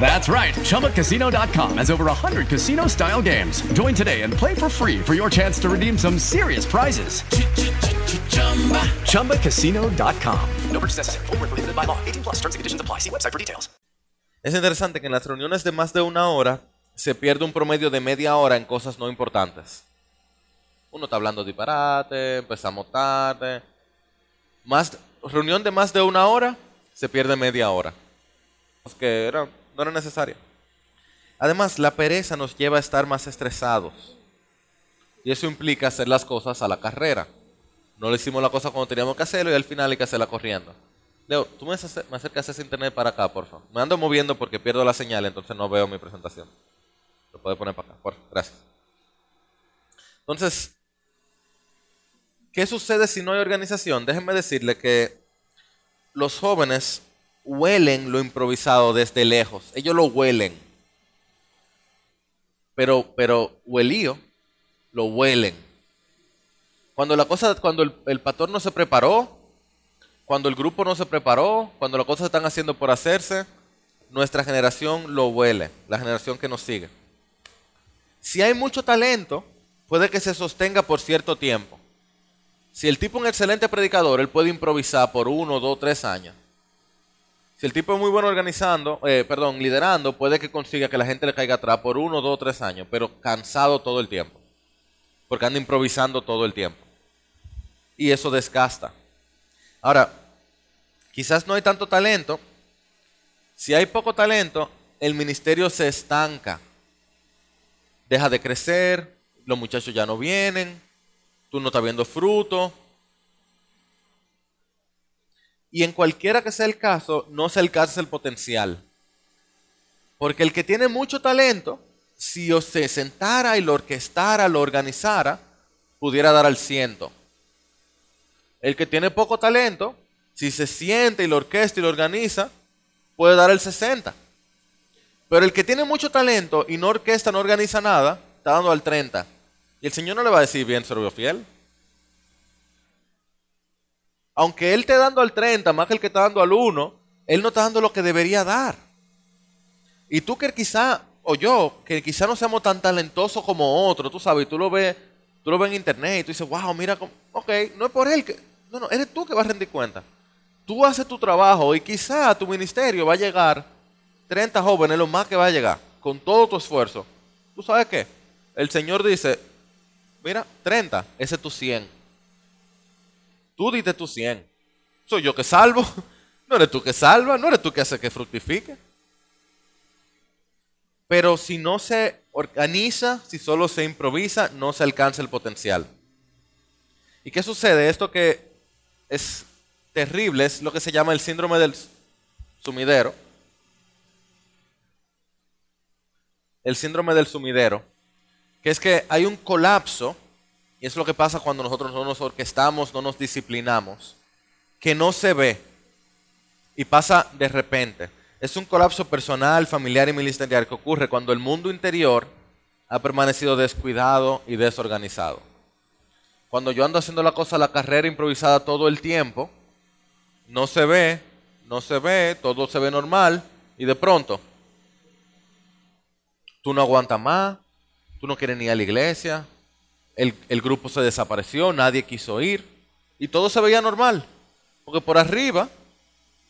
That's 0.00 0.28
right. 0.28 0.54
ChumbaCasino.com 0.54 1.76
has 1.76 1.90
over 1.90 2.06
100 2.06 2.48
casino 2.48 2.88
style 2.88 3.20
games. 3.22 3.60
Join 3.74 3.94
today 3.94 4.22
and 4.22 4.32
play 4.32 4.54
for 4.54 4.70
free 4.70 4.98
for 5.00 5.14
your 5.14 5.30
chance 5.30 5.60
to 5.60 5.68
redeem 5.68 5.98
some 5.98 6.18
serious 6.18 6.64
prizes. 6.64 7.22
ChumbaCasino.com. 9.04 10.48
No 10.72 10.80
purchase 10.80 10.96
necessary. 10.96 11.26
Full 11.26 11.36
prohibited 11.36 11.76
by 11.76 11.84
law. 11.84 11.98
18 12.06 12.22
plus 12.22 12.40
terms 12.40 12.54
and 12.54 12.60
conditions 12.60 12.80
apply. 12.80 12.98
See 12.98 13.10
website 13.10 13.32
for 13.32 13.38
details. 13.38 13.68
Es 14.42 14.54
interesante 14.54 15.00
que 15.00 15.06
en 15.06 15.12
las 15.12 15.26
reuniones 15.26 15.64
de 15.64 15.72
más 15.72 15.92
de 15.92 16.00
una 16.00 16.28
hora 16.28 16.60
se 16.94 17.14
pierde 17.14 17.44
un 17.44 17.52
promedio 17.52 17.90
de 17.90 18.00
media 18.00 18.36
hora 18.36 18.56
en 18.56 18.64
cosas 18.64 18.98
no 18.98 19.10
importantes. 19.10 19.84
Uno 20.90 21.04
está 21.04 21.16
hablando 21.16 21.44
disparate, 21.44 22.38
empezamos 22.38 22.90
tarde. 22.90 23.62
Más, 24.64 24.96
reunión 25.22 25.62
de 25.62 25.70
más 25.70 25.92
de 25.92 26.00
una 26.00 26.26
hora, 26.26 26.56
se 26.94 27.06
pierde 27.08 27.36
media 27.36 27.70
hora 27.70 27.92
que 28.98 29.30
no 29.76 29.82
era 29.82 29.90
necesaria. 29.90 30.36
Además, 31.38 31.78
la 31.78 31.90
pereza 31.90 32.36
nos 32.36 32.56
lleva 32.56 32.76
a 32.76 32.80
estar 32.80 33.06
más 33.06 33.26
estresados. 33.26 34.16
Y 35.24 35.32
eso 35.32 35.46
implica 35.46 35.88
hacer 35.88 36.08
las 36.08 36.24
cosas 36.24 36.60
a 36.62 36.68
la 36.68 36.78
carrera. 36.78 37.26
No 37.98 38.10
le 38.10 38.16
hicimos 38.16 38.42
la 38.42 38.48
cosa 38.48 38.70
cuando 38.70 38.88
teníamos 38.88 39.16
que 39.16 39.22
hacerlo 39.22 39.50
y 39.50 39.54
al 39.54 39.64
final 39.64 39.90
hay 39.90 39.96
que 39.96 40.04
hacerla 40.04 40.26
corriendo. 40.26 40.74
Leo, 41.26 41.44
tú 41.44 41.66
me, 41.66 41.74
acercas 41.74 42.48
ese 42.48 42.62
internet 42.62 42.92
para 42.92 43.10
acá, 43.10 43.32
por 43.32 43.46
favor. 43.46 43.66
Me 43.72 43.80
ando 43.80 43.96
moviendo 43.96 44.34
porque 44.34 44.58
pierdo 44.58 44.84
la 44.84 44.92
señal, 44.92 45.24
entonces 45.26 45.56
no 45.56 45.68
veo 45.68 45.86
mi 45.86 45.98
presentación. 45.98 46.48
Lo 47.32 47.40
puede 47.40 47.56
poner 47.56 47.74
para 47.74 47.88
acá, 47.88 47.96
por 48.02 48.14
favor. 48.14 48.28
Gracias. 48.32 48.56
Entonces, 50.20 50.74
¿qué 52.52 52.66
sucede 52.66 53.06
si 53.06 53.22
no 53.22 53.32
hay 53.32 53.38
organización? 53.38 54.04
Déjenme 54.06 54.34
decirle 54.34 54.76
que 54.76 55.18
los 56.14 56.38
jóvenes 56.38 57.02
huelen 57.44 58.12
lo 58.12 58.20
improvisado 58.20 58.92
desde 58.92 59.24
lejos. 59.24 59.64
Ellos 59.74 59.94
lo 59.94 60.04
huelen. 60.04 60.58
Pero, 62.74 63.06
pero 63.16 63.52
huelío, 63.66 64.18
lo 64.92 65.04
huelen. 65.04 65.54
Cuando 66.94 67.16
la 67.16 67.24
cosa, 67.24 67.54
cuando 67.54 67.82
el, 67.82 67.94
el 68.06 68.20
pastor 68.20 68.48
no 68.48 68.60
se 68.60 68.70
preparó, 68.70 69.36
cuando 70.24 70.48
el 70.48 70.54
grupo 70.54 70.84
no 70.84 70.94
se 70.94 71.06
preparó, 71.06 71.72
cuando 71.78 71.98
las 71.98 72.06
cosas 72.06 72.26
están 72.26 72.46
haciendo 72.46 72.74
por 72.74 72.90
hacerse, 72.90 73.46
nuestra 74.10 74.44
generación 74.44 75.14
lo 75.14 75.28
huele, 75.28 75.70
la 75.88 75.98
generación 75.98 76.38
que 76.38 76.48
nos 76.48 76.62
sigue. 76.62 76.88
Si 78.20 78.42
hay 78.42 78.54
mucho 78.54 78.82
talento, 78.82 79.44
puede 79.88 80.08
que 80.08 80.20
se 80.20 80.34
sostenga 80.34 80.82
por 80.82 81.00
cierto 81.00 81.36
tiempo. 81.36 81.78
Si 82.72 82.88
el 82.88 82.98
tipo 82.98 83.18
es 83.18 83.22
un 83.22 83.28
excelente 83.28 83.68
predicador, 83.68 84.20
él 84.20 84.28
puede 84.28 84.48
improvisar 84.50 85.10
por 85.10 85.26
uno, 85.26 85.58
dos, 85.58 85.78
tres 85.80 86.04
años. 86.04 86.34
Si 87.60 87.66
el 87.66 87.74
tipo 87.74 87.92
es 87.92 88.00
muy 88.00 88.08
bueno 88.08 88.26
organizando, 88.26 88.98
eh, 89.06 89.22
perdón, 89.28 89.58
liderando, 89.58 90.14
puede 90.14 90.38
que 90.38 90.50
consiga 90.50 90.88
que 90.88 90.96
la 90.96 91.04
gente 91.04 91.26
le 91.26 91.34
caiga 91.34 91.56
atrás 91.56 91.80
por 91.80 91.98
uno, 91.98 92.22
dos, 92.22 92.38
tres 92.38 92.62
años, 92.62 92.86
pero 92.90 93.20
cansado 93.20 93.78
todo 93.82 94.00
el 94.00 94.08
tiempo. 94.08 94.40
Porque 95.28 95.44
anda 95.44 95.58
improvisando 95.58 96.22
todo 96.22 96.46
el 96.46 96.54
tiempo. 96.54 96.78
Y 97.98 98.12
eso 98.12 98.30
desgasta. 98.30 98.94
Ahora, 99.82 100.10
quizás 101.12 101.46
no 101.46 101.52
hay 101.52 101.60
tanto 101.60 101.86
talento. 101.86 102.40
Si 103.54 103.74
hay 103.74 103.84
poco 103.84 104.14
talento, 104.14 104.70
el 104.98 105.12
ministerio 105.12 105.68
se 105.68 105.86
estanca. 105.86 106.58
Deja 108.08 108.30
de 108.30 108.40
crecer, 108.40 109.18
los 109.44 109.58
muchachos 109.58 109.92
ya 109.92 110.06
no 110.06 110.16
vienen, 110.16 110.80
tú 111.50 111.60
no 111.60 111.68
estás 111.68 111.82
viendo 111.82 112.06
fruto, 112.06 112.72
y 115.70 115.84
en 115.84 115.92
cualquiera 115.92 116.42
que 116.42 116.52
sea 116.52 116.66
el 116.66 116.78
caso, 116.78 117.26
no 117.30 117.48
se 117.48 117.60
alcanza 117.60 118.00
el 118.00 118.08
potencial. 118.08 118.82
Porque 120.18 120.42
el 120.42 120.52
que 120.52 120.64
tiene 120.64 120.88
mucho 120.88 121.20
talento, 121.20 121.80
si 122.16 122.50
se 122.60 122.88
sentara 122.88 123.56
y 123.56 123.62
lo 123.62 123.74
orquestara, 123.74 124.48
lo 124.48 124.60
organizara, 124.60 125.38
pudiera 125.98 126.32
dar 126.32 126.46
al 126.46 126.56
ciento. 126.56 127.12
El 128.60 128.76
que 128.76 128.86
tiene 128.86 129.10
poco 129.10 129.38
talento, 129.38 129.96
si 130.34 130.50
se 130.50 130.66
siente 130.66 131.24
y 131.24 131.26
lo 131.26 131.36
orquesta 131.36 131.80
y 131.80 131.82
lo 131.82 131.88
organiza, 131.88 132.50
puede 133.16 133.36
dar 133.36 133.50
el 133.50 133.60
60. 133.60 134.12
Pero 135.28 135.44
el 135.44 135.52
que 135.52 135.64
tiene 135.64 135.84
mucho 135.84 136.10
talento 136.10 136.66
y 136.68 136.76
no 136.76 136.88
orquesta, 136.88 137.30
no 137.30 137.38
organiza 137.38 137.80
nada, 137.80 138.18
está 138.38 138.52
dando 138.52 138.70
al 138.70 138.82
30. 138.82 139.26
Y 139.80 139.86
el 139.86 139.92
Señor 139.92 140.16
no 140.16 140.24
le 140.24 140.30
va 140.30 140.38
a 140.38 140.42
decir 140.42 140.66
bien, 140.66 140.84
servicio 140.84 141.10
fiel. 141.10 141.46
Aunque 144.40 144.72
Él 144.72 144.80
esté 144.80 144.96
dando 144.96 145.20
al 145.20 145.34
30, 145.34 145.70
más 145.74 145.86
que 145.86 145.92
el 145.92 146.00
que 146.00 146.06
está 146.06 146.20
dando 146.20 146.40
al 146.40 146.50
1, 146.50 146.94
Él 147.26 147.42
no 147.42 147.48
está 147.48 147.60
dando 147.60 147.78
lo 147.78 147.92
que 147.92 148.00
debería 148.00 148.42
dar. 148.42 148.74
Y 150.08 150.22
tú 150.22 150.38
que 150.38 150.50
quizá, 150.54 151.02
o 151.22 151.34
yo, 151.34 151.82
que 151.84 152.02
quizá 152.02 152.26
no 152.26 152.34
seamos 152.34 152.62
tan 152.62 152.80
talentosos 152.80 153.44
como 153.44 153.86
otros, 153.86 154.10
tú 154.10 154.18
sabes, 154.18 154.48
tú 154.48 154.56
lo 154.56 154.70
ves, 154.70 154.96
tú 155.44 155.50
lo 155.50 155.58
ves 155.58 155.68
en 155.68 155.76
internet 155.76 156.20
y 156.20 156.24
tú 156.24 156.28
dices, 156.28 156.48
wow, 156.48 156.72
mira, 156.72 156.96
ok, 157.32 157.50
no 157.76 157.84
es 157.84 157.92
por 157.92 158.08
Él 158.08 158.24
que, 158.24 158.40
no, 158.72 158.80
no, 158.80 158.88
eres 158.88 159.12
tú 159.12 159.26
que 159.26 159.34
vas 159.34 159.44
a 159.44 159.50
rendir 159.50 159.68
cuenta. 159.68 160.02
Tú 160.64 160.86
haces 160.86 161.06
tu 161.06 161.18
trabajo 161.18 161.74
y 161.74 161.80
quizá 161.82 162.30
a 162.30 162.34
tu 162.34 162.46
ministerio 162.46 163.04
va 163.04 163.12
a 163.12 163.16
llegar 163.16 163.62
30 164.26 164.62
jóvenes, 164.62 164.96
lo 164.96 165.06
más 165.06 165.26
que 165.26 165.36
va 165.36 165.44
a 165.44 165.50
llegar, 165.50 165.78
con 166.00 166.18
todo 166.18 166.48
tu 166.48 166.56
esfuerzo. 166.56 167.04
¿Tú 167.54 167.62
sabes 167.62 167.86
qué? 167.88 168.06
El 168.56 168.70
Señor 168.70 169.02
dice, 169.02 169.38
mira, 170.24 170.46
30, 170.62 171.04
ese 171.18 171.34
es 171.34 171.42
tu 171.42 171.50
100. 171.50 171.99
Tú 173.60 173.70
diste 173.70 173.92
tu 173.92 174.06
100. 174.06 174.42
Soy 175.04 175.20
yo 175.20 175.34
que 175.34 175.44
salvo. 175.44 175.86
No 176.48 176.56
eres 176.56 176.70
tú 176.70 176.82
que 176.82 176.92
salva, 176.92 177.38
no 177.38 177.46
eres 177.46 177.62
tú 177.62 177.70
que 177.70 177.80
hace 177.80 178.00
que 178.00 178.10
fructifique. 178.10 178.76
Pero 181.06 181.36
si 181.36 181.58
no 181.58 181.78
se 181.78 182.22
organiza, 182.32 183.22
si 183.24 183.38
solo 183.38 183.68
se 183.68 183.84
improvisa, 183.84 184.48
no 184.54 184.72
se 184.72 184.82
alcanza 184.82 185.22
el 185.22 185.28
potencial. 185.28 185.86
¿Y 187.22 187.30
qué 187.30 187.40
sucede? 187.44 187.88
Esto 187.88 188.10
que 188.10 188.40
es 189.08 189.44
terrible 189.92 190.44
es 190.44 190.60
lo 190.60 190.72
que 190.72 190.80
se 190.80 190.90
llama 190.90 191.12
el 191.12 191.20
síndrome 191.20 191.56
del 191.60 191.72
sumidero. 192.58 193.14
El 196.64 196.74
síndrome 196.74 197.14
del 197.14 197.28
sumidero, 197.28 197.84
que 198.60 198.70
es 198.70 198.80
que 198.80 199.04
hay 199.08 199.24
un 199.24 199.36
colapso, 199.36 200.16
y 200.80 200.86
es 200.86 200.96
lo 200.96 201.04
que 201.04 201.12
pasa 201.12 201.40
cuando 201.40 201.62
nosotros 201.62 201.92
no 201.92 202.04
nos 202.04 202.20
orquestamos, 202.20 202.94
no 202.94 203.02
nos 203.02 203.18
disciplinamos, 203.18 204.16
que 204.78 204.94
no 204.94 205.12
se 205.12 205.34
ve 205.34 205.60
y 206.74 206.86
pasa 206.86 207.26
de 207.34 207.48
repente. 207.48 208.08
Es 208.40 208.56
un 208.56 208.64
colapso 208.64 209.04
personal, 209.04 209.66
familiar 209.66 210.08
y 210.08 210.14
ministerial 210.14 210.66
que 210.66 210.74
ocurre 210.74 211.08
cuando 211.08 211.34
el 211.34 211.38
mundo 211.38 211.70
interior 211.70 212.26
ha 212.88 212.98
permanecido 212.98 213.56
descuidado 213.56 214.40
y 214.46 214.56
desorganizado. 214.56 215.42
Cuando 216.48 216.72
yo 216.72 216.84
ando 216.84 216.98
haciendo 216.98 217.22
la 217.22 217.32
cosa, 217.32 217.58
la 217.58 217.70
carrera 217.70 218.08
improvisada 218.08 218.64
todo 218.64 218.88
el 218.88 219.02
tiempo, 219.02 219.50
no 220.48 220.66
se 220.66 220.86
ve, 220.86 221.20
no 221.66 221.82
se 221.82 221.98
ve, 221.98 222.36
todo 222.40 222.66
se 222.66 222.78
ve 222.78 222.90
normal 222.90 223.44
y 223.76 223.84
de 223.84 223.94
pronto 223.94 224.40
tú 226.62 226.72
no 226.72 226.80
aguantas 226.80 227.20
más, 227.20 227.58
tú 228.18 228.26
no 228.26 228.36
quieres 228.36 228.56
ni 228.56 228.68
a 228.68 228.74
la 228.74 228.82
iglesia, 228.82 229.46
el, 230.48 230.60
grupo 230.60 230.90
se 230.90 231.00
desapareció, 231.00 231.72
nadie 231.72 232.02
quiso 232.02 232.42
ir 232.42 232.62
y 233.18 233.28
todo 233.28 233.48
se 233.48 233.60
veía 233.60 233.80
normal, 233.80 234.22
porque 234.84 235.00
por 235.00 235.16
arriba 235.16 235.70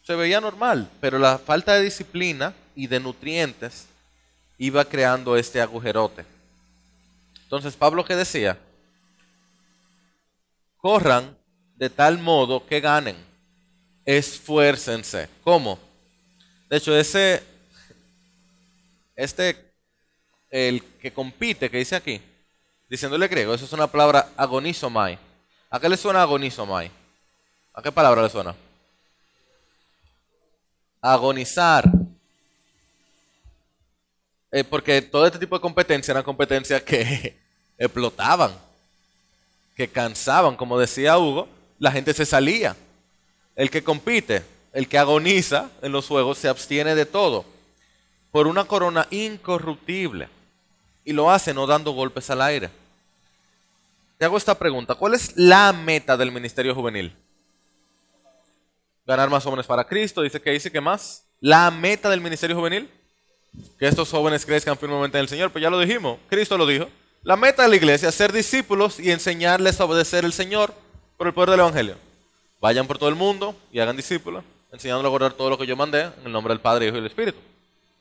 se 0.04 0.16
veía 0.16 0.40
normal, 0.40 0.90
pero 1.00 1.20
la 1.20 1.38
falta 1.38 1.74
de 1.74 1.82
disciplina 1.82 2.52
y 2.74 2.88
de 2.88 2.98
nutrientes 2.98 3.86
iba 4.58 4.84
creando 4.84 5.36
este 5.36 5.60
agujerote. 5.60 6.24
Entonces, 7.44 7.76
Pablo 7.76 8.04
que 8.04 8.16
decía, 8.16 8.58
corran 10.78 11.36
de 11.76 11.90
tal 11.90 12.18
modo 12.18 12.66
que 12.66 12.80
ganen, 12.80 13.16
esfuércense. 14.04 15.28
¿Cómo? 15.44 15.78
De 16.68 16.76
hecho, 16.76 16.96
ese, 16.96 17.40
este, 19.14 19.56
el 20.50 20.82
que 21.00 21.12
compite, 21.12 21.70
que 21.70 21.78
dice 21.78 21.94
aquí, 21.94 22.20
diciéndole 22.90 23.28
griego, 23.28 23.54
eso 23.54 23.64
es 23.64 23.72
una 23.72 23.86
palabra 23.86 24.30
agonizomai. 24.36 25.16
¿A 25.70 25.78
qué 25.78 25.88
le 25.88 25.96
suena 25.96 26.22
agonizomai? 26.22 26.90
¿A 27.72 27.80
qué 27.80 27.92
palabra 27.92 28.22
le 28.22 28.28
suena? 28.28 28.54
Agonizar. 31.00 31.88
Eh, 34.50 34.64
porque 34.64 35.00
todo 35.00 35.24
este 35.24 35.38
tipo 35.38 35.54
de 35.54 35.62
competencias 35.62 36.08
eran 36.08 36.24
competencias 36.24 36.82
que 36.82 37.38
explotaban, 37.78 38.50
que 39.76 39.86
cansaban. 39.86 40.56
Como 40.56 40.76
decía 40.76 41.16
Hugo, 41.16 41.48
la 41.78 41.92
gente 41.92 42.12
se 42.12 42.26
salía. 42.26 42.76
El 43.54 43.70
que 43.70 43.84
compite, 43.84 44.42
el 44.72 44.88
que 44.88 44.98
agoniza 44.98 45.70
en 45.80 45.92
los 45.92 46.08
juegos, 46.08 46.38
se 46.38 46.48
abstiene 46.48 46.96
de 46.96 47.06
todo 47.06 47.44
por 48.32 48.48
una 48.48 48.64
corona 48.64 49.06
incorruptible. 49.10 50.28
Y 51.04 51.12
lo 51.12 51.30
hace 51.30 51.54
no 51.54 51.68
dando 51.68 51.92
golpes 51.92 52.28
al 52.30 52.42
aire. 52.42 52.79
Te 54.20 54.26
hago 54.26 54.36
esta 54.36 54.54
pregunta. 54.54 54.94
¿Cuál 54.94 55.14
es 55.14 55.32
la 55.34 55.72
meta 55.72 56.14
del 56.14 56.30
ministerio 56.30 56.74
juvenil? 56.74 57.16
Ganar 59.06 59.30
más 59.30 59.42
jóvenes 59.42 59.66
para 59.66 59.82
Cristo. 59.82 60.20
Dice 60.20 60.42
que 60.42 60.50
dice 60.50 60.70
que 60.70 60.78
más. 60.78 61.24
La 61.40 61.70
meta 61.70 62.10
del 62.10 62.20
ministerio 62.20 62.54
juvenil. 62.54 62.90
Que 63.78 63.88
estos 63.88 64.10
jóvenes 64.10 64.44
crezcan 64.44 64.76
firmemente 64.76 65.16
en 65.16 65.22
el 65.22 65.28
Señor. 65.30 65.50
Pues 65.50 65.62
ya 65.62 65.70
lo 65.70 65.78
dijimos. 65.78 66.18
Cristo 66.28 66.58
lo 66.58 66.66
dijo. 66.66 66.86
La 67.22 67.34
meta 67.34 67.62
de 67.62 67.70
la 67.70 67.76
iglesia 67.76 68.10
es 68.10 68.14
ser 68.14 68.30
discípulos 68.30 69.00
y 69.00 69.10
enseñarles 69.10 69.80
a 69.80 69.86
obedecer 69.86 70.26
al 70.26 70.34
Señor 70.34 70.74
por 71.16 71.26
el 71.26 71.32
poder 71.32 71.52
del 71.52 71.60
Evangelio. 71.60 71.96
Vayan 72.60 72.86
por 72.86 72.98
todo 72.98 73.08
el 73.08 73.14
mundo 73.14 73.56
y 73.72 73.80
hagan 73.80 73.96
discípulos, 73.96 74.44
enseñándoles 74.70 75.06
a 75.06 75.10
guardar 75.12 75.32
todo 75.32 75.48
lo 75.48 75.56
que 75.56 75.66
yo 75.66 75.76
mandé 75.76 76.02
en 76.02 76.26
el 76.26 76.32
nombre 76.32 76.52
del 76.52 76.60
Padre, 76.60 76.88
Hijo 76.88 76.96
y 76.96 77.00
del 77.00 77.06
Espíritu. 77.06 77.38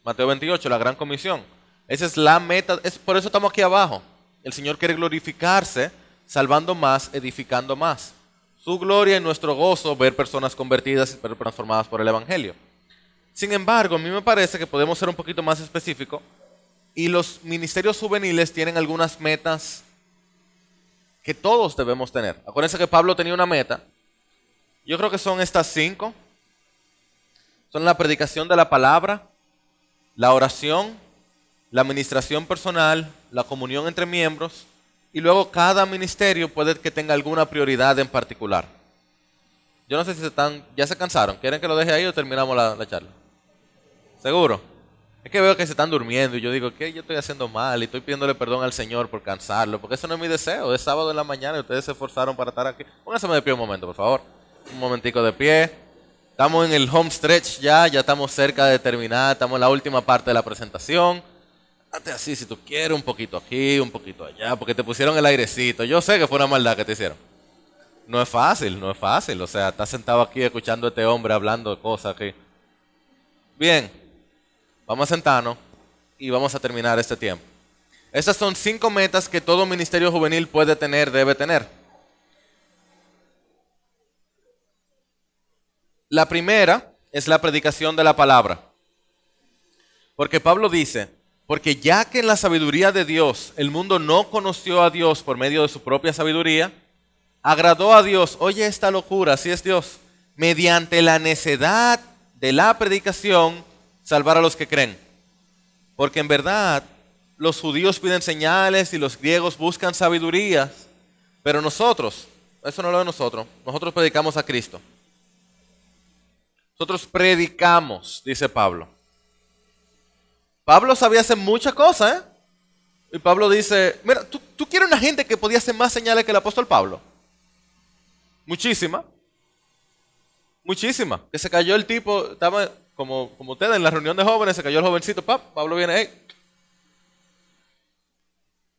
Mateo 0.04 0.28
28, 0.28 0.68
la 0.68 0.78
gran 0.78 0.96
comisión. 0.96 1.42
Esa 1.88 2.06
es 2.06 2.18
la 2.18 2.42
meta, 2.42 2.78
es, 2.84 2.98
por 2.98 3.16
eso 3.16 3.30
estamos 3.30 3.52
aquí 3.52 3.62
abajo. 3.62 4.02
El 4.44 4.52
Señor 4.52 4.78
quiere 4.78 4.96
glorificarse, 4.96 5.92
salvando 6.30 6.76
más, 6.76 7.10
edificando 7.12 7.76
más. 7.76 8.14
Su 8.64 8.78
gloria 8.78 9.18
y 9.18 9.20
nuestro 9.20 9.56
gozo, 9.56 9.96
ver 9.96 10.16
personas 10.16 10.56
convertidas 10.56 11.16
y 11.16 11.36
transformadas 11.36 11.88
por 11.88 12.02
el 12.02 12.08
Evangelio. 12.08 12.54
Sin 13.34 13.52
embargo, 13.52 13.96
a 13.96 13.98
mí 13.98 14.12
me 14.12 14.22
parece 14.22 14.60
que 14.60 14.68
podemos 14.68 15.00
ser 15.00 15.10
un 15.10 15.16
poquito 15.16 15.42
más 15.42 15.60
específicos 15.60 16.22
y 16.94 17.08
los 17.08 17.40
ministerios 17.42 17.98
juveniles 17.98 18.54
tienen 18.54 18.78
algunas 18.78 19.20
metas 19.20 19.84
que 21.24 21.34
todos 21.34 21.76
debemos 21.76 22.12
tener. 22.12 22.40
Acuérdense 22.46 22.78
que 22.78 22.86
Pablo 22.86 23.16
tenía 23.16 23.34
una 23.34 23.48
meta. 23.48 23.82
Yo 24.86 25.00
creo 25.00 25.10
que 25.10 25.18
son 25.18 25.42
estas 25.42 25.66
cinco. 25.66 26.14
Son 27.72 27.84
la 27.84 27.98
predicación 27.98 28.48
de 28.48 28.56
la 28.56 28.70
palabra, 28.70 29.28
la 30.16 30.32
oración, 30.34 30.96
la 31.72 31.82
administración 31.82 32.46
personal, 32.46 33.12
la 33.32 33.44
comunión 33.44 33.88
entre 33.88 34.06
miembros 34.06 34.68
y 35.12 35.20
luego 35.22 35.50
cada 35.50 35.86
ministerio 35.86 36.50
puede 36.50 36.76
que 36.80 36.92
tenga 36.92 37.14
alguna 37.14 37.46
prioridad 37.46 37.98
en 38.00 38.08
particular. 38.08 38.66
Yo 39.88 39.98
no 39.98 40.06
sé 40.06 40.14
si 40.14 40.22
se 40.22 40.28
están, 40.28 40.64
ya 40.78 40.86
se 40.86 40.96
cansaron. 40.96 41.38
¿Quieren 41.38 41.60
que 41.60 41.68
lo 41.68 41.76
deje 41.76 41.92
ahí 41.92 42.06
o 42.06 42.14
terminamos 42.14 42.56
la, 42.56 42.76
la 42.76 42.88
charla? 42.88 43.10
¿Seguro? 44.22 44.62
Es 45.24 45.32
que 45.32 45.42
veo 45.42 45.58
que 45.58 45.66
se 45.66 45.74
están 45.74 45.90
durmiendo 45.90 46.38
y 46.38 46.42
yo 46.42 46.52
digo, 46.52 46.74
¿qué? 46.74 46.94
Yo 46.94 47.02
estoy 47.02 47.16
haciendo 47.16 47.48
mal 47.48 47.82
y 47.82 47.86
estoy 47.86 48.00
pidiéndole 48.00 48.36
perdón 48.36 48.64
al 48.64 48.72
Señor 48.72 49.10
por 49.10 49.22
cansarlo, 49.22 49.80
porque 49.80 49.96
eso 49.96 50.08
no 50.08 50.14
es 50.14 50.20
mi 50.20 50.28
deseo. 50.28 50.74
Es 50.74 50.82
sábado 50.82 51.10
en 51.10 51.18
la 51.18 51.24
mañana 51.24 51.58
y 51.58 51.62
ustedes 51.62 51.86
se 51.86 51.92
esforzaron 51.92 52.36
para 52.36 52.50
estar 52.50 52.68
aquí. 52.68 52.84
Pónganse 53.04 53.28
de 53.28 53.42
pie 53.42 53.54
un 53.54 53.60
momento, 53.60 53.88
por 53.88 53.96
favor. 53.96 54.22
Un 54.72 54.80
momentico 54.80 55.22
de 55.24 55.34
pie. 55.34 55.72
Estamos 56.32 56.66
en 56.66 56.74
el 56.74 56.90
home 56.90 57.12
stretch 57.12 57.60
ya, 57.60 57.86
ya 57.88 58.00
estamos 58.00 58.32
cerca 58.32 58.66
de 58.66 58.80
terminar, 58.80 59.34
estamos 59.34 59.58
en 59.58 59.62
la 59.62 59.70
última 59.70 60.00
parte 60.00 60.30
de 60.30 60.34
la 60.34 60.42
presentación. 60.42 61.22
Date 61.92 62.12
así 62.12 62.36
si 62.36 62.46
tú 62.46 62.58
quieres, 62.66 62.96
un 62.96 63.02
poquito 63.02 63.38
aquí, 63.38 63.80
un 63.80 63.90
poquito 63.90 64.26
allá, 64.26 64.56
porque 64.56 64.76
te 64.76 64.84
pusieron 64.84 65.18
el 65.18 65.26
airecito. 65.26 65.84
Yo 65.84 66.02
sé 66.02 66.20
que 66.20 66.28
fue 66.28 66.38
una 66.38 66.48
maldad 66.48 66.76
que 66.76 66.86
te 66.86 66.92
hicieron. 66.92 67.18
No 68.08 68.22
es 68.22 68.30
fácil, 68.30 68.80
no 68.80 68.92
es 68.92 68.98
fácil. 68.98 69.42
O 69.42 69.48
sea, 69.48 69.70
estás 69.70 69.90
sentado 69.90 70.22
aquí 70.22 70.42
escuchando 70.42 70.88
a 70.88 70.90
este 70.90 71.06
hombre 71.06 71.34
hablando 71.34 71.76
de 71.76 71.82
cosas 71.82 72.16
aquí. 72.16 72.34
Bien, 73.58 73.92
Vamos 74.90 75.12
a 75.12 75.14
sentarnos 75.14 75.56
y 76.18 76.32
vamos 76.32 76.56
a 76.56 76.60
terminar 76.60 76.98
este 76.98 77.16
tiempo. 77.16 77.46
Estas 78.12 78.36
son 78.36 78.56
cinco 78.56 78.90
metas 78.90 79.30
que 79.30 79.40
todo 79.40 79.64
ministerio 79.68 80.12
juvenil 80.12 80.48
puede 80.48 80.76
tener, 80.76 81.12
debe 81.12 81.36
tener. 81.36 81.70
La 86.10 86.28
primera 86.28 86.92
es 87.12 87.28
la 87.28 87.40
predicación 87.40 87.96
de 87.96 88.04
la 88.04 88.16
palabra. 88.16 88.60
Porque 90.16 90.40
Pablo 90.40 90.70
dice, 90.70 91.08
porque 91.50 91.78
ya 91.78 92.06
que 92.06 92.20
en 92.20 92.28
la 92.28 92.38
sabiduría 92.38 92.92
de 92.92 93.06
Dios 93.06 93.54
el 93.58 93.72
mundo 93.72 93.98
no 93.98 94.30
conoció 94.30 94.84
a 94.84 94.92
Dios 94.92 95.24
por 95.24 95.36
medio 95.36 95.64
de 95.64 95.68
su 95.68 95.82
propia 95.82 96.14
sabiduría, 96.14 96.72
agradó 97.42 97.96
a 97.96 98.04
Dios, 98.04 98.38
oye 98.40 98.68
esta 98.68 98.92
locura, 98.92 99.34
así 99.34 99.50
es 99.50 99.64
Dios, 99.64 99.98
mediante 100.36 101.02
la 101.02 101.18
necedad 101.18 102.00
de 102.36 102.54
la 102.54 102.78
predicación, 102.78 103.66
salvar 104.04 104.38
a 104.38 104.44
los 104.44 104.56
que 104.56 104.68
creen. 104.68 104.96
Porque 105.96 106.20
en 106.20 106.28
verdad 106.28 106.84
los 107.36 107.60
judíos 107.60 108.00
piden 108.00 108.22
señales 108.22 108.94
y 108.94 109.00
los 109.00 109.20
griegos 109.20 109.58
buscan 109.58 109.96
sabidurías, 109.96 110.70
pero 111.42 111.64
nosotros, 111.64 112.28
eso 112.64 112.84
no 112.84 112.92
lo 112.92 113.00
de 113.00 113.06
nosotros, 113.06 113.48
nosotros 113.66 113.92
predicamos 113.92 114.38
a 114.38 114.44
Cristo. 114.44 114.80
Nosotros 116.74 117.08
predicamos, 117.08 118.22
dice 118.24 118.48
Pablo. 118.48 118.99
Pablo 120.70 120.96
sabía 120.96 121.22
hacer 121.22 121.36
muchas 121.36 121.74
cosas, 121.74 122.14
¿eh? 122.14 122.24
Y 123.14 123.18
Pablo 123.18 123.50
dice, 123.50 124.00
mira, 124.04 124.24
¿tú, 124.24 124.40
tú 124.56 124.68
quieres 124.68 124.88
una 124.88 125.00
gente 125.00 125.26
que 125.26 125.36
podía 125.36 125.58
hacer 125.58 125.74
más 125.74 125.92
señales 125.92 126.24
que 126.24 126.30
el 126.30 126.38
apóstol 126.38 126.68
Pablo? 126.68 127.02
Muchísima. 128.46 129.04
Muchísima. 130.64 131.20
Que 131.32 131.40
se 131.40 131.50
cayó 131.50 131.74
el 131.74 131.88
tipo, 131.88 132.34
estaba 132.34 132.70
como, 132.94 133.32
como 133.36 133.54
ustedes 133.54 133.78
en 133.78 133.82
la 133.82 133.90
reunión 133.90 134.16
de 134.16 134.24
jóvenes, 134.24 134.56
se 134.56 134.62
cayó 134.62 134.78
el 134.78 134.86
jovencito, 134.86 135.24
pap, 135.24 135.42
Pablo 135.56 135.76
viene, 135.76 135.96
hey. 135.96 136.38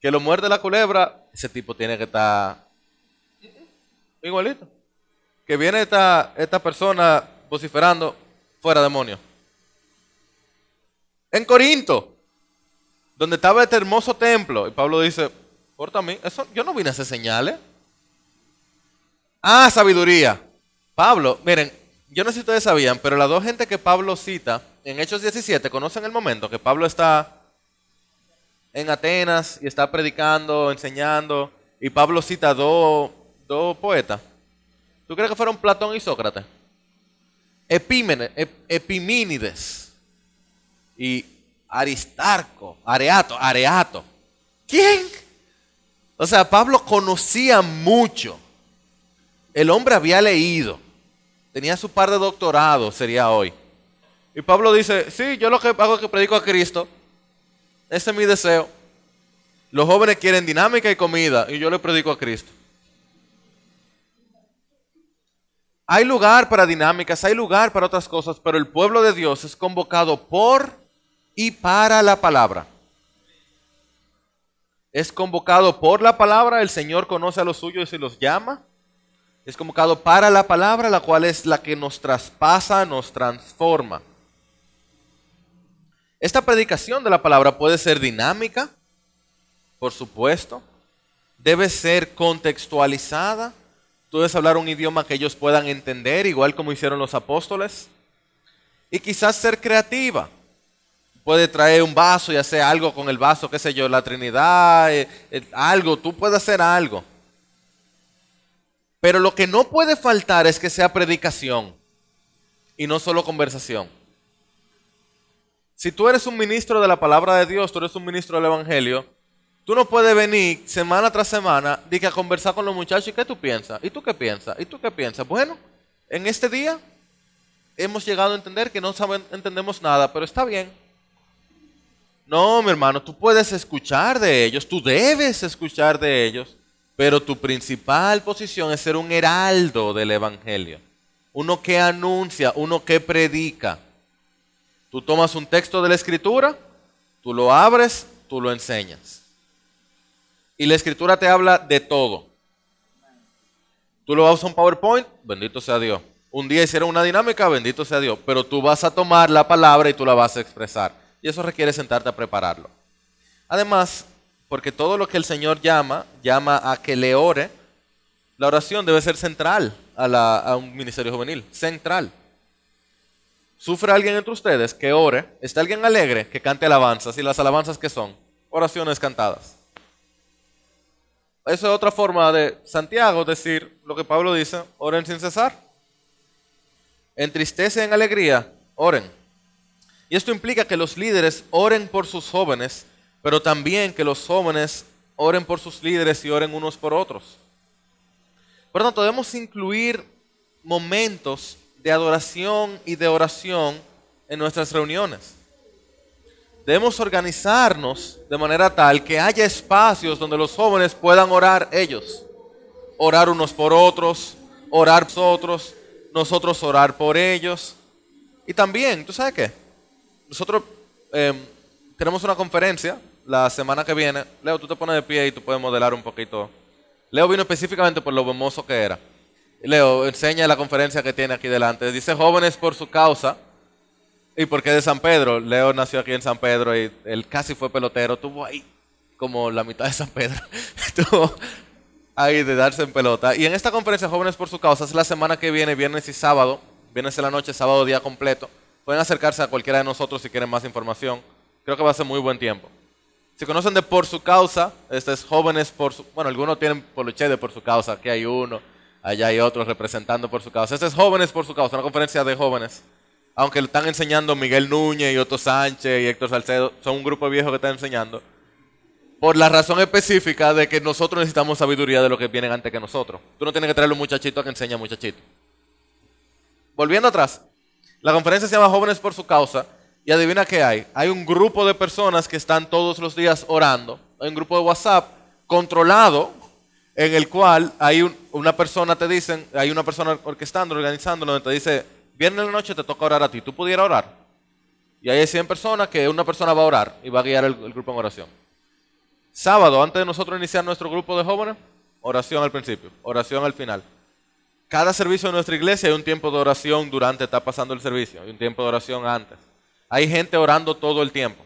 Que 0.01 0.12
lo 0.12 0.20
muerde 0.20 0.49
la 0.49 0.61
culebra, 0.61 1.24
ese 1.34 1.49
tipo 1.49 1.74
tiene 1.74 1.99
que 1.99 2.05
estar 2.05 2.57
igualito. 4.22 4.64
Que 5.45 5.57
viene 5.57 5.82
esta, 5.82 6.34
esta 6.36 6.61
persona 6.61 7.24
vociferando, 7.51 8.14
fuera 8.61 8.80
demonio. 8.80 9.18
En 11.33 11.45
Corinto, 11.45 12.16
donde 13.16 13.37
estaba 13.37 13.62
este 13.62 13.76
hermoso 13.76 14.14
templo, 14.14 14.66
y 14.66 14.70
Pablo 14.70 15.01
dice, 15.01 15.31
por 15.76 16.03
mí, 16.03 16.18
eso, 16.22 16.47
yo 16.55 16.64
no 16.64 16.74
vine 16.74 16.89
a 16.89 16.93
hacer 16.93 17.07
señales. 17.07 17.57
Ah, 19.41 19.70
sabiduría. 19.70 20.41
Pablo, 20.95 21.39
miren, 21.45 21.72
yo 22.09 22.24
no 22.24 22.31
sé 22.31 22.35
si 22.35 22.41
ustedes 22.41 22.64
sabían, 22.64 22.99
pero 22.99 23.16
las 23.16 23.28
dos 23.28 23.45
gente 23.45 23.66
que 23.66 23.78
Pablo 23.78 24.16
cita 24.16 24.62
en 24.85 24.99
Hechos 24.99 25.22
17 25.22 25.70
conocen 25.70 26.05
el 26.05 26.12
momento 26.12 26.51
que 26.51 26.59
Pablo 26.59 26.85
está 26.85 27.41
en 28.72 28.91
Atenas 28.91 29.59
y 29.62 29.66
está 29.66 29.91
predicando, 29.91 30.72
enseñando, 30.72 31.53
y 31.81 31.91
Pablo 31.91 32.20
cita 32.20 32.53
dos, 32.53 33.11
dos 33.47 33.76
poetas. 33.76 34.20
¿Tú 35.07 35.14
crees 35.14 35.31
que 35.31 35.37
fueron 35.37 35.57
Platón 35.57 35.95
y 35.95 36.01
Sócrates? 36.01 36.45
Epímenes, 37.68 38.31
Epimínides 38.68 39.89
y 41.03 41.25
Aristarco, 41.67 42.77
Areato, 42.85 43.35
Areato. 43.41 44.05
¿Quién? 44.69 45.01
O 46.19 46.27
sea, 46.27 46.49
Pablo 46.49 46.85
conocía 46.85 47.63
mucho. 47.63 48.39
El 49.55 49.71
hombre 49.71 49.95
había 49.95 50.21
leído. 50.21 50.79
Tenía 51.55 51.75
su 51.79 51.89
par 51.89 52.11
de 52.11 52.19
doctorados, 52.19 52.95
sería 52.95 53.31
hoy. 53.31 53.51
Y 54.35 54.43
Pablo 54.43 54.75
dice, 54.75 55.11
sí, 55.11 55.39
yo 55.39 55.49
lo 55.49 55.59
que 55.59 55.69
hago 55.69 55.95
es 55.95 56.01
que 56.01 56.09
predico 56.09 56.37
a 56.37 56.45
Cristo. 56.45 56.87
Ese 57.89 58.11
es 58.11 58.17
mi 58.17 58.27
deseo. 58.27 58.69
Los 59.71 59.87
jóvenes 59.87 60.19
quieren 60.19 60.45
dinámica 60.45 60.91
y 60.91 60.97
comida 60.97 61.47
y 61.49 61.59
yo 61.59 61.71
le 61.71 61.79
predico 61.79 62.11
a 62.11 62.19
Cristo. 62.19 62.53
Hay 65.87 66.05
lugar 66.05 66.51
para 66.51 66.67
dinámicas, 66.67 67.25
hay 67.25 67.35
lugar 67.35 67.73
para 67.73 67.87
otras 67.87 68.07
cosas, 68.07 68.37
pero 68.39 68.59
el 68.59 68.67
pueblo 68.67 69.01
de 69.01 69.15
Dios 69.15 69.45
es 69.45 69.57
convocado 69.57 70.29
por 70.29 70.80
y 71.35 71.51
para 71.51 72.03
la 72.03 72.16
palabra. 72.16 72.66
Es 74.93 75.12
convocado 75.12 75.78
por 75.78 76.03
la 76.03 76.16
palabra, 76.16 76.62
el 76.62 76.68
Señor 76.68 77.07
conoce 77.07 77.41
a 77.41 77.45
los 77.45 77.59
suyos 77.59 77.93
y 77.93 77.99
los 77.99 78.18
llama. 78.18 78.61
Es 79.45 79.57
convocado 79.57 80.01
para 80.01 80.31
la 80.31 80.47
palabra, 80.47 80.91
la 80.91 81.01
cual 81.01 81.24
es 81.24 81.47
la 81.47 81.62
que 81.62 81.76
nos 81.76 82.01
traspasa, 82.01 82.85
nos 82.85 83.12
transforma. 83.12 84.03
Esta 86.18 86.43
predicación 86.43 87.03
de 87.03 87.11
la 87.11 87.22
palabra 87.22 87.57
puede 87.57 87.78
ser 87.78 88.01
dinámica, 88.01 88.68
por 89.78 89.93
supuesto. 89.93 90.62
Debe 91.39 91.68
ser 91.70 92.14
contextualizada 92.14 93.55
Tú 94.11 94.18
debes 94.18 94.35
hablar 94.35 94.57
un 94.57 94.68
idioma 94.68 95.07
que 95.07 95.14
ellos 95.14 95.37
puedan 95.37 95.68
entender, 95.68 96.26
igual 96.26 96.57
como 96.57 96.72
hicieron 96.72 96.99
los 96.99 97.14
apóstoles. 97.14 97.87
Y 98.91 98.99
quizás 98.99 99.37
ser 99.37 99.61
creativa. 99.61 100.28
Puede 101.25 101.49
traer 101.49 101.83
un 101.83 101.95
vaso 101.95 102.33
y 102.33 102.37
hacer 102.37 102.62
algo 102.62 102.95
con 102.95 103.09
el 103.09 103.18
vaso, 103.18 103.51
qué 103.51 103.59
sé 103.59 103.75
yo, 103.75 103.89
la 103.89 104.03
Trinidad, 104.03 104.93
eh, 104.93 105.09
eh, 105.31 105.43
algo, 105.53 105.97
tú 105.97 106.14
puedes 106.14 106.37
hacer 106.37 106.61
algo. 106.62 107.05
Pero 109.01 109.18
lo 109.18 109.35
que 109.35 109.47
no 109.47 109.64
puede 109.64 109.97
faltar 109.97 110.47
es 110.47 110.59
que 110.59 110.71
sea 110.71 110.93
predicación 110.93 111.75
y 112.77 112.87
no 112.87 112.99
solo 112.99 113.25
conversación. 113.25 113.89
Si 115.77 115.93
tú 115.93 116.09
eres 116.09 116.27
un 116.27 116.37
ministro 116.37 116.81
de 116.81 116.89
la 116.89 116.99
palabra 116.99 117.37
de 117.37 117.47
Dios, 117.47 117.73
tú 117.73 117.79
eres 117.79 117.95
un 117.95 118.05
ministro 118.05 118.37
del 118.37 118.47
Evangelio, 118.47 119.07
Tú 119.71 119.77
no 119.77 119.85
puedes 119.85 120.16
venir 120.16 120.64
semana 120.66 121.12
tras 121.12 121.29
semana 121.29 121.79
y 121.89 122.05
a 122.05 122.11
conversar 122.11 122.55
con 122.55 122.64
los 122.64 122.75
muchachos 122.75 123.07
y 123.07 123.12
qué 123.12 123.25
tú 123.25 123.37
piensas, 123.37 123.79
y 123.83 123.89
tú 123.89 124.03
qué 124.03 124.12
piensas, 124.12 124.57
y 124.59 124.64
tú 124.64 124.81
qué 124.81 124.91
piensas. 124.91 125.25
Bueno, 125.25 125.57
en 126.09 126.27
este 126.27 126.49
día 126.49 126.81
hemos 127.77 128.05
llegado 128.05 128.33
a 128.33 128.37
entender 128.37 128.73
que 128.73 128.81
no 128.81 128.93
saben, 128.93 129.23
entendemos 129.31 129.81
nada, 129.81 130.12
pero 130.12 130.25
está 130.25 130.45
bien. 130.45 130.73
No, 132.31 132.62
mi 132.62 132.70
hermano, 132.70 133.03
tú 133.03 133.12
puedes 133.12 133.51
escuchar 133.51 134.20
de 134.20 134.45
ellos, 134.45 134.64
tú 134.64 134.81
debes 134.81 135.43
escuchar 135.43 135.99
de 135.99 136.24
ellos, 136.24 136.55
pero 136.95 137.20
tu 137.20 137.37
principal 137.37 138.22
posición 138.22 138.70
es 138.70 138.81
ser 138.81 138.95
un 138.95 139.11
heraldo 139.11 139.93
del 139.93 140.12
Evangelio. 140.12 140.78
Uno 141.33 141.61
que 141.61 141.81
anuncia, 141.81 142.53
uno 142.55 142.85
que 142.85 143.01
predica. 143.01 143.81
Tú 144.93 145.03
tomas 145.03 145.35
un 145.35 145.45
texto 145.45 145.83
de 145.83 145.89
la 145.89 145.97
Escritura, 145.97 146.57
tú 147.20 147.35
lo 147.35 147.53
abres, 147.53 148.07
tú 148.28 148.41
lo 148.41 148.53
enseñas. 148.53 149.22
Y 150.57 150.66
la 150.66 150.76
escritura 150.76 151.16
te 151.16 151.26
habla 151.26 151.59
de 151.59 151.81
todo. 151.81 152.26
Tú 154.05 154.14
lo 154.14 154.22
vas 154.22 154.41
a 154.45 154.47
un 154.47 154.55
PowerPoint, 154.55 155.09
bendito 155.24 155.61
sea 155.61 155.81
Dios. 155.81 156.01
Un 156.31 156.47
día 156.47 156.62
hicieron 156.62 156.91
una 156.91 157.03
dinámica, 157.03 157.49
bendito 157.49 157.85
sea 157.85 157.99
Dios. 157.99 158.20
Pero 158.24 158.45
tú 158.45 158.62
vas 158.62 158.85
a 158.85 158.95
tomar 158.95 159.31
la 159.31 159.49
palabra 159.49 159.91
y 159.91 159.95
tú 159.95 160.07
la 160.07 160.14
vas 160.14 160.37
a 160.37 160.41
expresar. 160.41 161.00
Y 161.23 161.29
eso 161.29 161.43
requiere 161.43 161.73
sentarte 161.73 162.09
a 162.09 162.16
prepararlo. 162.16 162.71
Además, 163.49 164.05
porque 164.49 164.73
todo 164.73 164.97
lo 164.97 165.07
que 165.09 165.16
el 165.16 165.25
Señor 165.25 165.61
llama, 165.61 166.07
llama 166.23 166.61
a 166.62 166.81
que 166.81 166.97
le 166.97 167.14
ore, 167.14 167.51
la 168.37 168.47
oración 168.47 168.87
debe 168.87 169.03
ser 169.03 169.16
central 169.16 169.75
a, 169.97 170.39
a 170.39 170.57
un 170.57 170.75
ministerio 170.75 171.12
juvenil. 171.12 171.45
Central. 171.53 172.11
¿Sufre 173.59 173.93
alguien 173.93 174.16
entre 174.16 174.33
ustedes 174.33 174.73
que 174.73 174.93
ore? 174.93 175.27
¿Está 175.43 175.61
alguien 175.61 175.85
alegre 175.85 176.27
que 176.27 176.41
cante 176.41 176.64
alabanzas? 176.64 177.18
¿Y 177.18 177.23
las 177.23 177.39
alabanzas 177.39 177.77
qué 177.77 177.91
son? 177.91 178.16
Oraciones 178.49 178.99
cantadas. 178.99 179.57
Esa 181.45 181.66
es 181.68 181.75
otra 181.75 181.91
forma 181.91 182.33
de 182.33 182.57
Santiago 182.64 183.25
decir 183.25 183.79
lo 183.85 183.97
que 183.97 184.05
Pablo 184.05 184.33
dice, 184.33 184.62
oren 184.79 185.05
sin 185.05 185.21
cesar. 185.21 185.53
En 187.16 187.33
tristeza 187.33 187.85
en 187.85 187.93
alegría, 187.93 188.51
oren. 188.75 189.20
Y 190.11 190.17
esto 190.17 190.31
implica 190.31 190.67
que 190.67 190.77
los 190.77 190.99
líderes 190.99 191.45
oren 191.51 191.89
por 191.89 192.07
sus 192.07 192.29
jóvenes, 192.29 192.85
pero 193.23 193.41
también 193.41 193.95
que 193.95 194.05
los 194.05 194.27
jóvenes 194.27 194.85
oren 195.17 195.47
por 195.47 195.59
sus 195.59 195.83
líderes 195.83 196.23
y 196.27 196.31
oren 196.31 196.53
unos 196.53 196.77
por 196.77 196.93
otros. 196.93 197.39
Por 198.71 198.83
lo 198.83 198.89
tanto, 198.89 199.01
debemos 199.01 199.35
incluir 199.35 200.05
momentos 200.63 201.57
de 201.79 201.91
adoración 201.91 202.79
y 202.85 202.97
de 202.97 203.09
oración 203.09 203.81
en 204.29 204.39
nuestras 204.39 204.71
reuniones 204.73 205.41
debemos 206.71 207.01
organizarnos 207.01 208.19
de 208.29 208.39
manera 208.39 208.73
tal 208.73 209.03
que 209.03 209.19
haya 209.19 209.45
espacios 209.45 210.19
donde 210.19 210.37
los 210.37 210.53
jóvenes 210.53 210.95
puedan 210.95 211.31
orar 211.33 211.69
ellos. 211.73 212.23
Orar 212.97 213.29
unos 213.29 213.53
por 213.53 213.73
otros, 213.73 214.37
orar 214.71 215.07
por 215.09 215.25
otros, 215.25 215.75
nosotros 216.15 216.63
orar 216.63 216.97
por 216.97 217.17
ellos. 217.17 217.75
Y 218.47 218.55
también, 218.55 219.05
¿tú 219.05 219.13
sabes 219.13 219.35
qué? 219.35 219.60
Nosotros 220.31 220.62
em, 221.12 221.37
tenemos 221.99 222.24
una 222.24 222.35
conferencia 222.35 222.99
la 223.26 223.51
semana 223.51 223.85
que 223.85 223.93
viene. 223.93 224.24
Leo, 224.43 224.59
tú 224.59 224.66
te 224.66 224.74
pones 224.74 224.95
de 224.95 225.03
pie 225.03 225.26
y 225.26 225.33
tú 225.33 225.43
puedes 225.43 225.61
modelar 225.61 225.93
un 225.93 226.03
poquito. 226.03 226.49
Leo 227.11 227.28
vino 227.28 227.43
específicamente 227.43 228.01
por 228.01 228.14
lo 228.14 228.22
hermoso 228.22 228.64
que 228.64 228.74
era. 228.74 228.99
Leo, 229.62 230.07
enseña 230.07 230.49
la 230.49 230.57
conferencia 230.57 231.03
que 231.03 231.12
tiene 231.12 231.35
aquí 231.35 231.49
delante. 231.49 231.93
Dice 231.93 232.14
jóvenes 232.14 232.57
por 232.57 232.74
su 232.74 232.89
causa 232.89 233.37
¿Y 234.41 234.47
por 234.47 234.62
qué 234.62 234.70
de 234.70 234.81
San 234.81 235.01
Pedro? 235.01 235.39
Leo 235.39 235.74
nació 235.74 236.01
aquí 236.01 236.12
en 236.12 236.22
San 236.22 236.39
Pedro 236.39 236.74
y 236.74 236.91
él 237.05 237.26
casi 237.28 237.55
fue 237.55 237.68
pelotero. 237.68 238.16
Tuvo 238.16 238.45
ahí 238.45 238.64
como 239.18 239.51
la 239.51 239.64
mitad 239.64 239.85
de 239.85 239.93
San 239.93 240.09
Pedro. 240.09 240.41
Tuvo 240.95 241.35
ahí 242.14 242.43
de 242.43 242.55
darse 242.55 242.83
en 242.85 242.93
pelota. 242.93 243.37
Y 243.37 243.45
en 243.45 243.53
esta 243.53 243.70
conferencia 243.70 244.09
Jóvenes 244.09 244.37
por 244.37 244.49
su 244.49 244.59
Causa 244.59 244.85
es 244.85 244.95
la 244.95 245.05
semana 245.05 245.39
que 245.39 245.51
viene, 245.51 245.74
viernes 245.74 246.09
y 246.09 246.14
sábado. 246.14 246.61
Viernes 246.95 247.18
en 247.18 247.24
la 247.24 247.31
noche, 247.31 247.53
sábado 247.53 247.85
día 247.85 248.01
completo. 248.01 248.49
Pueden 248.91 249.03
acercarse 249.03 249.41
a 249.41 249.47
cualquiera 249.47 249.78
de 249.78 249.84
nosotros 249.84 250.20
si 250.20 250.28
quieren 250.28 250.51
más 250.51 250.64
información. 250.64 251.20
Creo 251.64 251.76
que 251.76 251.82
va 251.84 251.93
a 251.93 251.95
ser 251.95 252.05
muy 252.05 252.18
buen 252.18 252.36
tiempo. 252.36 252.68
Si 253.36 253.47
conocen 253.47 253.72
de 253.72 253.82
Por 253.82 254.05
su 254.05 254.20
Causa, 254.20 254.72
este 254.91 255.12
es 255.12 255.22
Jóvenes 255.22 255.70
por 255.70 255.95
su... 255.95 256.05
Bueno, 256.12 256.28
algunos 256.28 256.59
tienen 256.59 256.82
Poluche 256.82 257.28
de 257.28 257.36
Por 257.36 257.53
su 257.53 257.62
Causa. 257.62 257.93
Aquí 257.93 258.09
hay 258.09 258.24
uno, 258.24 258.61
allá 259.01 259.28
hay 259.28 259.38
otros 259.38 259.68
representando 259.68 260.28
Por 260.28 260.43
su 260.43 260.51
Causa. 260.51 260.74
Este 260.74 260.88
es 260.88 260.95
Jóvenes 260.95 261.30
por 261.30 261.47
su 261.47 261.55
Causa, 261.55 261.76
una 261.76 261.84
conferencia 261.84 262.24
de 262.24 262.34
jóvenes 262.34 262.82
aunque 263.36 263.61
lo 263.61 263.66
están 263.66 263.86
enseñando 263.86 264.34
Miguel 264.34 264.68
Núñez 264.68 265.14
y 265.14 265.18
Otto 265.18 265.38
Sánchez 265.38 266.03
y 266.03 266.09
Héctor 266.09 266.28
Salcedo, 266.28 266.72
son 266.82 266.97
un 266.97 267.05
grupo 267.05 267.30
viejo 267.30 267.51
que 267.51 267.57
están 267.57 267.74
enseñando, 267.74 268.20
por 269.20 269.36
la 269.36 269.49
razón 269.49 269.78
específica 269.78 270.53
de 270.53 270.68
que 270.68 270.80
nosotros 270.80 271.20
necesitamos 271.20 271.59
sabiduría 271.59 272.03
de 272.03 272.09
lo 272.09 272.18
que 272.18 272.26
vienen 272.26 272.51
antes 272.51 272.72
que 272.72 272.80
nosotros. 272.80 273.20
Tú 273.38 273.45
no 273.45 273.53
tienes 273.53 273.68
que 273.68 273.74
traerle 273.74 273.93
un 273.93 274.01
muchachito 274.01 274.43
que 274.43 274.49
enseña 274.49 274.76
muchachito. 274.76 275.20
Volviendo 276.74 277.07
atrás, 277.07 277.41
la 278.03 278.13
conferencia 278.13 278.49
se 278.49 278.55
llama 278.57 278.69
Jóvenes 278.69 278.99
por 278.99 279.13
su 279.15 279.25
causa 279.27 279.67
Y 280.05 280.13
adivina 280.13 280.47
qué 280.47 280.63
hay. 280.63 280.87
Hay 280.95 281.09
un 281.09 281.27
grupo 281.27 281.67
de 281.67 281.75
personas 281.75 282.27
que 282.27 282.37
están 282.39 282.69
todos 282.69 282.99
los 282.99 283.15
días 283.15 283.45
orando. 283.49 284.01
Hay 284.19 284.29
un 284.29 284.35
grupo 284.35 284.57
de 284.57 284.65
WhatsApp 284.65 285.07
controlado 285.47 286.33
en 286.97 287.15
el 287.15 287.29
cual 287.29 287.73
hay 287.79 288.01
un- 288.03 288.17
una 288.33 288.57
persona, 288.57 288.97
te 288.97 289.07
dicen, 289.07 289.47
hay 289.55 289.71
una 289.71 289.83
persona 289.83 290.19
orquestando, 290.25 290.75
organizando, 290.75 291.27
donde 291.27 291.43
te 291.43 291.51
dice, 291.51 291.85
viernes 292.15 292.47
la 292.47 292.51
noche 292.51 292.75
te 292.75 292.83
toca 292.83 293.05
orar 293.05 293.23
a 293.23 293.31
ti. 293.31 293.41
¿Tú 293.43 293.53
pudieras 293.55 293.85
orar? 293.85 294.07
Y 295.03 295.11
hay 295.11 295.27
100 295.27 295.47
personas 295.47 295.89
que 295.89 296.09
una 296.09 296.25
persona 296.25 296.53
va 296.55 296.63
a 296.63 296.67
orar 296.67 296.97
y 297.03 297.11
va 297.11 297.21
a 297.21 297.23
guiar 297.23 297.45
el 297.45 297.55
grupo 297.73 297.93
en 297.93 297.99
oración. 297.99 298.27
Sábado, 299.33 299.83
antes 299.83 300.01
de 300.01 300.07
nosotros 300.07 300.39
iniciar 300.39 300.65
nuestro 300.65 300.91
grupo 300.91 301.17
de 301.17 301.25
jóvenes, 301.25 301.57
oración 302.01 302.43
al 302.43 302.51
principio, 302.51 302.91
oración 303.03 303.45
al 303.45 303.53
final. 303.53 303.83
Cada 304.71 304.93
servicio 304.93 305.29
de 305.29 305.33
nuestra 305.33 305.57
iglesia 305.57 305.89
hay 305.89 305.95
un 305.97 306.05
tiempo 306.05 306.31
de 306.31 306.39
oración 306.39 306.89
durante 306.89 307.25
está 307.25 307.43
pasando 307.43 307.75
el 307.75 307.81
servicio, 307.81 308.23
hay 308.23 308.31
un 308.31 308.39
tiempo 308.39 308.62
de 308.62 308.68
oración 308.68 309.05
antes. 309.05 309.37
Hay 309.89 310.09
gente 310.09 310.37
orando 310.37 310.77
todo 310.77 311.03
el 311.03 311.11
tiempo. 311.11 311.45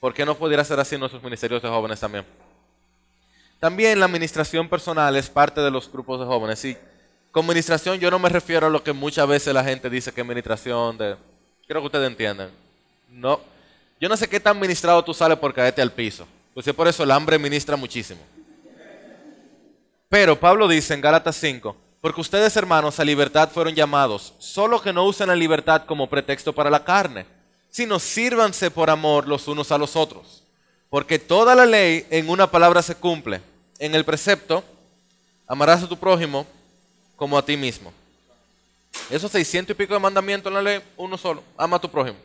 ¿Por 0.00 0.14
qué 0.14 0.24
no 0.24 0.34
pudiera 0.34 0.64
ser 0.64 0.80
así 0.80 0.94
en 0.94 1.00
nuestros 1.00 1.22
ministerios 1.22 1.60
de 1.60 1.68
jóvenes 1.68 2.00
también? 2.00 2.24
También 3.60 4.00
la 4.00 4.06
administración 4.06 4.66
personal 4.66 5.14
es 5.14 5.28
parte 5.28 5.60
de 5.60 5.70
los 5.70 5.92
grupos 5.92 6.18
de 6.18 6.24
jóvenes. 6.24 6.64
Y 6.64 6.78
con 7.30 7.44
administración 7.44 8.00
yo 8.00 8.10
no 8.10 8.18
me 8.18 8.30
refiero 8.30 8.68
a 8.68 8.70
lo 8.70 8.82
que 8.82 8.94
muchas 8.94 9.28
veces 9.28 9.52
la 9.52 9.62
gente 9.62 9.90
dice 9.90 10.10
que 10.10 10.22
es 10.22 10.24
administración 10.24 10.96
de... 10.96 11.16
Creo 11.68 11.82
que 11.82 11.86
ustedes 11.86 12.08
entienden. 12.08 12.48
No. 13.10 13.42
Yo 14.00 14.08
no 14.08 14.16
sé 14.16 14.26
qué 14.26 14.40
tan 14.40 14.58
ministrado 14.58 15.04
tú 15.04 15.12
sales 15.12 15.36
por 15.36 15.52
caerte 15.52 15.82
al 15.82 15.92
piso. 15.92 16.26
Pues 16.54 16.66
es 16.66 16.72
por 16.72 16.88
eso 16.88 17.02
el 17.02 17.10
hambre 17.10 17.38
ministra 17.38 17.76
muchísimo. 17.76 18.22
Pero 20.08 20.40
Pablo 20.40 20.66
dice 20.66 20.94
en 20.94 21.02
Gálatas 21.02 21.36
5, 21.36 21.76
porque 22.00 22.20
ustedes 22.20 22.56
hermanos 22.56 23.00
a 23.00 23.04
libertad 23.04 23.50
fueron 23.50 23.74
llamados, 23.74 24.34
solo 24.38 24.80
que 24.80 24.92
no 24.92 25.04
usen 25.04 25.28
la 25.28 25.36
libertad 25.36 25.84
como 25.86 26.08
pretexto 26.08 26.52
para 26.52 26.70
la 26.70 26.84
carne, 26.84 27.26
sino 27.70 27.98
sírvanse 27.98 28.70
por 28.70 28.90
amor 28.90 29.26
los 29.26 29.48
unos 29.48 29.72
a 29.72 29.78
los 29.78 29.96
otros. 29.96 30.42
Porque 30.88 31.18
toda 31.18 31.54
la 31.54 31.66
ley 31.66 32.06
en 32.10 32.30
una 32.30 32.50
palabra 32.50 32.80
se 32.80 32.94
cumple. 32.94 33.40
En 33.78 33.94
el 33.94 34.04
precepto, 34.04 34.64
amarás 35.46 35.82
a 35.82 35.88
tu 35.88 35.96
prójimo 35.96 36.46
como 37.16 37.36
a 37.36 37.44
ti 37.44 37.56
mismo. 37.56 37.92
Esos 39.10 39.30
600 39.30 39.74
y 39.74 39.76
pico 39.76 39.94
de 39.94 40.00
mandamientos 40.00 40.50
en 40.50 40.54
la 40.54 40.62
ley, 40.62 40.80
uno 40.96 41.18
solo, 41.18 41.42
ama 41.56 41.76
a 41.76 41.80
tu 41.80 41.90
prójimo. 41.90 42.16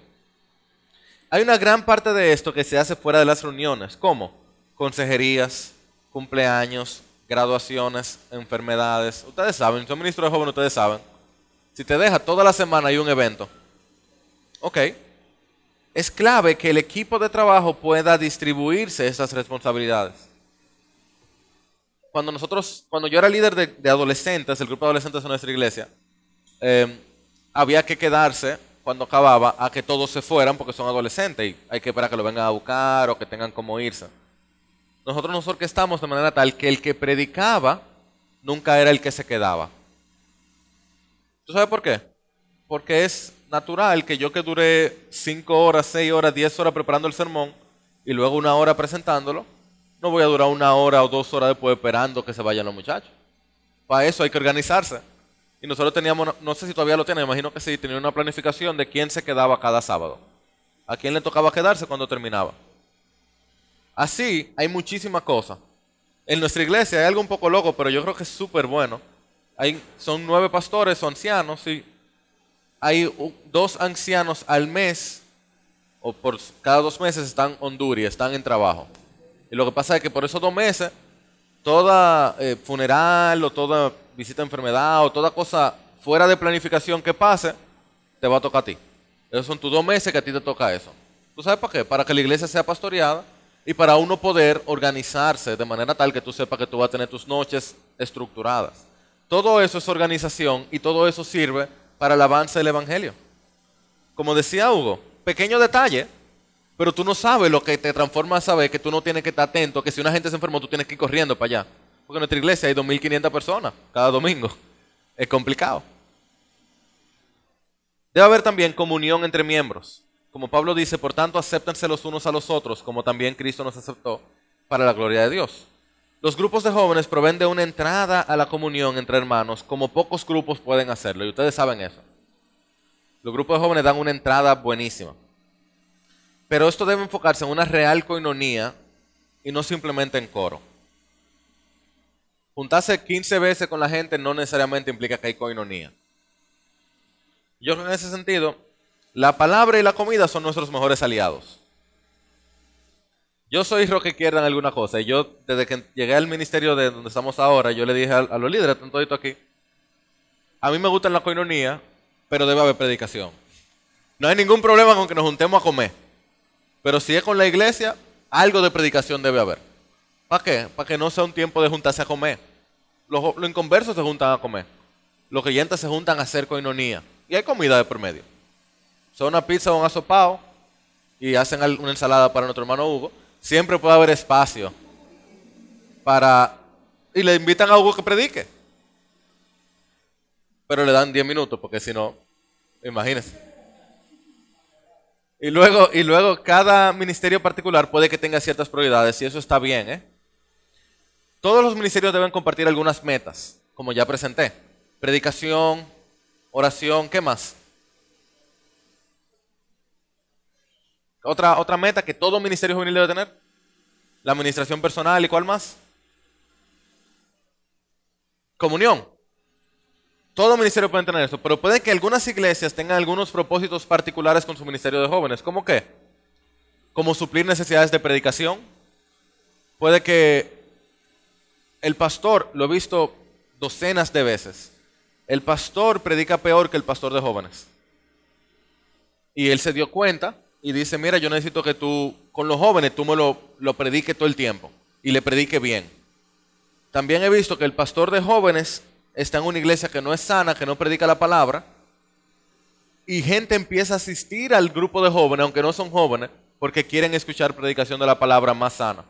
Hay 1.29 1.41
una 1.41 1.57
gran 1.57 1.83
parte 1.83 2.13
de 2.13 2.33
esto 2.33 2.53
que 2.53 2.63
se 2.63 2.77
hace 2.77 2.95
fuera 2.95 3.19
de 3.19 3.25
las 3.25 3.41
reuniones, 3.41 3.95
como 3.97 4.33
consejerías, 4.75 5.71
cumpleaños, 6.11 7.01
graduaciones, 7.31 8.19
enfermedades. 8.29 9.23
Ustedes 9.25 9.55
saben, 9.55 9.87
son 9.87 9.97
ministros 9.97 10.25
de 10.25 10.31
jóvenes, 10.31 10.49
ustedes 10.49 10.73
saben. 10.73 10.99
Si 11.71 11.85
te 11.85 11.97
deja 11.97 12.19
toda 12.19 12.43
la 12.43 12.51
semana 12.51 12.89
hay 12.89 12.97
un 12.97 13.07
evento. 13.07 13.47
Ok. 14.59 14.77
Es 15.93 16.11
clave 16.11 16.57
que 16.57 16.69
el 16.69 16.77
equipo 16.77 17.17
de 17.17 17.29
trabajo 17.29 17.73
pueda 17.73 18.17
distribuirse 18.17 19.07
esas 19.07 19.31
responsabilidades. 19.31 20.13
Cuando 22.11 22.33
nosotros, 22.33 22.83
cuando 22.89 23.07
yo 23.07 23.17
era 23.17 23.29
líder 23.29 23.55
de, 23.55 23.89
adolescentes, 23.89 24.59
el 24.59 24.67
grupo 24.67 24.83
de 24.83 24.87
adolescentes 24.89 25.23
de 25.23 25.29
nuestra 25.29 25.51
iglesia, 25.51 25.87
eh, 26.59 26.99
había 27.53 27.81
que 27.85 27.97
quedarse 27.97 28.57
cuando 28.83 29.05
acababa 29.05 29.55
a 29.57 29.71
que 29.71 29.81
todos 29.81 30.11
se 30.11 30.21
fueran 30.21 30.57
porque 30.57 30.73
son 30.73 30.85
adolescentes 30.85 31.49
y 31.49 31.55
hay 31.69 31.79
que 31.79 31.91
esperar 31.91 32.09
que 32.09 32.17
lo 32.17 32.23
vengan 32.23 32.43
a 32.43 32.49
buscar 32.49 33.09
o 33.09 33.17
que 33.17 33.25
tengan 33.25 33.51
como 33.51 33.79
irse. 33.79 34.07
Nosotros 35.05 35.33
nos 35.33 35.47
orquestamos 35.47 35.99
de 36.01 36.07
manera 36.07 36.31
tal 36.31 36.55
que 36.55 36.69
el 36.69 36.81
que 36.81 36.93
predicaba 36.93 37.81
nunca 38.41 38.79
era 38.79 38.91
el 38.91 39.01
que 39.01 39.11
se 39.11 39.25
quedaba. 39.25 39.69
¿Tú 41.45 41.53
sabes 41.53 41.67
por 41.67 41.81
qué? 41.81 41.99
Porque 42.67 43.03
es 43.05 43.33
natural 43.49 44.05
que 44.05 44.17
yo 44.17 44.31
que 44.31 44.41
duré 44.41 44.97
5 45.09 45.65
horas, 45.65 45.85
6 45.87 46.11
horas, 46.11 46.33
10 46.33 46.57
horas 46.59 46.73
preparando 46.73 47.07
el 47.07 47.13
sermón 47.13 47.53
y 48.05 48.13
luego 48.13 48.35
una 48.35 48.55
hora 48.55 48.75
presentándolo, 48.75 49.45
no 50.01 50.09
voy 50.11 50.23
a 50.23 50.27
durar 50.27 50.47
una 50.47 50.73
hora 50.75 51.03
o 51.03 51.07
dos 51.07 51.33
horas 51.33 51.49
después 51.49 51.75
esperando 51.75 52.23
que 52.23 52.33
se 52.33 52.41
vayan 52.41 52.65
los 52.65 52.73
muchachos. 52.73 53.11
Para 53.87 54.05
eso 54.05 54.23
hay 54.23 54.29
que 54.29 54.37
organizarse. 54.37 55.01
Y 55.61 55.67
nosotros 55.67 55.93
teníamos, 55.93 56.33
no- 56.41 56.55
sé 56.55 56.67
si 56.67 56.73
todavía 56.73 56.97
lo 56.97 57.05
tienen, 57.05 57.25
imagino 57.25 57.53
que 57.53 57.59
sí, 57.59 57.77
tenía 57.77 57.97
una 57.97 58.11
planificación 58.11 58.77
de 58.77 58.87
quién 58.87 59.09
se 59.11 59.23
quedaba 59.23 59.59
cada 59.59 59.81
sábado. 59.81 60.17
A 60.87 60.97
quién 60.97 61.13
le 61.13 61.21
tocaba 61.21 61.51
quedarse 61.51 61.85
cuando 61.85 62.07
terminaba. 62.07 62.53
Así, 63.95 64.51
hay 64.55 64.67
muchísimas 64.67 65.21
cosas. 65.23 65.57
En 66.25 66.39
nuestra 66.39 66.63
iglesia 66.63 66.99
hay 66.99 67.05
algo 67.05 67.21
un 67.21 67.27
poco 67.27 67.49
loco, 67.49 67.73
pero 67.73 67.89
yo 67.89 68.01
creo 68.03 68.15
que 68.15 68.23
es 68.23 68.29
súper 68.29 68.67
bueno. 68.67 69.01
Hay, 69.57 69.81
son 69.97 70.25
nueve 70.25 70.49
pastores 70.49 71.01
o 71.03 71.07
ancianos 71.07 71.65
y 71.67 71.83
hay 72.79 73.13
dos 73.51 73.79
ancianos 73.79 74.43
al 74.47 74.67
mes 74.67 75.21
o 75.99 76.13
por 76.13 76.39
cada 76.61 76.81
dos 76.81 76.99
meses 76.99 77.27
están 77.27 77.55
Honduras, 77.59 78.05
están 78.05 78.33
en 78.33 78.41
trabajo. 78.41 78.87
Y 79.51 79.55
lo 79.55 79.65
que 79.65 79.71
pasa 79.71 79.95
es 79.95 80.01
que 80.01 80.09
por 80.09 80.25
esos 80.25 80.41
dos 80.41 80.53
meses, 80.53 80.91
toda 81.63 82.35
eh, 82.39 82.55
funeral 82.63 83.43
o 83.43 83.51
toda 83.51 83.91
visita 84.17 84.41
de 84.41 84.47
enfermedad 84.47 85.05
o 85.05 85.11
toda 85.11 85.29
cosa 85.29 85.75
fuera 85.99 86.27
de 86.27 86.35
planificación 86.35 87.01
que 87.01 87.13
pase, 87.13 87.53
te 88.19 88.27
va 88.27 88.37
a 88.37 88.41
tocar 88.41 88.61
a 88.61 88.65
ti. 88.65 88.77
Esos 89.29 89.45
son 89.45 89.59
tus 89.59 89.71
dos 89.71 89.85
meses 89.85 90.11
que 90.11 90.17
a 90.17 90.23
ti 90.23 90.31
te 90.31 90.41
toca 90.41 90.73
eso. 90.73 90.91
¿Tú 91.35 91.43
sabes 91.43 91.59
para 91.59 91.71
qué? 91.71 91.85
Para 91.85 92.03
que 92.03 92.13
la 92.13 92.21
iglesia 92.21 92.47
sea 92.47 92.63
pastoreada 92.63 93.23
y 93.65 93.73
para 93.73 93.95
uno 93.97 94.17
poder 94.17 94.61
organizarse 94.65 95.55
de 95.55 95.65
manera 95.65 95.93
tal 95.93 96.11
que 96.11 96.21
tú 96.21 96.33
sepas 96.33 96.57
que 96.57 96.67
tú 96.67 96.79
vas 96.79 96.87
a 96.87 96.91
tener 96.91 97.07
tus 97.07 97.27
noches 97.27 97.75
estructuradas. 97.97 98.85
Todo 99.27 99.61
eso 99.61 99.77
es 99.77 99.87
organización 99.87 100.65
y 100.71 100.79
todo 100.79 101.07
eso 101.07 101.23
sirve 101.23 101.67
para 101.97 102.15
el 102.15 102.21
avance 102.21 102.59
del 102.59 102.67
Evangelio. 102.67 103.13
Como 104.15 104.35
decía 104.35 104.71
Hugo, 104.71 104.99
pequeño 105.23 105.59
detalle, 105.59 106.07
pero 106.75 106.91
tú 106.91 107.03
no 107.03 107.13
sabes 107.13 107.51
lo 107.51 107.61
que 107.63 107.77
te 107.77 107.93
transforma 107.93 108.37
a 108.37 108.41
saber 108.41 108.71
que 108.71 108.79
tú 108.79 108.89
no 108.89 109.01
tienes 109.01 109.23
que 109.23 109.29
estar 109.29 109.47
atento, 109.47 109.83
que 109.83 109.91
si 109.91 110.01
una 110.01 110.11
gente 110.11 110.29
se 110.29 110.35
enfermó 110.35 110.59
tú 110.59 110.67
tienes 110.67 110.87
que 110.87 110.95
ir 110.95 110.99
corriendo 110.99 111.35
para 111.35 111.45
allá. 111.45 111.67
Porque 112.07 112.17
en 112.17 112.21
nuestra 112.21 112.39
iglesia 112.39 112.67
hay 112.67 112.75
2.500 112.75 113.31
personas 113.31 113.73
cada 113.93 114.09
domingo. 114.09 114.51
Es 115.15 115.27
complicado. 115.27 115.83
Debe 118.13 118.25
haber 118.25 118.41
también 118.41 118.73
comunión 118.73 119.23
entre 119.23 119.43
miembros. 119.43 120.01
Como 120.31 120.47
Pablo 120.47 120.73
dice, 120.73 120.97
por 120.97 121.13
tanto, 121.13 121.37
acéptense 121.37 121.87
los 121.87 122.05
unos 122.05 122.25
a 122.25 122.31
los 122.31 122.49
otros, 122.49 122.81
como 122.81 123.03
también 123.03 123.35
Cristo 123.35 123.63
nos 123.63 123.75
aceptó, 123.75 124.21
para 124.67 124.85
la 124.85 124.93
gloria 124.93 125.23
de 125.23 125.29
Dios. 125.29 125.67
Los 126.21 126.37
grupos 126.37 126.63
de 126.63 126.71
jóvenes 126.71 127.07
proveen 127.07 127.37
de 127.37 127.45
una 127.45 127.63
entrada 127.63 128.21
a 128.21 128.37
la 128.37 128.47
comunión 128.47 128.97
entre 128.97 129.17
hermanos, 129.17 129.63
como 129.63 129.89
pocos 129.89 130.25
grupos 130.25 130.59
pueden 130.59 130.89
hacerlo, 130.89 131.25
y 131.25 131.29
ustedes 131.29 131.53
saben 131.53 131.81
eso. 131.81 132.01
Los 133.23 133.33
grupos 133.33 133.57
de 133.57 133.65
jóvenes 133.65 133.83
dan 133.83 133.97
una 133.97 134.11
entrada 134.11 134.55
buenísima. 134.55 135.13
Pero 136.47 136.67
esto 136.67 136.85
debe 136.85 137.03
enfocarse 137.03 137.43
en 137.43 137.51
una 137.51 137.65
real 137.65 138.05
coinonía 138.05 138.73
y 139.43 139.51
no 139.51 139.63
simplemente 139.63 140.17
en 140.17 140.27
coro. 140.27 140.61
Juntarse 142.53 143.03
15 143.03 143.39
veces 143.39 143.67
con 143.67 143.79
la 143.79 143.89
gente 143.89 144.17
no 144.17 144.33
necesariamente 144.33 144.91
implica 144.91 145.17
que 145.17 145.27
hay 145.27 145.33
coinonía. 145.33 145.91
Yo 147.59 147.73
en 147.73 147.91
ese 147.91 148.09
sentido, 148.09 148.57
la 149.13 149.37
palabra 149.37 149.79
y 149.79 149.83
la 149.83 149.93
comida 149.93 150.27
son 150.27 150.43
nuestros 150.43 150.71
mejores 150.71 151.03
aliados. 151.03 151.59
Yo 153.49 153.65
soy 153.65 153.85
roque 153.85 154.09
izquierda 154.09 154.39
en 154.39 154.45
alguna 154.45 154.71
cosa 154.71 155.01
y 155.01 155.05
yo 155.05 155.29
desde 155.45 155.65
que 155.65 155.83
llegué 155.93 156.15
al 156.15 156.27
ministerio 156.27 156.73
de 156.75 156.89
donde 156.89 157.09
estamos 157.09 157.37
ahora, 157.37 157.73
yo 157.73 157.85
le 157.85 157.93
dije 157.93 158.13
a, 158.13 158.37
los 158.37 158.49
líderes, 158.49 158.75
están 158.75 158.91
toditos 158.91 159.19
aquí, 159.19 159.35
a 160.61 160.71
mí 160.71 160.79
me 160.79 160.87
gusta 160.87 161.09
la 161.09 161.19
coinonía, 161.19 161.81
pero 162.29 162.45
debe 162.45 162.61
haber 162.61 162.75
predicación. 162.75 163.31
No 164.17 164.29
hay 164.29 164.35
ningún 164.35 164.61
problema 164.61 164.95
con 164.95 165.07
que 165.07 165.15
nos 165.15 165.25
juntemos 165.25 165.59
a 165.59 165.63
comer. 165.63 165.91
Pero 166.81 166.99
si 166.99 167.15
es 167.15 167.23
con 167.23 167.37
la 167.37 167.45
iglesia, 167.45 167.95
algo 168.29 168.61
de 168.61 168.71
predicación 168.71 169.21
debe 169.21 169.39
haber. 169.39 169.59
¿Para 170.27 170.43
qué? 170.43 170.67
Para 170.73 170.87
que 170.87 170.97
no 170.97 171.09
sea 171.09 171.25
un 171.25 171.33
tiempo 171.33 171.61
de 171.61 171.67
juntarse 171.67 172.01
a 172.01 172.05
comer. 172.05 172.39
Los, 173.09 173.35
los 173.35 173.49
inconversos 173.49 173.95
se 173.95 174.01
juntan 174.01 174.31
a 174.31 174.37
comer. 174.37 174.65
Los 175.29 175.43
creyentes 175.43 175.79
se 175.79 175.87
juntan 175.87 176.19
a 176.19 176.21
hacer 176.21 176.47
coinonía. 176.47 177.03
Y 177.27 177.35
hay 177.35 177.43
comida 177.43 177.77
de 177.77 177.83
por 177.83 177.99
medio. 177.99 178.30
Son 179.13 179.27
una 179.27 179.45
pizza 179.45 179.71
o 179.71 179.79
un 179.79 179.85
asopado 179.85 180.39
y 181.19 181.35
hacen 181.35 181.61
una 181.61 181.91
ensalada 181.91 182.31
para 182.31 182.45
nuestro 182.45 182.63
hermano 182.63 182.87
Hugo. 182.87 183.11
Siempre 183.39 183.77
puede 183.77 183.95
haber 183.95 184.09
espacio 184.09 184.73
para... 186.03 186.57
Y 187.13 187.23
le 187.23 187.35
invitan 187.35 187.69
a 187.69 187.77
Hugo 187.77 187.93
que 187.93 188.03
predique. 188.03 188.47
Pero 190.67 190.85
le 190.85 190.91
dan 190.91 191.11
10 191.11 191.25
minutos 191.25 191.59
porque 191.59 191.79
si 191.79 191.93
no, 191.93 192.15
imagínense. 192.83 193.37
Y 195.39 195.49
luego, 195.49 195.89
y 195.91 196.03
luego 196.03 196.41
cada 196.43 196.93
ministerio 196.93 197.41
particular 197.41 197.89
puede 197.89 198.07
que 198.07 198.17
tenga 198.17 198.39
ciertas 198.39 198.69
prioridades 198.69 199.21
y 199.21 199.25
eso 199.25 199.39
está 199.39 199.57
bien. 199.59 199.89
¿eh? 199.89 200.03
Todos 201.41 201.63
los 201.63 201.75
ministerios 201.75 202.13
deben 202.13 202.29
compartir 202.29 202.67
algunas 202.67 203.03
metas, 203.03 203.57
como 203.73 203.91
ya 203.91 204.05
presenté. 204.05 204.53
Predicación, 204.99 205.83
oración, 206.51 207.09
¿qué 207.09 207.19
más? 207.19 207.55
Otra, 211.23 211.59
otra 211.59 211.77
meta 211.77 212.03
que 212.03 212.13
todo 212.13 212.39
ministerio 212.39 212.75
juvenil 212.75 212.95
debe 212.95 213.07
tener. 213.07 213.31
La 214.23 214.31
administración 214.31 214.81
personal 214.81 215.23
y 215.23 215.27
cuál 215.27 215.45
más? 215.45 215.75
Comunión. 218.57 219.07
todo 220.33 220.55
ministerio 220.55 220.89
puede 220.89 221.03
tener 221.03 221.23
eso, 221.23 221.37
pero 221.37 221.59
puede 221.59 221.81
que 221.81 221.91
algunas 221.91 222.27
iglesias 222.27 222.73
tengan 222.73 222.97
algunos 222.97 223.31
propósitos 223.31 223.85
particulares 223.85 224.45
con 224.45 224.55
su 224.55 224.65
ministerio 224.65 225.01
de 225.01 225.07
jóvenes. 225.07 225.41
¿Cómo 225.41 225.65
qué? 225.65 225.85
Como 226.93 227.13
suplir 227.13 227.45
necesidades 227.45 227.91
de 227.91 227.99
predicación. 227.99 228.59
Puede 229.77 230.01
que 230.01 230.61
el 231.81 231.95
pastor, 231.95 232.49
lo 232.53 232.65
he 232.65 232.67
visto 232.67 233.15
docenas 233.59 234.13
de 234.13 234.23
veces, 234.23 234.71
el 235.27 235.41
pastor 235.41 236.01
predica 236.01 236.37
peor 236.37 236.69
que 236.69 236.77
el 236.77 236.83
pastor 236.83 237.13
de 237.13 237.19
jóvenes. 237.19 237.65
Y 239.33 239.49
él 239.49 239.59
se 239.59 239.73
dio 239.73 239.89
cuenta 239.89 240.35
y 240.61 240.71
dice, 240.71 240.97
mira, 240.97 241.17
yo 241.17 241.29
necesito 241.29 241.63
que 241.63 241.73
tú, 241.73 242.15
con 242.31 242.47
los 242.47 242.57
jóvenes, 242.57 242.95
tú 242.95 243.03
me 243.03 243.15
lo, 243.15 243.39
lo 243.59 243.73
prediques 243.73 244.15
todo 244.15 244.27
el 244.27 244.35
tiempo 244.35 244.71
y 245.01 245.11
le 245.11 245.21
predique 245.21 245.59
bien. 245.59 245.89
También 246.91 247.23
he 247.23 247.29
visto 247.29 247.57
que 247.57 247.65
el 247.65 247.73
pastor 247.73 248.11
de 248.11 248.21
jóvenes 248.21 248.83
está 249.13 249.39
en 249.39 249.45
una 249.45 249.59
iglesia 249.59 249.89
que 249.89 250.01
no 250.01 250.13
es 250.13 250.21
sana, 250.21 250.55
que 250.55 250.65
no 250.65 250.75
predica 250.75 251.07
la 251.07 251.17
palabra, 251.17 251.65
y 253.05 253.21
gente 253.21 253.55
empieza 253.55 253.93
a 253.93 253.97
asistir 253.97 254.53
al 254.53 254.69
grupo 254.69 255.03
de 255.03 255.09
jóvenes, 255.09 255.43
aunque 255.43 255.61
no 255.61 255.73
son 255.73 255.89
jóvenes, 255.89 256.29
porque 256.59 256.85
quieren 256.85 257.13
escuchar 257.13 257.55
predicación 257.55 257.99
de 257.99 258.05
la 258.05 258.19
palabra 258.19 258.53
más 258.53 258.73
sana. 258.73 259.03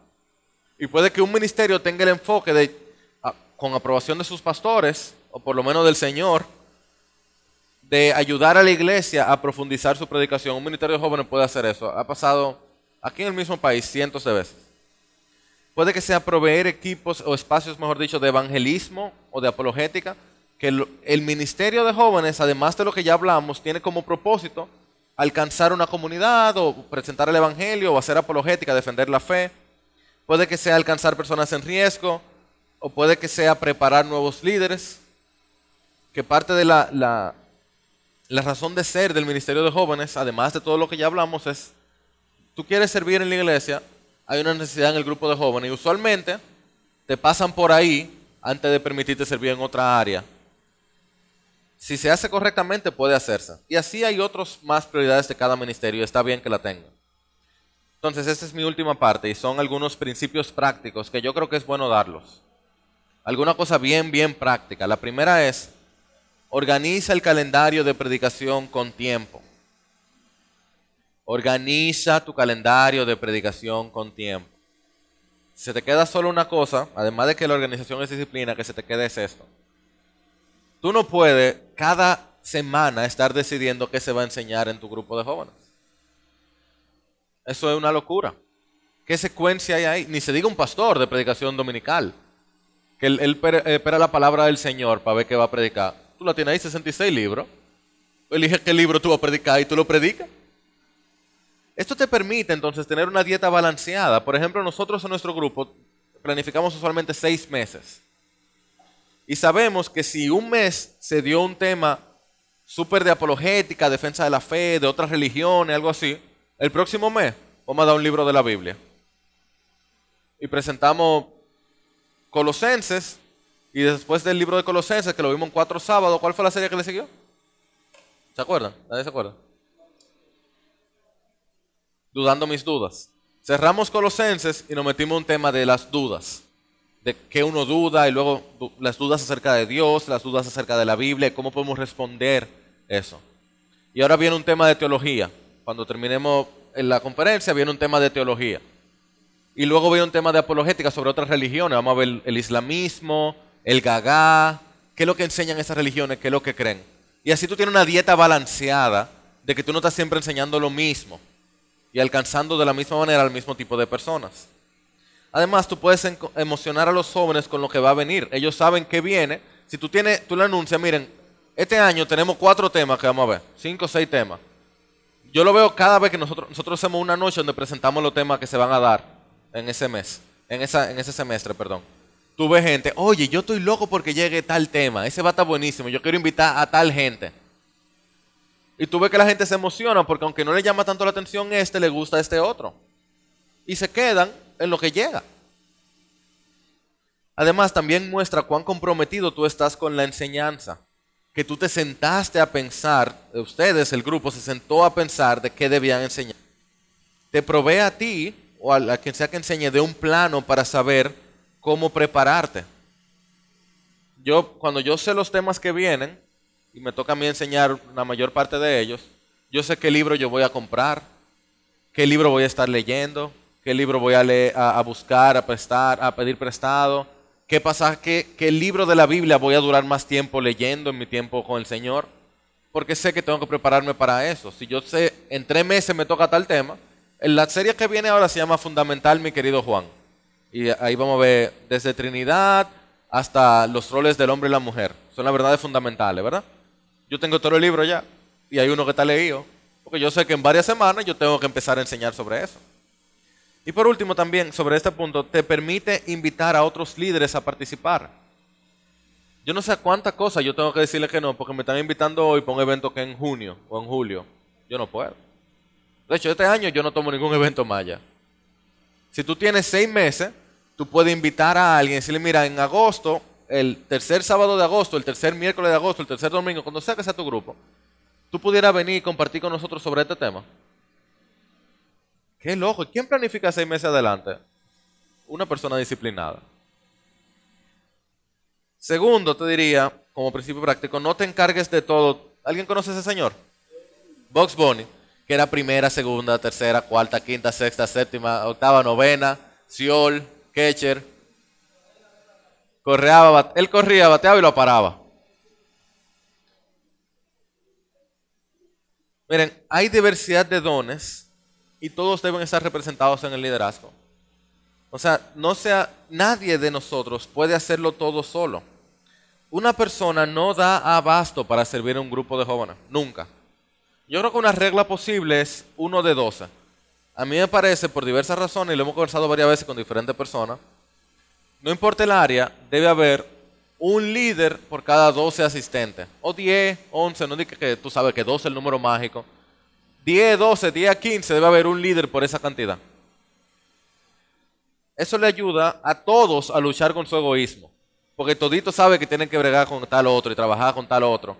Y 0.79 0.87
puede 0.87 1.11
que 1.11 1.21
un 1.21 1.31
ministerio 1.31 1.81
tenga 1.81 2.03
el 2.03 2.09
enfoque 2.09 2.53
de, 2.53 2.75
con 3.57 3.73
aprobación 3.73 4.17
de 4.17 4.23
sus 4.23 4.41
pastores, 4.41 5.13
o 5.31 5.39
por 5.39 5.55
lo 5.55 5.63
menos 5.63 5.85
del 5.85 5.95
Señor, 5.95 6.45
de 7.91 8.13
ayudar 8.13 8.57
a 8.57 8.63
la 8.63 8.71
iglesia 8.71 9.29
a 9.29 9.41
profundizar 9.41 9.97
su 9.97 10.07
predicación. 10.07 10.55
Un 10.55 10.63
ministerio 10.63 10.95
de 10.95 11.01
jóvenes 11.01 11.27
puede 11.27 11.43
hacer 11.43 11.65
eso. 11.65 11.91
Ha 11.91 12.07
pasado 12.07 12.57
aquí 13.01 13.21
en 13.21 13.27
el 13.27 13.33
mismo 13.33 13.57
país 13.57 13.83
cientos 13.85 14.23
de 14.23 14.31
veces. 14.31 14.55
Puede 15.75 15.91
que 15.91 15.99
sea 15.99 16.21
proveer 16.21 16.67
equipos 16.67 17.21
o 17.25 17.35
espacios, 17.35 17.77
mejor 17.77 17.99
dicho, 17.99 18.17
de 18.17 18.29
evangelismo 18.29 19.11
o 19.29 19.41
de 19.41 19.49
apologética, 19.49 20.15
que 20.57 20.69
el, 20.69 21.21
ministerio 21.21 21.83
de 21.83 21.91
jóvenes, 21.91 22.39
además 22.39 22.77
de 22.77 22.85
lo 22.85 22.93
que 22.93 23.03
ya 23.03 23.13
hablamos, 23.13 23.61
tiene 23.61 23.81
como 23.81 24.03
propósito 24.03 24.69
alcanzar 25.17 25.73
una 25.73 25.85
comunidad 25.85 26.55
o 26.55 26.73
presentar 26.89 27.27
el 27.27 27.35
evangelio 27.35 27.93
o 27.93 27.97
hacer 27.97 28.17
apologética, 28.17 28.73
defender 28.73 29.09
la 29.09 29.19
fe. 29.19 29.51
Puede 30.25 30.47
que 30.47 30.55
sea 30.55 30.77
alcanzar 30.77 31.17
personas 31.17 31.51
en 31.51 31.61
riesgo 31.61 32.21
o 32.79 32.89
puede 32.89 33.17
que 33.17 33.27
sea 33.27 33.53
preparar 33.55 34.05
nuevos 34.05 34.41
líderes, 34.45 34.99
que 36.13 36.23
parte 36.23 36.53
de 36.53 36.63
la, 36.63 37.33
la 38.31 38.41
razón 38.41 38.73
de 38.73 38.85
ser 38.85 39.13
del 39.13 39.25
ministerio 39.25 39.61
de 39.61 39.69
jóvenes, 39.69 40.15
además 40.15 40.53
de 40.53 40.61
todo 40.61 40.77
lo 40.77 40.87
que 40.87 40.95
ya 40.95 41.07
hablamos, 41.07 41.45
es, 41.47 41.71
tú 42.53 42.65
quieres 42.65 42.89
servir 42.89 43.21
en 43.21 43.27
la 43.27 43.35
iglesia, 43.35 43.83
hay 44.25 44.39
una 44.39 44.53
necesidad 44.53 44.91
en 44.91 44.95
el 44.95 45.03
grupo 45.03 45.29
de 45.29 45.35
jóvenes 45.35 45.69
y 45.69 45.73
usualmente 45.73 46.37
te 47.05 47.17
pasan 47.17 47.51
por 47.51 47.73
ahí 47.73 48.09
antes 48.41 48.71
de 48.71 48.79
permitirte 48.79 49.25
servir 49.25 49.51
en 49.51 49.59
otra 49.59 49.99
área. 49.99 50.23
Si 51.77 51.97
se 51.97 52.09
hace 52.09 52.29
correctamente 52.29 52.89
puede 52.89 53.15
hacerse. 53.15 53.57
Y 53.67 53.75
así 53.75 54.05
hay 54.05 54.21
otras 54.21 54.59
más 54.63 54.85
prioridades 54.85 55.27
de 55.27 55.35
cada 55.35 55.57
ministerio 55.57 55.99
y 55.99 56.03
está 56.05 56.23
bien 56.23 56.39
que 56.39 56.49
la 56.49 56.59
tengan. 56.59 56.89
Entonces, 57.95 58.27
esta 58.27 58.45
es 58.45 58.53
mi 58.53 58.63
última 58.63 58.97
parte 58.97 59.29
y 59.29 59.35
son 59.35 59.59
algunos 59.59 59.97
principios 59.97 60.53
prácticos 60.53 61.11
que 61.11 61.21
yo 61.21 61.33
creo 61.33 61.49
que 61.49 61.57
es 61.57 61.65
bueno 61.65 61.89
darlos. 61.89 62.41
Alguna 63.25 63.55
cosa 63.55 63.77
bien, 63.77 64.09
bien 64.09 64.33
práctica. 64.33 64.87
La 64.87 64.95
primera 64.95 65.45
es, 65.45 65.71
Organiza 66.53 67.13
el 67.13 67.21
calendario 67.21 67.81
de 67.85 67.93
predicación 67.93 68.67
con 68.67 68.91
tiempo. 68.91 69.41
Organiza 71.23 72.23
tu 72.25 72.33
calendario 72.33 73.05
de 73.05 73.15
predicación 73.15 73.89
con 73.89 74.11
tiempo. 74.11 74.49
Se 75.53 75.71
te 75.71 75.81
queda 75.81 76.05
solo 76.05 76.27
una 76.27 76.49
cosa, 76.49 76.89
además 76.93 77.27
de 77.27 77.37
que 77.37 77.47
la 77.47 77.53
organización 77.53 78.03
es 78.03 78.09
disciplina, 78.09 78.53
que 78.53 78.65
se 78.65 78.73
te 78.73 78.83
quede 78.83 79.05
es 79.05 79.17
esto. 79.17 79.45
Tú 80.81 80.91
no 80.91 81.07
puedes 81.07 81.55
cada 81.75 82.19
semana 82.41 83.05
estar 83.05 83.33
decidiendo 83.33 83.89
qué 83.89 84.01
se 84.01 84.11
va 84.11 84.19
a 84.19 84.25
enseñar 84.25 84.67
en 84.67 84.77
tu 84.77 84.89
grupo 84.89 85.17
de 85.17 85.23
jóvenes. 85.23 85.53
Eso 87.45 87.71
es 87.71 87.77
una 87.77 87.93
locura. 87.93 88.33
¿Qué 89.05 89.17
secuencia 89.17 89.77
hay 89.77 89.85
ahí? 89.85 90.05
Ni 90.09 90.19
se 90.19 90.33
diga 90.33 90.49
un 90.49 90.55
pastor 90.57 90.99
de 90.99 91.07
predicación 91.07 91.55
dominical, 91.55 92.13
que 92.99 93.07
él, 93.07 93.21
él 93.21 93.39
espera 93.67 93.97
la 93.97 94.11
palabra 94.11 94.47
del 94.47 94.57
Señor 94.57 94.99
para 94.99 95.15
ver 95.15 95.27
qué 95.27 95.37
va 95.37 95.45
a 95.45 95.51
predicar. 95.51 96.00
Tú 96.21 96.25
la 96.25 96.35
tienes 96.35 96.51
ahí, 96.51 96.59
66 96.59 97.11
libros. 97.11 97.47
Elige 98.29 98.59
qué 98.59 98.71
libro 98.71 99.01
tú 99.01 99.09
vas 99.09 99.17
a 99.17 99.21
predicar 99.21 99.59
y 99.59 99.65
tú 99.65 99.75
lo 99.75 99.85
predicas. 99.85 100.27
Esto 101.75 101.95
te 101.95 102.07
permite 102.07 102.53
entonces 102.53 102.85
tener 102.85 103.07
una 103.07 103.23
dieta 103.23 103.49
balanceada. 103.49 104.23
Por 104.23 104.35
ejemplo, 104.35 104.61
nosotros 104.61 105.03
en 105.03 105.09
nuestro 105.09 105.33
grupo 105.33 105.73
planificamos 106.21 106.75
usualmente 106.75 107.11
seis 107.15 107.49
meses. 107.49 108.03
Y 109.25 109.35
sabemos 109.35 109.89
que 109.89 110.03
si 110.03 110.29
un 110.29 110.47
mes 110.47 110.95
se 110.99 111.23
dio 111.23 111.41
un 111.41 111.55
tema 111.55 111.97
súper 112.65 113.03
de 113.03 113.09
apologética, 113.09 113.89
defensa 113.89 114.23
de 114.23 114.29
la 114.29 114.41
fe, 114.41 114.79
de 114.79 114.85
otras 114.85 115.09
religiones, 115.09 115.75
algo 115.75 115.89
así, 115.89 116.19
el 116.59 116.71
próximo 116.71 117.09
mes 117.09 117.33
vamos 117.65 117.81
a 117.81 117.87
dar 117.87 117.95
un 117.95 118.03
libro 118.03 118.27
de 118.27 118.33
la 118.33 118.43
Biblia. 118.43 118.77
Y 120.39 120.45
presentamos 120.45 121.25
Colosenses 122.29 123.17
y 123.73 123.81
después 123.81 124.23
del 124.23 124.37
libro 124.37 124.57
de 124.57 124.63
Colosenses, 124.63 125.13
que 125.13 125.21
lo 125.21 125.31
vimos 125.31 125.47
en 125.47 125.51
cuatro 125.51 125.79
sábados, 125.79 126.19
¿cuál 126.19 126.33
fue 126.33 126.43
la 126.43 126.51
serie 126.51 126.69
que 126.69 126.75
le 126.75 126.83
siguió? 126.83 127.07
¿Se 128.35 128.41
acuerdan? 128.41 128.73
¿Nadie 128.89 129.03
se 129.03 129.09
acuerda? 129.09 129.33
Dudando 132.11 132.45
mis 132.47 132.63
dudas. 132.63 133.09
Cerramos 133.43 133.89
Colosenses 133.89 134.65
y 134.69 134.75
nos 134.75 134.85
metimos 134.85 135.17
un 135.17 135.25
tema 135.25 135.51
de 135.51 135.65
las 135.65 135.89
dudas. 135.89 136.43
De 137.01 137.15
qué 137.15 137.43
uno 137.43 137.65
duda 137.65 138.07
y 138.07 138.11
luego 138.11 138.43
las 138.79 138.97
dudas 138.97 139.23
acerca 139.23 139.53
de 139.53 139.65
Dios, 139.65 140.07
las 140.07 140.21
dudas 140.21 140.45
acerca 140.45 140.77
de 140.77 140.85
la 140.85 140.95
Biblia, 140.95 141.33
cómo 141.33 141.51
podemos 141.51 141.79
responder 141.79 142.47
eso. 142.87 143.19
Y 143.93 144.01
ahora 144.01 144.17
viene 144.17 144.35
un 144.35 144.43
tema 144.43 144.67
de 144.67 144.75
teología. 144.75 145.31
Cuando 145.63 145.85
terminemos 145.85 146.47
en 146.75 146.89
la 146.89 146.99
conferencia 146.99 147.53
viene 147.53 147.71
un 147.71 147.77
tema 147.77 147.99
de 147.99 148.09
teología. 148.09 148.61
Y 149.55 149.65
luego 149.65 149.89
viene 149.89 150.03
un 150.03 150.11
tema 150.11 150.31
de 150.31 150.39
apologética 150.39 150.91
sobre 150.91 151.09
otras 151.09 151.27
religiones. 151.27 151.75
Vamos 151.75 151.91
a 151.91 151.99
ver 151.99 152.21
el 152.23 152.37
islamismo, 152.37 153.35
el 153.63 153.81
gagá, 153.81 154.59
qué 154.95 155.03
es 155.03 155.07
lo 155.07 155.15
que 155.15 155.23
enseñan 155.23 155.59
esas 155.59 155.77
religiones, 155.77 156.19
qué 156.19 156.27
es 156.27 156.31
lo 156.31 156.43
que 156.43 156.55
creen. 156.55 156.83
Y 157.23 157.31
así 157.31 157.47
tú 157.47 157.55
tienes 157.55 157.73
una 157.73 157.85
dieta 157.85 158.15
balanceada 158.15 159.09
de 159.43 159.55
que 159.55 159.63
tú 159.63 159.71
no 159.71 159.79
estás 159.79 159.93
siempre 159.93 160.17
enseñando 160.17 160.59
lo 160.59 160.69
mismo 160.69 161.19
y 161.93 161.99
alcanzando 161.99 162.57
de 162.57 162.65
la 162.65 162.73
misma 162.73 162.97
manera 162.97 163.21
al 163.21 163.31
mismo 163.31 163.55
tipo 163.55 163.77
de 163.77 163.85
personas. 163.87 164.47
Además, 165.31 165.67
tú 165.67 165.77
puedes 165.77 166.05
emocionar 166.35 166.89
a 166.89 166.91
los 166.91 167.07
jóvenes 167.07 167.47
con 167.47 167.61
lo 167.61 167.69
que 167.69 167.79
va 167.79 167.91
a 167.91 167.93
venir. 167.93 168.27
Ellos 168.31 168.55
saben 168.55 168.83
que 168.83 168.99
viene. 168.99 169.41
Si 169.67 169.77
tú 169.77 169.87
tienes, 169.87 170.27
tú 170.27 170.35
le 170.35 170.43
anuncias, 170.43 170.79
miren, 170.79 171.09
este 171.55 171.77
año 171.77 172.05
tenemos 172.05 172.35
cuatro 172.35 172.69
temas 172.69 172.99
que 172.99 173.07
vamos 173.07 173.23
a 173.23 173.31
ver, 173.33 173.41
cinco 173.57 173.85
o 173.85 173.87
seis 173.87 174.09
temas. 174.09 174.39
Yo 175.31 175.45
lo 175.45 175.53
veo 175.53 175.73
cada 175.73 175.99
vez 175.99 176.11
que 176.11 176.17
nosotros, 176.17 176.49
nosotros 176.49 176.77
hacemos 176.77 176.99
una 176.99 177.15
noche 177.15 177.37
donde 177.37 177.53
presentamos 177.53 178.03
los 178.03 178.13
temas 178.13 178.39
que 178.39 178.47
se 178.47 178.57
van 178.57 178.71
a 178.73 178.79
dar 178.79 179.05
en 179.53 179.69
ese 179.69 179.87
mes, 179.87 180.19
en, 180.49 180.61
esa, 180.61 180.91
en 180.91 180.99
ese 180.99 181.13
semestre, 181.13 181.53
perdón 181.53 182.00
tú 182.35 182.49
ves 182.49 182.63
gente, 182.63 182.93
oye, 182.95 183.27
yo 183.27 183.41
estoy 183.41 183.59
loco 183.59 183.87
porque 183.87 184.13
llegue 184.13 184.41
tal 184.41 184.69
tema, 184.69 185.05
ese 185.05 185.21
va 185.21 185.29
a 185.29 185.31
estar 185.31 185.45
buenísimo, 185.45 185.89
yo 185.89 186.01
quiero 186.01 186.17
invitar 186.17 186.57
a 186.57 186.69
tal 186.69 186.91
gente. 186.91 187.31
Y 188.77 188.87
tú 188.87 188.99
ves 188.99 189.11
que 189.11 189.17
la 189.17 189.27
gente 189.27 189.45
se 189.45 189.53
emociona 189.53 190.03
porque 190.05 190.25
aunque 190.25 190.43
no 190.43 190.53
le 190.53 190.63
llama 190.63 190.83
tanto 190.83 191.05
la 191.05 191.11
atención 191.11 191.53
este, 191.53 191.79
le 191.79 191.87
gusta 191.87 192.19
este 192.19 192.39
otro. 192.39 192.73
Y 193.65 193.75
se 193.75 193.87
quedan 193.87 194.31
en 194.57 194.69
lo 194.71 194.79
que 194.79 194.91
llega. 194.91 195.21
Además, 197.35 197.73
también 197.73 198.09
muestra 198.09 198.41
cuán 198.41 198.63
comprometido 198.63 199.31
tú 199.31 199.45
estás 199.45 199.77
con 199.77 199.95
la 199.95 200.03
enseñanza. 200.03 200.79
Que 201.33 201.43
tú 201.43 201.55
te 201.57 201.69
sentaste 201.69 202.39
a 202.39 202.51
pensar, 202.51 203.15
ustedes, 203.33 203.93
el 203.93 204.03
grupo, 204.03 204.31
se 204.31 204.41
sentó 204.41 204.83
a 204.83 204.93
pensar 204.93 205.41
de 205.41 205.49
qué 205.49 205.69
debían 205.69 206.01
enseñar. 206.01 206.35
Te 207.29 207.41
provee 207.41 207.77
a 207.77 207.95
ti 207.95 208.35
o 208.59 208.73
a 208.73 208.97
quien 208.97 209.15
sea 209.15 209.29
que 209.29 209.37
enseñe 209.37 209.71
de 209.71 209.79
un 209.79 209.93
plano 209.93 210.41
para 210.41 210.65
saber 210.65 211.15
cómo 211.61 211.89
prepararte. 211.89 212.65
Yo, 214.23 214.53
cuando 214.53 214.79
yo 214.79 214.97
sé 214.97 215.13
los 215.13 215.31
temas 215.31 215.59
que 215.59 215.71
vienen, 215.71 216.19
y 216.73 216.79
me 216.79 216.91
toca 216.91 217.13
a 217.13 217.15
mí 217.15 217.25
enseñar 217.25 217.79
la 217.95 218.03
mayor 218.03 218.31
parte 218.31 218.57
de 218.57 218.79
ellos, 218.79 219.01
yo 219.51 219.63
sé 219.63 219.77
qué 219.77 219.91
libro 219.91 220.15
yo 220.15 220.29
voy 220.29 220.43
a 220.43 220.49
comprar, 220.49 221.01
qué 221.93 222.05
libro 222.05 222.29
voy 222.29 222.43
a 222.43 222.47
estar 222.47 222.67
leyendo, 222.67 223.31
qué 223.63 223.73
libro 223.73 223.99
voy 223.99 224.13
a, 224.13 224.21
a, 224.77 224.81
buscar, 224.81 225.37
a 225.37 225.45
prestar, 225.45 226.01
a 226.01 226.15
pedir 226.15 226.37
prestado, 226.37 227.05
qué 227.47 227.59
pasa, 227.59 227.99
qué, 227.99 228.27
qué 228.37 228.51
libro 228.51 228.85
de 228.85 228.95
la 228.95 229.05
Biblia 229.05 229.37
voy 229.37 229.55
a 229.55 229.59
durar 229.59 229.83
más 229.83 230.05
tiempo 230.05 230.41
leyendo 230.41 230.89
en 230.89 230.97
mi 230.97 231.05
tiempo 231.05 231.43
con 231.43 231.59
el 231.59 231.65
Señor, 231.65 232.07
porque 232.71 232.95
sé 232.95 233.13
que 233.13 233.21
tengo 233.21 233.39
que 233.39 233.47
prepararme 233.47 233.93
para 233.93 234.29
eso. 234.29 234.51
Si 234.51 234.65
yo 234.65 234.81
sé, 234.81 235.13
en 235.29 235.45
tres 235.45 235.65
meses 235.65 235.95
me 235.95 236.05
toca 236.05 236.29
tal 236.29 236.47
tema, 236.47 236.77
la 237.19 237.47
serie 237.47 237.75
que 237.75 237.87
viene 237.87 238.09
ahora 238.09 238.29
se 238.29 238.39
llama 238.39 238.57
Fundamental, 238.57 239.19
mi 239.19 239.31
querido 239.31 239.61
Juan. 239.61 239.83
Y 240.51 240.69
ahí 240.69 240.95
vamos 240.95 241.17
a 241.17 241.21
ver 241.21 241.53
desde 241.69 241.93
Trinidad 241.93 242.67
hasta 243.09 243.67
los 243.67 243.89
roles 243.89 244.17
del 244.17 244.29
hombre 244.29 244.49
y 244.49 244.51
la 244.51 244.59
mujer. 244.59 244.93
Son 245.15 245.23
las 245.23 245.33
verdades 245.33 245.59
fundamentales, 245.59 246.23
¿verdad? 246.23 246.43
Yo 247.09 247.19
tengo 247.19 247.39
todo 247.39 247.55
el 247.55 247.61
libro 247.61 247.83
ya 247.83 248.03
y 248.49 248.59
hay 248.59 248.69
uno 248.69 248.83
que 248.85 248.91
está 248.91 249.05
leído. 249.05 249.45
Porque 249.83 249.99
yo 249.99 250.11
sé 250.11 250.25
que 250.25 250.33
en 250.33 250.43
varias 250.43 250.65
semanas 250.65 251.05
yo 251.05 251.15
tengo 251.15 251.39
que 251.39 251.45
empezar 251.45 251.77
a 251.77 251.81
enseñar 251.81 252.13
sobre 252.13 252.43
eso. 252.43 252.59
Y 253.65 253.71
por 253.71 253.87
último 253.87 254.15
también, 254.15 254.51
sobre 254.51 254.75
este 254.75 254.91
punto, 254.91 255.23
te 255.23 255.43
permite 255.43 256.03
invitar 256.07 256.55
a 256.55 256.63
otros 256.63 256.97
líderes 256.97 257.35
a 257.35 257.41
participar. 257.41 258.09
Yo 259.45 259.53
no 259.53 259.61
sé 259.61 259.75
cuántas 259.77 260.13
cosas 260.13 260.43
yo 260.43 260.53
tengo 260.55 260.73
que 260.73 260.81
decirle 260.81 261.07
que 261.07 261.21
no, 261.21 261.35
porque 261.35 261.53
me 261.53 261.61
están 261.61 261.77
invitando 261.77 262.27
hoy 262.27 262.41
para 262.41 262.53
un 262.53 262.61
evento 262.61 262.93
que 262.93 263.01
en 263.01 263.17
junio 263.17 263.57
o 263.69 263.81
en 263.81 263.87
julio. 263.87 264.25
Yo 264.69 264.77
no 264.77 264.87
puedo. 264.87 265.15
De 266.07 266.15
hecho, 266.15 266.29
este 266.29 266.45
año 266.45 266.69
yo 266.69 266.83
no 266.83 266.91
tomo 266.91 267.11
ningún 267.11 267.33
evento 267.33 267.63
maya. 267.65 267.99
Si 269.11 269.23
tú 269.23 269.35
tienes 269.35 269.65
seis 269.65 269.89
meses, 269.89 270.31
tú 270.81 270.87
puedes 270.87 271.13
invitar 271.13 271.59
a 271.59 271.77
alguien 271.77 271.93
y 271.93 271.95
decirle, 271.97 272.17
mira, 272.17 272.43
en 272.43 272.59
agosto, 272.59 273.21
el 273.47 273.83
tercer 273.87 274.23
sábado 274.23 274.57
de 274.57 274.63
agosto, 274.63 274.97
el 274.97 275.03
tercer 275.03 275.35
miércoles 275.35 275.69
de 275.69 275.75
agosto, 275.75 276.01
el 276.01 276.07
tercer 276.07 276.31
domingo, 276.31 276.63
cuando 276.63 276.81
sea 276.81 276.95
que 276.95 277.03
sea 277.03 277.13
tu 277.13 277.23
grupo, 277.23 277.55
tú 278.31 278.39
pudieras 278.39 278.73
venir 278.73 278.95
y 278.95 279.01
compartir 279.01 279.41
con 279.41 279.51
nosotros 279.51 279.79
sobre 279.79 280.01
este 280.01 280.15
tema. 280.15 280.43
Qué 282.39 282.55
loco. 282.55 282.83
¿Quién 282.91 283.05
planifica 283.05 283.51
seis 283.51 283.67
meses 283.67 283.85
adelante? 283.85 284.39
Una 285.27 285.45
persona 285.45 285.77
disciplinada. 285.77 286.39
Segundo, 288.79 289.37
te 289.37 289.45
diría, 289.45 289.93
como 290.13 290.31
principio 290.31 290.63
práctico, 290.63 290.99
no 290.99 291.15
te 291.15 291.25
encargues 291.25 291.69
de 291.69 291.83
todo. 291.83 292.25
¿Alguien 292.43 292.65
conoce 292.65 292.89
a 292.89 292.93
ese 292.93 293.03
señor? 293.07 293.33
Box 294.31 294.55
Bunny, 294.55 294.87
que 295.27 295.35
era 295.35 295.45
primera, 295.45 295.91
segunda, 295.91 296.39
tercera, 296.39 296.81
cuarta, 296.81 297.19
quinta, 297.19 297.51
sexta, 297.51 297.85
séptima, 297.85 298.47
octava, 298.47 298.81
novena, 298.81 299.37
Siol, 299.67 300.27
Ketcher. 300.53 301.03
Correaba, 302.83 303.51
él 303.55 303.69
corría, 303.69 304.07
bateaba 304.07 304.39
y 304.39 304.41
lo 304.41 304.53
paraba. 304.55 304.99
Miren, 309.29 309.63
hay 309.69 309.87
diversidad 309.87 310.45
de 310.45 310.59
dones 310.59 311.29
y 311.79 311.89
todos 311.89 312.21
deben 312.21 312.41
estar 312.41 312.61
representados 312.61 313.23
en 313.23 313.33
el 313.33 313.41
liderazgo. 313.41 313.93
O 314.89 314.99
sea, 314.99 315.21
no 315.35 315.55
sea 315.55 315.89
nadie 316.09 316.57
de 316.57 316.69
nosotros 316.69 317.27
puede 317.27 317.55
hacerlo 317.55 317.93
todo 317.93 318.23
solo. 318.23 318.61
Una 319.49 319.73
persona 319.73 320.25
no 320.25 320.53
da 320.53 320.97
abasto 320.97 321.45
para 321.45 321.63
servir 321.65 321.95
a 321.95 322.01
un 322.01 322.09
grupo 322.09 322.37
de 322.37 322.45
jóvenes, 322.45 322.75
nunca. 322.89 323.27
Yo 324.07 324.19
creo 324.19 324.31
que 324.31 324.37
una 324.37 324.51
regla 324.51 324.85
posible 324.85 325.39
es 325.39 325.63
uno 325.77 326.03
de 326.03 326.13
12. 326.13 326.60
A 327.15 327.25
mí 327.25 327.37
me 327.37 327.47
parece, 327.47 327.89
por 327.89 328.05
diversas 328.05 328.37
razones, 328.37 328.73
y 328.73 328.77
lo 328.77 328.83
hemos 328.83 328.95
conversado 328.95 329.27
varias 329.27 329.49
veces 329.49 329.65
con 329.65 329.77
diferentes 329.77 330.15
personas, 330.15 330.57
no 331.61 331.69
importa 331.69 332.03
el 332.03 332.11
área, 332.11 332.51
debe 332.69 332.87
haber 332.87 333.25
un 333.77 334.13
líder 334.13 334.59
por 334.59 334.83
cada 334.83 335.11
12 335.11 335.43
asistentes. 335.43 336.07
O 336.21 336.33
10, 336.33 336.77
11, 336.91 337.27
no 337.27 337.35
digas 337.35 337.57
que 337.57 337.75
tú 337.75 337.89
sabes 337.89 338.13
que 338.13 338.23
12 338.23 338.43
es 338.43 338.45
el 338.45 338.53
número 338.53 338.79
mágico. 338.79 339.25
10, 340.05 340.39
12, 340.39 340.71
10, 340.71 340.95
15, 340.95 341.33
debe 341.33 341.45
haber 341.45 341.67
un 341.67 341.81
líder 341.81 342.09
por 342.09 342.23
esa 342.23 342.39
cantidad. 342.39 342.77
Eso 344.95 345.17
le 345.17 345.27
ayuda 345.27 345.79
a 345.83 345.95
todos 345.95 346.49
a 346.49 346.59
luchar 346.59 346.93
con 346.93 347.05
su 347.05 347.15
egoísmo. 347.15 347.71
Porque 348.15 348.35
todito 348.35 348.71
sabe 348.71 348.99
que 348.99 349.07
tienen 349.07 349.29
que 349.29 349.37
bregar 349.37 349.67
con 349.67 349.85
tal 349.87 350.05
otro 350.07 350.31
y 350.31 350.35
trabajar 350.35 350.73
con 350.73 350.87
tal 350.87 351.03
otro. 351.03 351.35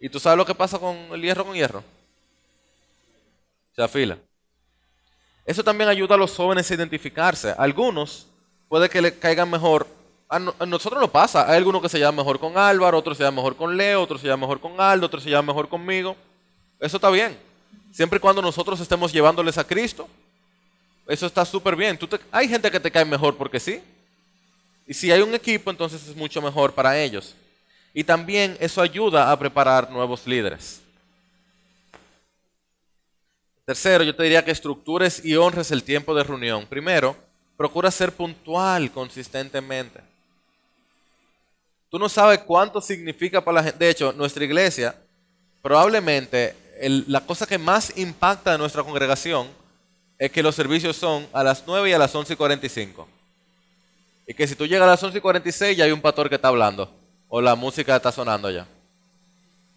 ¿Y 0.00 0.08
tú 0.08 0.18
sabes 0.18 0.38
lo 0.38 0.46
que 0.46 0.54
pasa 0.54 0.78
con 0.78 0.96
el 1.12 1.20
hierro 1.20 1.44
con 1.44 1.54
hierro? 1.54 1.82
Se 3.74 3.82
afila. 3.82 4.16
Eso 5.46 5.62
también 5.62 5.88
ayuda 5.88 6.16
a 6.16 6.18
los 6.18 6.34
jóvenes 6.34 6.68
a 6.68 6.74
identificarse. 6.74 7.54
Algunos 7.56 8.26
puede 8.68 8.90
que 8.90 9.00
le 9.00 9.16
caigan 9.16 9.48
mejor. 9.48 9.86
A, 10.28 10.40
nosotros 10.40 11.00
no 11.00 11.08
pasa. 11.08 11.48
Hay 11.48 11.56
algunos 11.56 11.80
que 11.80 11.88
se 11.88 12.00
llaman 12.00 12.16
mejor 12.16 12.40
con 12.40 12.58
Álvaro, 12.58 12.98
otros 12.98 13.16
se 13.16 13.22
llaman 13.22 13.36
mejor 13.36 13.56
con 13.56 13.76
Leo, 13.76 14.02
otros 14.02 14.20
se 14.20 14.26
llaman 14.26 14.40
mejor 14.40 14.60
con 14.60 14.80
Aldo, 14.80 15.06
otros 15.06 15.22
se 15.22 15.30
llaman 15.30 15.46
mejor 15.46 15.68
conmigo. 15.68 16.16
Eso 16.80 16.96
está 16.96 17.10
bien. 17.10 17.38
Siempre 17.92 18.16
y 18.16 18.20
cuando 18.20 18.42
nosotros 18.42 18.80
estemos 18.80 19.12
llevándoles 19.12 19.56
a 19.56 19.64
Cristo, 19.64 20.08
eso 21.06 21.26
está 21.26 21.44
súper 21.44 21.76
bien. 21.76 21.96
hay 22.32 22.48
gente 22.48 22.68
que 22.70 22.80
te 22.80 22.90
cae 22.90 23.04
mejor 23.04 23.36
porque 23.36 23.60
sí. 23.60 23.80
Y 24.84 24.94
si 24.94 25.12
hay 25.12 25.20
un 25.20 25.34
equipo, 25.34 25.70
entonces 25.70 26.06
es 26.08 26.16
mucho 26.16 26.42
mejor 26.42 26.72
para 26.72 26.98
ellos. 26.98 27.36
Y 27.94 28.02
también 28.02 28.56
eso 28.60 28.82
ayuda 28.82 29.30
a 29.30 29.38
preparar 29.38 29.90
nuevos 29.90 30.26
líderes. 30.26 30.80
Tercero, 33.66 34.04
yo 34.04 34.14
te 34.14 34.22
diría 34.22 34.44
que 34.44 34.52
estructures 34.52 35.24
y 35.24 35.34
honres 35.34 35.72
el 35.72 35.82
tiempo 35.82 36.14
de 36.14 36.22
reunión. 36.22 36.66
Primero, 36.66 37.16
procura 37.56 37.90
ser 37.90 38.12
puntual 38.12 38.92
consistentemente. 38.92 40.00
Tú 41.90 41.98
no 41.98 42.08
sabes 42.08 42.38
cuánto 42.38 42.80
significa 42.80 43.44
para 43.44 43.56
la 43.56 43.64
gente. 43.64 43.84
De 43.84 43.90
hecho, 43.90 44.12
nuestra 44.12 44.44
iglesia, 44.44 44.94
probablemente 45.62 46.54
la 47.08 47.20
cosa 47.26 47.44
que 47.44 47.58
más 47.58 47.96
impacta 47.98 48.52
de 48.52 48.58
nuestra 48.58 48.84
congregación 48.84 49.48
es 50.16 50.30
que 50.30 50.44
los 50.44 50.54
servicios 50.54 50.94
son 50.94 51.26
a 51.32 51.42
las 51.42 51.64
9 51.66 51.90
y 51.90 51.92
a 51.92 51.98
las 51.98 52.14
11 52.14 52.34
y 52.34 52.36
45. 52.36 53.08
Y 54.28 54.34
que 54.34 54.46
si 54.46 54.54
tú 54.54 54.64
llegas 54.66 54.86
a 54.86 54.92
las 54.92 55.02
11 55.02 55.18
y 55.18 55.20
46 55.20 55.76
ya 55.76 55.86
hay 55.86 55.90
un 55.90 56.00
pastor 56.00 56.28
que 56.28 56.36
está 56.36 56.48
hablando. 56.48 56.88
O 57.28 57.40
la 57.40 57.56
música 57.56 57.96
está 57.96 58.12
sonando 58.12 58.48
ya. 58.48 58.64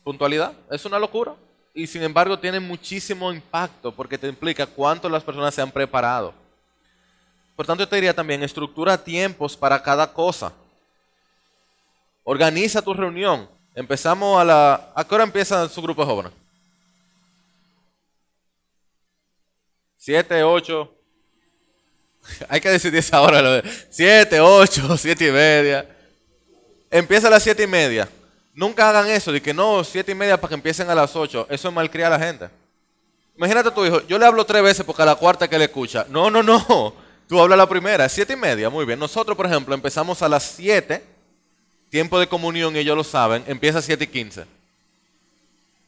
Puntualidad. 0.04 0.54
Es 0.70 0.86
una 0.86 1.00
locura. 1.00 1.34
Y 1.74 1.88
sin 1.88 2.04
embargo 2.04 2.38
tiene 2.38 2.60
muchísimo 2.60 3.32
impacto 3.32 3.94
porque 3.94 4.18
te 4.18 4.28
implica 4.28 4.66
cuánto 4.66 5.08
las 5.08 5.24
personas 5.24 5.54
se 5.54 5.62
han 5.62 5.72
preparado. 5.72 6.34
Por 7.56 7.66
tanto, 7.66 7.84
yo 7.84 7.90
te 7.90 7.98
diría 7.98 8.14
también, 8.14 8.42
estructura 8.42 9.04
tiempos 9.04 9.58
para 9.58 9.84
cada 9.84 10.12
cosa. 10.12 10.54
Organiza 12.24 12.82
tu 12.82 12.94
reunión. 12.94 13.50
Empezamos 13.76 14.40
a 14.40 14.46
la... 14.46 14.92
¿A 14.96 15.06
qué 15.06 15.16
hora 15.16 15.24
empieza 15.26 15.68
su 15.68 15.82
grupo 15.82 16.02
de 16.02 16.08
jóvenes? 16.08 16.32
Siete, 19.98 20.42
ocho. 20.44 20.94
Hay 22.50 22.62
que 22.62 22.70
decidir 22.70 23.00
esa 23.00 23.22
hora. 23.22 23.62
Siete, 23.90 24.40
ocho, 24.40 24.98
siete 24.98 25.28
y 25.28 25.32
media. 25.32 25.86
Empieza 26.90 27.28
a 27.28 27.32
las 27.32 27.44
siete 27.44 27.64
y 27.64 27.68
media. 27.68 28.08
Nunca 28.60 28.90
hagan 28.90 29.10
eso 29.10 29.32
de 29.32 29.42
que 29.42 29.54
no, 29.54 29.86
siete 29.86 30.12
y 30.12 30.16
media 30.16 30.36
para 30.36 30.50
que 30.50 30.56
empiecen 30.56 30.90
a 30.90 30.94
las 30.94 31.16
ocho. 31.16 31.48
Eso 31.50 31.70
es 31.70 31.74
malcriar 31.74 32.12
a 32.12 32.18
la 32.18 32.26
gente. 32.26 32.50
Imagínate 33.38 33.70
a 33.70 33.74
tu 33.74 33.86
hijo, 33.86 34.06
yo 34.06 34.20
le 34.20 34.26
hablo 34.26 34.46
tres 34.46 34.62
veces 34.62 34.86
porque 34.86 35.02
a 35.02 35.06
la 35.06 35.16
cuarta 35.16 35.48
que 35.48 35.58
le 35.58 35.64
escucha. 35.64 36.06
No, 36.10 36.30
no, 36.30 36.44
no. 36.44 36.94
Tú 37.30 37.40
hablas 37.40 37.58
la 37.58 37.70
primera, 37.70 38.10
siete 38.10 38.34
y 38.34 38.36
media, 38.36 38.70
muy 38.70 38.84
bien. 38.84 39.00
Nosotros, 39.00 39.38
por 39.38 39.46
ejemplo, 39.46 39.74
empezamos 39.74 40.22
a 40.22 40.28
las 40.28 40.44
siete, 40.44 41.02
tiempo 41.90 42.20
de 42.20 42.28
comunión, 42.28 42.76
ellos 42.76 42.98
lo 42.98 43.04
saben, 43.06 43.46
empieza 43.48 43.80
a 43.80 43.82
siete 43.82 44.04
y 44.04 44.08
quince. 44.08 44.44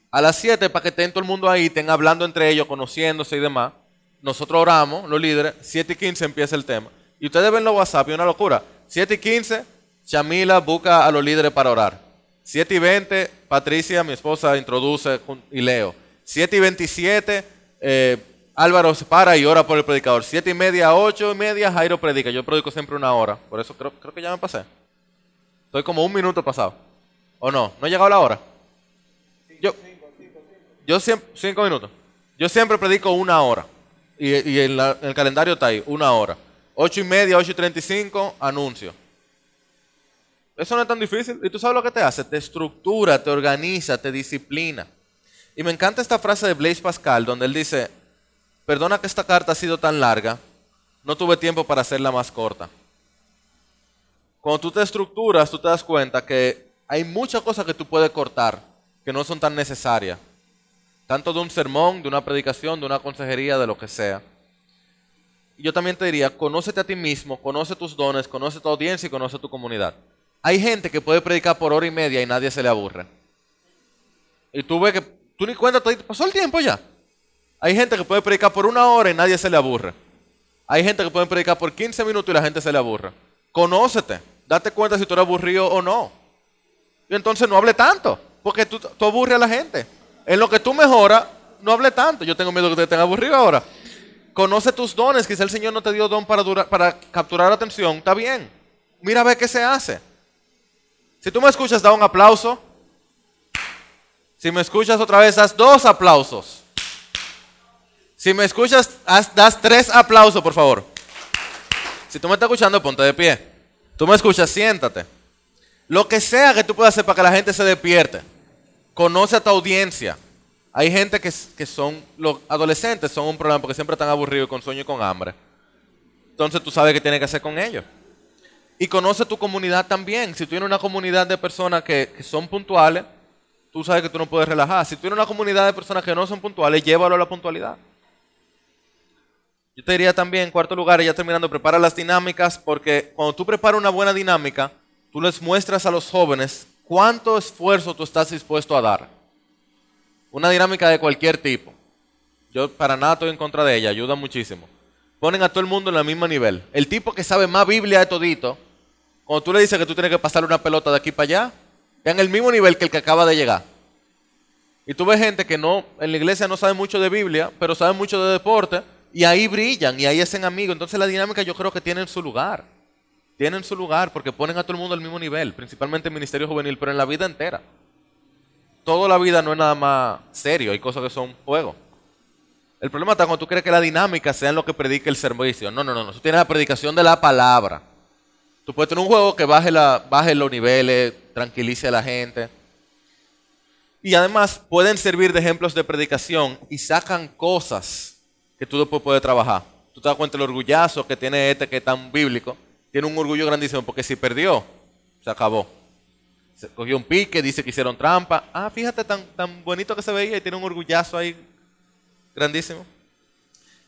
A 0.10 0.22
las 0.22 0.38
siete, 0.38 0.70
para 0.70 0.84
que 0.84 0.90
estén 0.90 1.12
todo 1.12 1.20
el 1.20 1.28
mundo 1.28 1.50
ahí, 1.50 1.66
estén 1.66 1.90
hablando 1.90 2.24
entre 2.24 2.48
ellos, 2.48 2.68
conociéndose 2.68 3.36
y 3.36 3.42
demás. 3.42 3.74
Nosotros 4.22 4.62
oramos, 4.62 5.10
los 5.10 5.20
líderes, 5.20 5.56
siete 5.60 5.92
y 5.92 5.96
quince 5.98 6.24
empieza 6.24 6.56
el 6.56 6.64
tema. 6.64 6.88
Y 7.20 7.26
ustedes 7.26 7.52
ven 7.52 7.66
los 7.66 7.76
WhatsApp, 7.76 8.08
y 8.08 8.14
una 8.14 8.24
locura. 8.24 8.64
Siete 8.88 9.16
y 9.16 9.18
quince, 9.18 9.66
Chamila 10.06 10.60
busca 10.60 11.06
a 11.06 11.12
los 11.12 11.22
líderes 11.22 11.52
para 11.52 11.70
orar. 11.70 12.11
Siete 12.44 12.76
y 12.76 12.80
veinte, 12.80 13.30
Patricia, 13.48 14.04
mi 14.04 14.14
esposa, 14.14 14.58
introduce 14.58 15.20
y 15.52 15.62
leo. 15.62 15.96
Siete 16.24 16.58
y 16.58 16.60
veintisiete, 16.60 17.44
eh, 17.80 18.18
Álvaro 18.56 18.94
se 18.94 19.06
para 19.06 19.38
y 19.38 19.46
ora 19.46 19.66
por 19.66 19.78
el 19.78 19.86
predicador. 19.86 20.24
Siete 20.24 20.50
y 20.50 20.54
media, 20.54 20.94
ocho 20.94 21.32
y 21.32 21.36
media, 21.36 21.72
Jairo 21.72 21.98
predica. 21.98 22.30
Yo 22.30 22.44
predico 22.44 22.72
siempre 22.72 22.96
una 22.96 23.14
hora. 23.14 23.36
Por 23.36 23.60
eso 23.60 23.74
creo, 23.74 23.92
creo 23.92 24.14
que 24.14 24.22
ya 24.22 24.32
me 24.32 24.38
pasé. 24.38 24.64
Estoy 25.66 25.84
como 25.84 26.04
un 26.04 26.14
minuto 26.14 26.44
pasado. 26.44 26.74
¿O 27.40 27.52
no? 27.52 27.72
¿No 27.80 27.88
ha 27.88 27.90
llegado 27.90 28.10
la 28.10 28.20
hora? 28.20 28.40
Yo, 29.62 29.74
yo 30.86 31.00
siempre, 31.00 31.28
cinco 31.36 31.64
minutos. 31.64 31.90
Yo 32.38 32.50
siempre 32.50 32.78
predico 32.78 33.12
una 33.12 33.42
hora. 33.42 33.66
Y, 34.20 34.60
en, 34.60 34.80
el 34.80 35.14
calendario 35.16 35.54
está 35.54 35.68
ahí, 35.68 35.82
una 35.88 36.12
hora. 36.12 36.38
Ocho 36.76 37.00
y 37.00 37.04
media, 37.04 37.38
ocho 37.38 37.52
y 37.52 37.56
treinta 37.56 37.80
y 37.80 37.82
cinco, 37.82 38.36
anuncio. 38.40 38.94
Eso 40.56 40.76
no 40.76 40.82
es 40.82 40.88
tan 40.88 41.00
difícil. 41.00 41.40
¿Y 41.44 41.50
tú 41.50 41.58
sabes 41.58 41.76
lo 41.76 41.84
que 41.84 41.92
te 41.92 42.02
hace? 42.02 42.24
Te 42.24 42.38
estructura, 42.38 43.22
te 43.24 43.30
organiza, 43.30 43.98
te 43.98 44.12
disciplina. 44.12 44.88
Y 45.56 45.64
me 45.64 45.72
encanta 45.72 46.02
esta 46.02 46.20
frase 46.20 46.48
de 46.48 46.54
Blaise 46.54 46.82
Pascal, 46.82 47.26
donde 47.26 47.46
él 47.46 47.54
dice, 47.54 47.90
Perdona 48.66 49.00
que 49.00 49.08
esta 49.08 49.24
carta 49.24 49.52
ha 49.52 49.56
sido 49.56 49.78
tan 49.78 50.00
larga, 50.00 50.38
no 51.04 51.18
tuve 51.18 51.36
tiempo 51.36 51.64
para 51.64 51.82
hacerla 51.82 52.12
más 52.12 52.32
corta. 52.32 52.70
Cuando 54.40 54.60
tú 54.60 54.72
te 54.72 54.82
estructuras, 54.82 55.50
tú 55.52 55.60
te 55.60 55.68
das 55.68 55.84
cuenta 55.84 56.26
que 56.26 56.72
hay 56.88 57.04
muchas 57.04 57.42
cosas 57.42 57.66
que 57.66 57.74
tú 57.74 57.86
puedes 57.86 58.10
cortar 58.12 58.62
que 59.04 59.12
no 59.12 59.24
son 59.24 59.40
tan 59.40 59.56
necesarias. 59.56 60.18
Tanto 61.08 61.34
de 61.34 61.40
un 61.40 61.50
sermón, 61.50 62.02
de 62.02 62.08
una 62.08 62.24
predicación, 62.24 62.80
de 62.80 62.86
una 62.86 63.00
consejería, 63.00 63.58
de 63.58 63.68
lo 63.68 63.78
que 63.78 63.88
sea. 63.88 64.22
Y 65.58 65.64
yo 65.64 65.74
también 65.74 65.96
te 65.96 66.06
diría, 66.06 66.36
conócete 66.36 66.80
a 66.80 66.86
ti 66.86 66.96
mismo, 66.96 67.38
conoce 67.42 67.76
tus 67.76 67.96
dones, 67.96 68.28
conoce 68.28 68.60
tu 68.60 68.70
audiencia 68.70 69.08
y 69.08 69.10
conoce 69.10 69.38
tu 69.38 69.50
comunidad. 69.50 69.94
Hay 70.42 70.60
gente 70.60 70.90
que 70.90 71.02
puede 71.02 71.22
predicar 71.22 71.58
por 71.58 71.72
hora 71.72 71.86
y 71.86 71.92
media 71.92 72.22
y 72.22 72.26
nadie 72.26 72.50
se 72.50 72.64
le 72.64 72.70
aburre. 72.70 73.06
Y 74.52 74.64
tú 74.64 74.80
ves 74.80 74.94
que 74.94 75.02
tú 75.38 75.46
ni 75.46 75.56
cuenta, 75.56 75.82
pasó 76.08 76.26
el 76.26 76.32
tiempo 76.32 76.60
ya. 76.60 76.80
Hay 77.60 77.76
gente 77.76 77.96
que 77.96 78.04
puede 78.04 78.22
predicar 78.22 78.52
por 78.52 78.66
una 78.66 78.88
hora 78.88 79.12
y 79.12 79.14
nadie 79.14 79.38
se 79.38 79.50
le 79.50 79.56
aburre. 79.56 79.94
Hay 80.68 80.84
gente 80.84 81.04
que 81.04 81.12
puede 81.12 81.28
predicar 81.28 81.58
por 81.58 81.72
15 81.72 82.04
minutos 82.04 82.30
y 82.30 82.34
la 82.34 82.42
gente 82.42 82.60
se 82.60 82.72
le 82.72 82.78
aburre. 82.78 83.12
Conócete. 83.52 84.20
Date 84.48 84.72
cuenta 84.72 84.98
si 84.98 85.06
tú 85.06 85.14
eres 85.14 85.26
aburrido 85.26 85.68
o 85.68 85.82
no. 85.82 86.12
Y 87.08 87.16
entonces 87.16 87.48
no 87.48 87.56
hable 87.56 87.74
tanto. 87.74 88.20
Porque 88.42 88.66
tú, 88.66 88.80
tú 88.80 89.06
aburres 89.06 89.36
a 89.36 89.40
la 89.40 89.48
gente. 89.48 89.86
En 90.26 90.40
lo 90.40 90.50
que 90.50 90.60
tú 90.60 90.74
mejoras, 90.74 91.26
no 91.62 91.72
hable 91.72 91.92
tanto. 91.92 92.24
Yo 92.24 92.36
tengo 92.36 92.52
miedo 92.52 92.70
que 92.70 92.78
te 92.78 92.84
estén 92.84 93.00
aburrido 93.00 93.36
ahora. 93.36 93.64
Conoce 94.34 94.72
tus 94.72 94.96
dones. 94.96 95.28
Quizá 95.28 95.44
el 95.44 95.50
Señor 95.50 95.72
no 95.72 95.84
te 95.84 95.94
dio 95.94 96.08
don 96.08 96.26
para, 96.26 96.44
para 96.68 97.00
capturar 97.12 97.52
atención. 97.52 97.98
Está 97.98 98.14
bien. 98.14 98.50
Mira 99.02 99.22
a 99.22 99.24
ver 99.24 99.38
qué 99.38 99.48
se 99.48 99.64
hace. 99.64 100.00
Si 101.22 101.32
tú 101.32 101.40
me 101.40 101.50
escuchas, 101.50 101.82
da 101.82 101.92
un 101.92 102.02
aplauso. 102.02 102.60
Si 104.38 104.52
me 104.52 104.62
escuchas 104.62 105.00
otra 105.00 105.20
vez, 105.20 105.38
haz 105.38 105.56
dos 105.56 105.86
aplausos. 105.86 106.64
Si 108.16 108.34
me 108.34 108.44
escuchas, 108.44 108.90
haz, 109.06 109.34
das 109.36 109.62
tres 109.62 109.90
aplausos, 109.90 110.42
por 110.42 110.54
favor. 110.54 110.84
Si 112.10 112.20
tú 112.20 112.28
me 112.28 112.34
estás 112.34 112.48
escuchando, 112.48 112.82
ponte 112.82 113.04
de 113.04 113.14
pie. 113.14 113.40
Tú 113.98 114.08
me 114.08 114.16
escuchas, 114.16 114.50
siéntate. 114.50 115.06
Lo 115.88 116.08
que 116.08 116.20
sea 116.20 116.56
que 116.56 116.64
tú 116.64 116.74
puedas 116.74 116.96
hacer 116.96 117.06
para 117.06 117.16
que 117.16 117.24
la 117.24 117.32
gente 117.32 117.54
se 117.54 117.64
despierte. 117.64 118.22
Conoce 118.96 119.36
a 119.36 119.44
tu 119.44 119.50
audiencia. 119.52 120.18
Hay 120.74 120.92
gente 120.92 121.20
que, 121.20 121.32
que 121.56 121.66
son, 121.68 122.04
los 122.18 122.38
adolescentes 122.48 123.12
son 123.12 123.28
un 123.28 123.38
problema 123.38 123.62
porque 123.62 123.76
siempre 123.76 123.94
están 123.94 124.10
aburridos 124.10 124.50
con 124.50 124.62
sueño 124.62 124.82
y 124.82 124.86
con 124.86 125.02
hambre. 125.04 125.36
Entonces 126.32 126.64
tú 126.64 126.72
sabes 126.72 126.94
qué 126.94 127.02
tienes 127.02 127.20
que 127.20 127.26
hacer 127.26 127.42
con 127.42 127.60
ellos. 127.60 127.84
Y 128.82 128.88
conoce 128.88 129.28
tu 129.28 129.38
comunidad 129.38 129.86
también. 129.86 130.34
Si 130.34 130.44
tú 130.44 130.50
tienes 130.50 130.66
una 130.66 130.80
comunidad 130.80 131.28
de 131.28 131.38
personas 131.38 131.84
que, 131.84 132.12
que 132.18 132.24
son 132.24 132.48
puntuales, 132.48 133.04
tú 133.72 133.84
sabes 133.84 134.02
que 134.02 134.10
tú 134.10 134.18
no 134.18 134.26
puedes 134.26 134.50
relajar. 134.50 134.84
Si 134.88 134.96
tú 134.96 135.02
tienes 135.02 135.20
una 135.20 135.28
comunidad 135.28 135.68
de 135.68 135.74
personas 135.74 136.04
que 136.04 136.16
no 136.16 136.26
son 136.26 136.40
puntuales, 136.42 136.84
llévalo 136.84 137.14
a 137.14 137.18
la 137.20 137.30
puntualidad. 137.30 137.78
Yo 139.76 139.84
te 139.84 139.92
diría 139.92 140.14
también, 140.14 140.46
en 140.46 140.52
cuarto 140.52 140.76
lugar, 140.76 141.00
ya 141.00 141.14
terminando, 141.14 141.48
prepara 141.48 141.78
las 141.78 141.96
dinámicas, 141.96 142.58
porque 142.58 143.14
cuando 143.16 143.34
tú 143.34 143.46
preparas 143.46 143.78
una 143.78 143.92
buena 143.92 144.16
dinámica, 144.16 144.72
tú 145.12 145.22
les 145.22 145.40
muestras 145.44 145.86
a 145.86 145.92
los 145.92 146.10
jóvenes 146.10 146.66
cuánto 146.84 147.38
esfuerzo 147.38 147.94
tú 147.94 148.02
estás 148.02 148.32
dispuesto 148.32 148.76
a 148.76 148.82
dar. 148.82 149.08
Una 150.32 150.50
dinámica 150.50 150.90
de 150.90 150.98
cualquier 150.98 151.38
tipo. 151.38 151.72
Yo 152.50 152.68
para 152.68 152.98
nada 152.98 153.14
estoy 153.14 153.30
en 153.30 153.38
contra 153.38 153.64
de 153.64 153.76
ella, 153.76 153.92
ayuda 153.92 154.16
muchísimo. 154.16 154.68
Ponen 155.20 155.44
a 155.44 155.50
todo 155.50 155.60
el 155.60 155.68
mundo 155.68 155.92
en 155.92 155.98
el 155.98 156.04
mismo 156.04 156.28
nivel. 156.28 156.64
El 156.74 156.88
tipo 156.88 157.14
que 157.14 157.24
sabe 157.24 157.46
más 157.46 157.68
Biblia 157.68 158.00
de 158.00 158.08
todito, 158.08 158.58
cuando 159.32 159.46
tú 159.46 159.54
le 159.54 159.62
dices 159.62 159.80
que 159.80 159.86
tú 159.86 159.94
tienes 159.96 160.12
que 160.12 160.20
pasar 160.20 160.44
una 160.44 160.58
pelota 160.58 160.92
de 160.92 160.98
aquí 160.98 161.10
para 161.10 161.24
allá, 161.24 161.52
en 162.04 162.20
el 162.20 162.28
mismo 162.28 162.52
nivel 162.52 162.78
que 162.78 162.84
el 162.84 162.92
que 162.92 162.98
acaba 162.98 163.26
de 163.26 163.34
llegar. 163.34 163.64
Y 164.86 164.94
tú 164.94 165.06
ves 165.06 165.22
gente 165.22 165.46
que 165.46 165.58
no, 165.58 165.86
en 166.02 166.12
la 166.12 166.18
iglesia 166.18 166.50
no 166.50 166.58
sabe 166.58 166.74
mucho 166.74 167.00
de 167.00 167.08
Biblia, 167.08 167.50
pero 167.58 167.74
sabe 167.74 167.94
mucho 167.94 168.22
de 168.22 168.34
deporte, 168.34 168.82
y 169.14 169.24
ahí 169.24 169.48
brillan, 169.48 169.98
y 169.98 170.06
ahí 170.06 170.20
hacen 170.20 170.44
amigos. 170.44 170.74
Entonces 170.74 171.00
la 171.00 171.08
dinámica 171.08 171.44
yo 171.44 171.56
creo 171.56 171.72
que 171.72 171.80
tiene 171.80 172.06
su 172.08 172.22
lugar. 172.22 172.66
Tienen 173.38 173.64
su 173.64 173.74
lugar 173.74 174.12
porque 174.12 174.34
ponen 174.34 174.58
a 174.58 174.64
todo 174.64 174.74
el 174.74 174.80
mundo 174.80 174.96
al 174.96 175.00
mismo 175.00 175.18
nivel, 175.18 175.54
principalmente 175.54 176.10
en 176.10 176.14
ministerio 176.14 176.46
juvenil, 176.46 176.78
pero 176.78 176.92
en 176.92 176.98
la 176.98 177.06
vida 177.06 177.26
entera. 177.26 177.62
Toda 178.84 179.08
la 179.08 179.18
vida 179.18 179.42
no 179.42 179.54
es 179.54 179.58
nada 179.58 179.76
más 179.76 180.20
serio, 180.34 180.74
hay 180.74 180.80
cosas 180.80 181.04
que 181.04 181.10
son 181.10 181.34
juego. 181.46 181.74
El 182.82 182.92
problema 182.92 183.14
está 183.14 183.24
cuando 183.26 183.40
tú 183.40 183.48
crees 183.48 183.64
que 183.64 183.72
la 183.72 183.80
dinámica 183.80 184.34
sea 184.34 184.50
en 184.50 184.56
lo 184.56 184.66
que 184.66 184.74
predica 184.74 185.10
el 185.10 185.16
servicio. 185.16 185.72
No, 185.72 185.86
no, 185.86 185.94
no, 185.94 186.04
no. 186.04 186.12
Tú 186.12 186.20
tienes 186.20 186.38
la 186.38 186.46
predicación 186.46 186.94
de 186.94 187.04
la 187.04 187.22
palabra. 187.22 187.91
Tú 188.66 188.74
puedes 188.74 188.90
tener 188.90 189.02
un 189.02 189.08
juego 189.08 189.36
que 189.36 189.46
baje, 189.46 189.72
la, 189.72 190.06
baje 190.10 190.36
los 190.36 190.52
niveles, 190.52 191.14
tranquilice 191.34 191.88
a 191.88 191.92
la 191.92 192.04
gente. 192.04 192.50
Y 194.04 194.14
además 194.16 194.62
pueden 194.70 194.98
servir 194.98 195.34
de 195.34 195.40
ejemplos 195.40 195.74
de 195.74 195.84
predicación 195.84 196.60
y 196.70 196.78
sacan 196.78 197.28
cosas 197.28 198.18
que 198.58 198.66
tú 198.66 198.80
después 198.80 199.02
puedes 199.02 199.22
trabajar. 199.22 199.64
Tú 199.94 200.02
te 200.02 200.08
das 200.08 200.18
cuenta 200.18 200.38
del 200.38 200.50
orgullazo 200.50 201.06
que 201.06 201.18
tiene 201.18 201.52
este 201.52 201.68
que 201.68 201.78
es 201.78 201.84
tan 201.84 202.12
bíblico. 202.12 202.56
Tiene 202.92 203.08
un 203.08 203.18
orgullo 203.18 203.46
grandísimo 203.46 203.82
porque 203.82 204.04
si 204.04 204.16
perdió, 204.16 204.64
se 205.24 205.30
acabó. 205.30 205.68
Se 206.56 206.68
cogió 206.70 206.98
un 206.98 207.04
pique, 207.04 207.42
dice 207.42 207.64
que 207.64 207.72
hicieron 207.72 207.98
trampa. 207.98 208.44
Ah, 208.54 208.70
fíjate 208.70 209.04
tan, 209.04 209.24
tan 209.36 209.64
bonito 209.64 209.96
que 209.96 210.02
se 210.02 210.12
veía 210.12 210.38
y 210.38 210.42
tiene 210.42 210.58
un 210.58 210.64
orgullazo 210.64 211.18
ahí 211.18 211.36
grandísimo. 212.36 212.86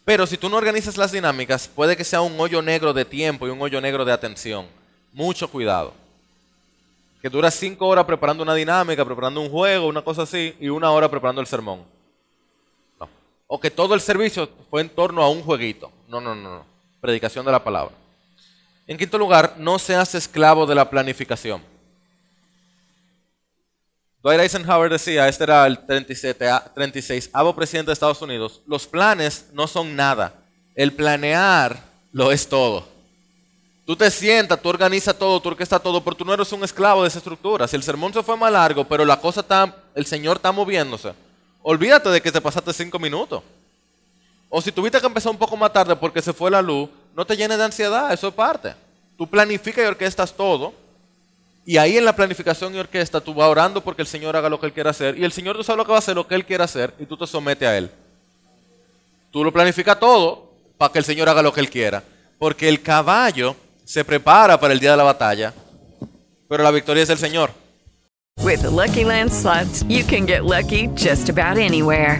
Pero 0.05 0.27
si 0.27 0.37
tú 0.37 0.49
no 0.49 0.57
organizas 0.57 0.97
las 0.97 1.11
dinámicas, 1.11 1.67
puede 1.67 1.95
que 1.95 2.03
sea 2.03 2.21
un 2.21 2.37
hoyo 2.39 2.61
negro 2.61 2.93
de 2.93 3.05
tiempo 3.05 3.47
y 3.47 3.51
un 3.51 3.61
hoyo 3.61 3.79
negro 3.79 4.03
de 4.03 4.11
atención. 4.11 4.67
Mucho 5.13 5.49
cuidado. 5.49 5.93
Que 7.21 7.29
dura 7.29 7.49
cinco 7.49 7.87
horas 7.87 8.03
preparando 8.03 8.43
una 8.43 8.53
dinámica, 8.53 9.05
preparando 9.05 9.39
un 9.39 9.49
juego, 9.49 9.87
una 9.87 10.01
cosa 10.01 10.23
así, 10.23 10.55
y 10.59 10.67
una 10.67 10.91
hora 10.91 11.09
preparando 11.09 11.39
el 11.39 11.47
sermón. 11.47 11.83
O 13.47 13.59
que 13.59 13.71
todo 13.71 13.93
el 13.93 14.01
servicio 14.01 14.49
fue 14.69 14.81
en 14.81 14.89
torno 14.89 15.21
a 15.21 15.29
un 15.29 15.41
jueguito. 15.41 15.91
No, 16.07 16.19
no, 16.19 16.35
no, 16.35 16.55
no. 16.55 16.65
Predicación 16.99 17.45
de 17.45 17.51
la 17.51 17.63
palabra. 17.63 17.93
En 18.87 18.97
quinto 18.97 19.17
lugar, 19.17 19.55
no 19.57 19.79
seas 19.79 20.15
esclavo 20.15 20.65
de 20.65 20.75
la 20.75 20.89
planificación. 20.89 21.61
Dwight 24.23 24.39
Eisenhower 24.39 24.89
decía, 24.89 25.27
este 25.27 25.43
era 25.43 25.67
el 25.67 25.77
37, 25.79 26.49
36 26.73 27.29
avo 27.33 27.53
presidente 27.53 27.89
de 27.89 27.93
Estados 27.93 28.21
Unidos, 28.21 28.61
los 28.65 28.87
planes 28.87 29.47
no 29.51 29.67
son 29.67 29.97
nada, 29.97 30.33
el 30.75 30.93
planear 30.93 31.83
lo 32.13 32.31
es 32.31 32.47
todo. 32.47 32.87
Tú 33.85 33.97
te 33.97 34.09
sientas, 34.09 34.61
tú 34.61 34.69
organizas 34.69 35.13
todo, 35.13 35.41
tú 35.41 35.49
orquestas 35.49 35.83
todo, 35.83 36.01
pero 36.01 36.15
tú 36.15 36.23
no 36.23 36.33
eres 36.33 36.49
un 36.53 36.63
esclavo 36.63 37.01
de 37.01 37.09
esa 37.09 37.17
estructura. 37.17 37.67
Si 37.67 37.75
el 37.75 37.83
sermón 37.83 38.13
se 38.13 38.23
fue 38.23 38.37
más 38.37 38.49
largo, 38.49 38.85
pero 38.85 39.03
la 39.03 39.19
cosa 39.19 39.41
está, 39.41 39.75
el 39.93 40.05
Señor 40.05 40.37
está 40.37 40.53
moviéndose, 40.53 41.11
olvídate 41.61 42.07
de 42.07 42.21
que 42.21 42.31
te 42.31 42.39
pasaste 42.39 42.71
cinco 42.71 42.97
minutos. 42.97 43.43
O 44.47 44.61
si 44.61 44.71
tuviste 44.71 45.01
que 45.01 45.07
empezar 45.07 45.33
un 45.33 45.37
poco 45.37 45.57
más 45.57 45.73
tarde 45.73 45.97
porque 45.97 46.21
se 46.21 46.31
fue 46.31 46.49
la 46.49 46.61
luz, 46.61 46.89
no 47.13 47.25
te 47.25 47.35
llenes 47.35 47.57
de 47.57 47.65
ansiedad, 47.65 48.13
eso 48.13 48.29
es 48.29 48.33
parte. 48.33 48.73
Tú 49.17 49.29
planificas 49.29 49.83
y 49.83 49.87
orquestas 49.87 50.33
todo, 50.33 50.73
y 51.65 51.77
ahí 51.77 51.97
en 51.97 52.05
la 52.05 52.15
planificación 52.15 52.75
y 52.75 52.79
orquesta 52.79 53.21
tú 53.21 53.33
vas 53.33 53.47
orando 53.47 53.81
porque 53.81 54.01
el 54.01 54.07
Señor 54.07 54.35
haga 54.35 54.49
lo 54.49 54.59
que 54.59 54.65
Él 54.65 54.73
quiera 54.73 54.89
hacer. 54.89 55.17
Y 55.17 55.23
el 55.23 55.31
Señor 55.31 55.55
tú 55.55 55.63
sabes 55.63 55.77
lo 55.77 55.85
que 55.85 55.91
va 55.91 55.97
a 55.97 55.99
hacer, 55.99 56.15
lo 56.15 56.27
que 56.27 56.35
Él 56.35 56.45
quiera 56.45 56.65
hacer, 56.65 56.93
y 56.99 57.05
tú 57.05 57.15
te 57.15 57.25
sometes 57.25 57.67
a 57.67 57.77
Él. 57.77 57.89
Tú 59.31 59.43
lo 59.43 59.51
planificas 59.51 59.99
todo 59.99 60.51
para 60.77 60.91
que 60.91 60.99
el 60.99 61.05
Señor 61.05 61.29
haga 61.29 61.41
lo 61.41 61.53
que 61.53 61.61
Él 61.61 61.69
quiera. 61.69 62.03
Porque 62.37 62.67
el 62.67 62.81
caballo 62.81 63.55
se 63.85 64.03
prepara 64.03 64.59
para 64.59 64.73
el 64.73 64.79
día 64.79 64.91
de 64.91 64.97
la 64.97 65.03
batalla, 65.03 65.53
pero 66.49 66.63
la 66.63 66.71
victoria 66.71 67.03
es 67.03 67.09
el 67.09 67.17
Señor. 67.17 67.51
With 68.41 68.61
the 68.61 68.69
Lucky 68.69 69.05
Land 69.05 69.31
slots, 69.31 69.83
you 69.87 70.03
can 70.03 70.25
get 70.25 70.43
lucky 70.43 70.87
just 70.95 71.29
about 71.29 71.57
anywhere. 71.57 72.19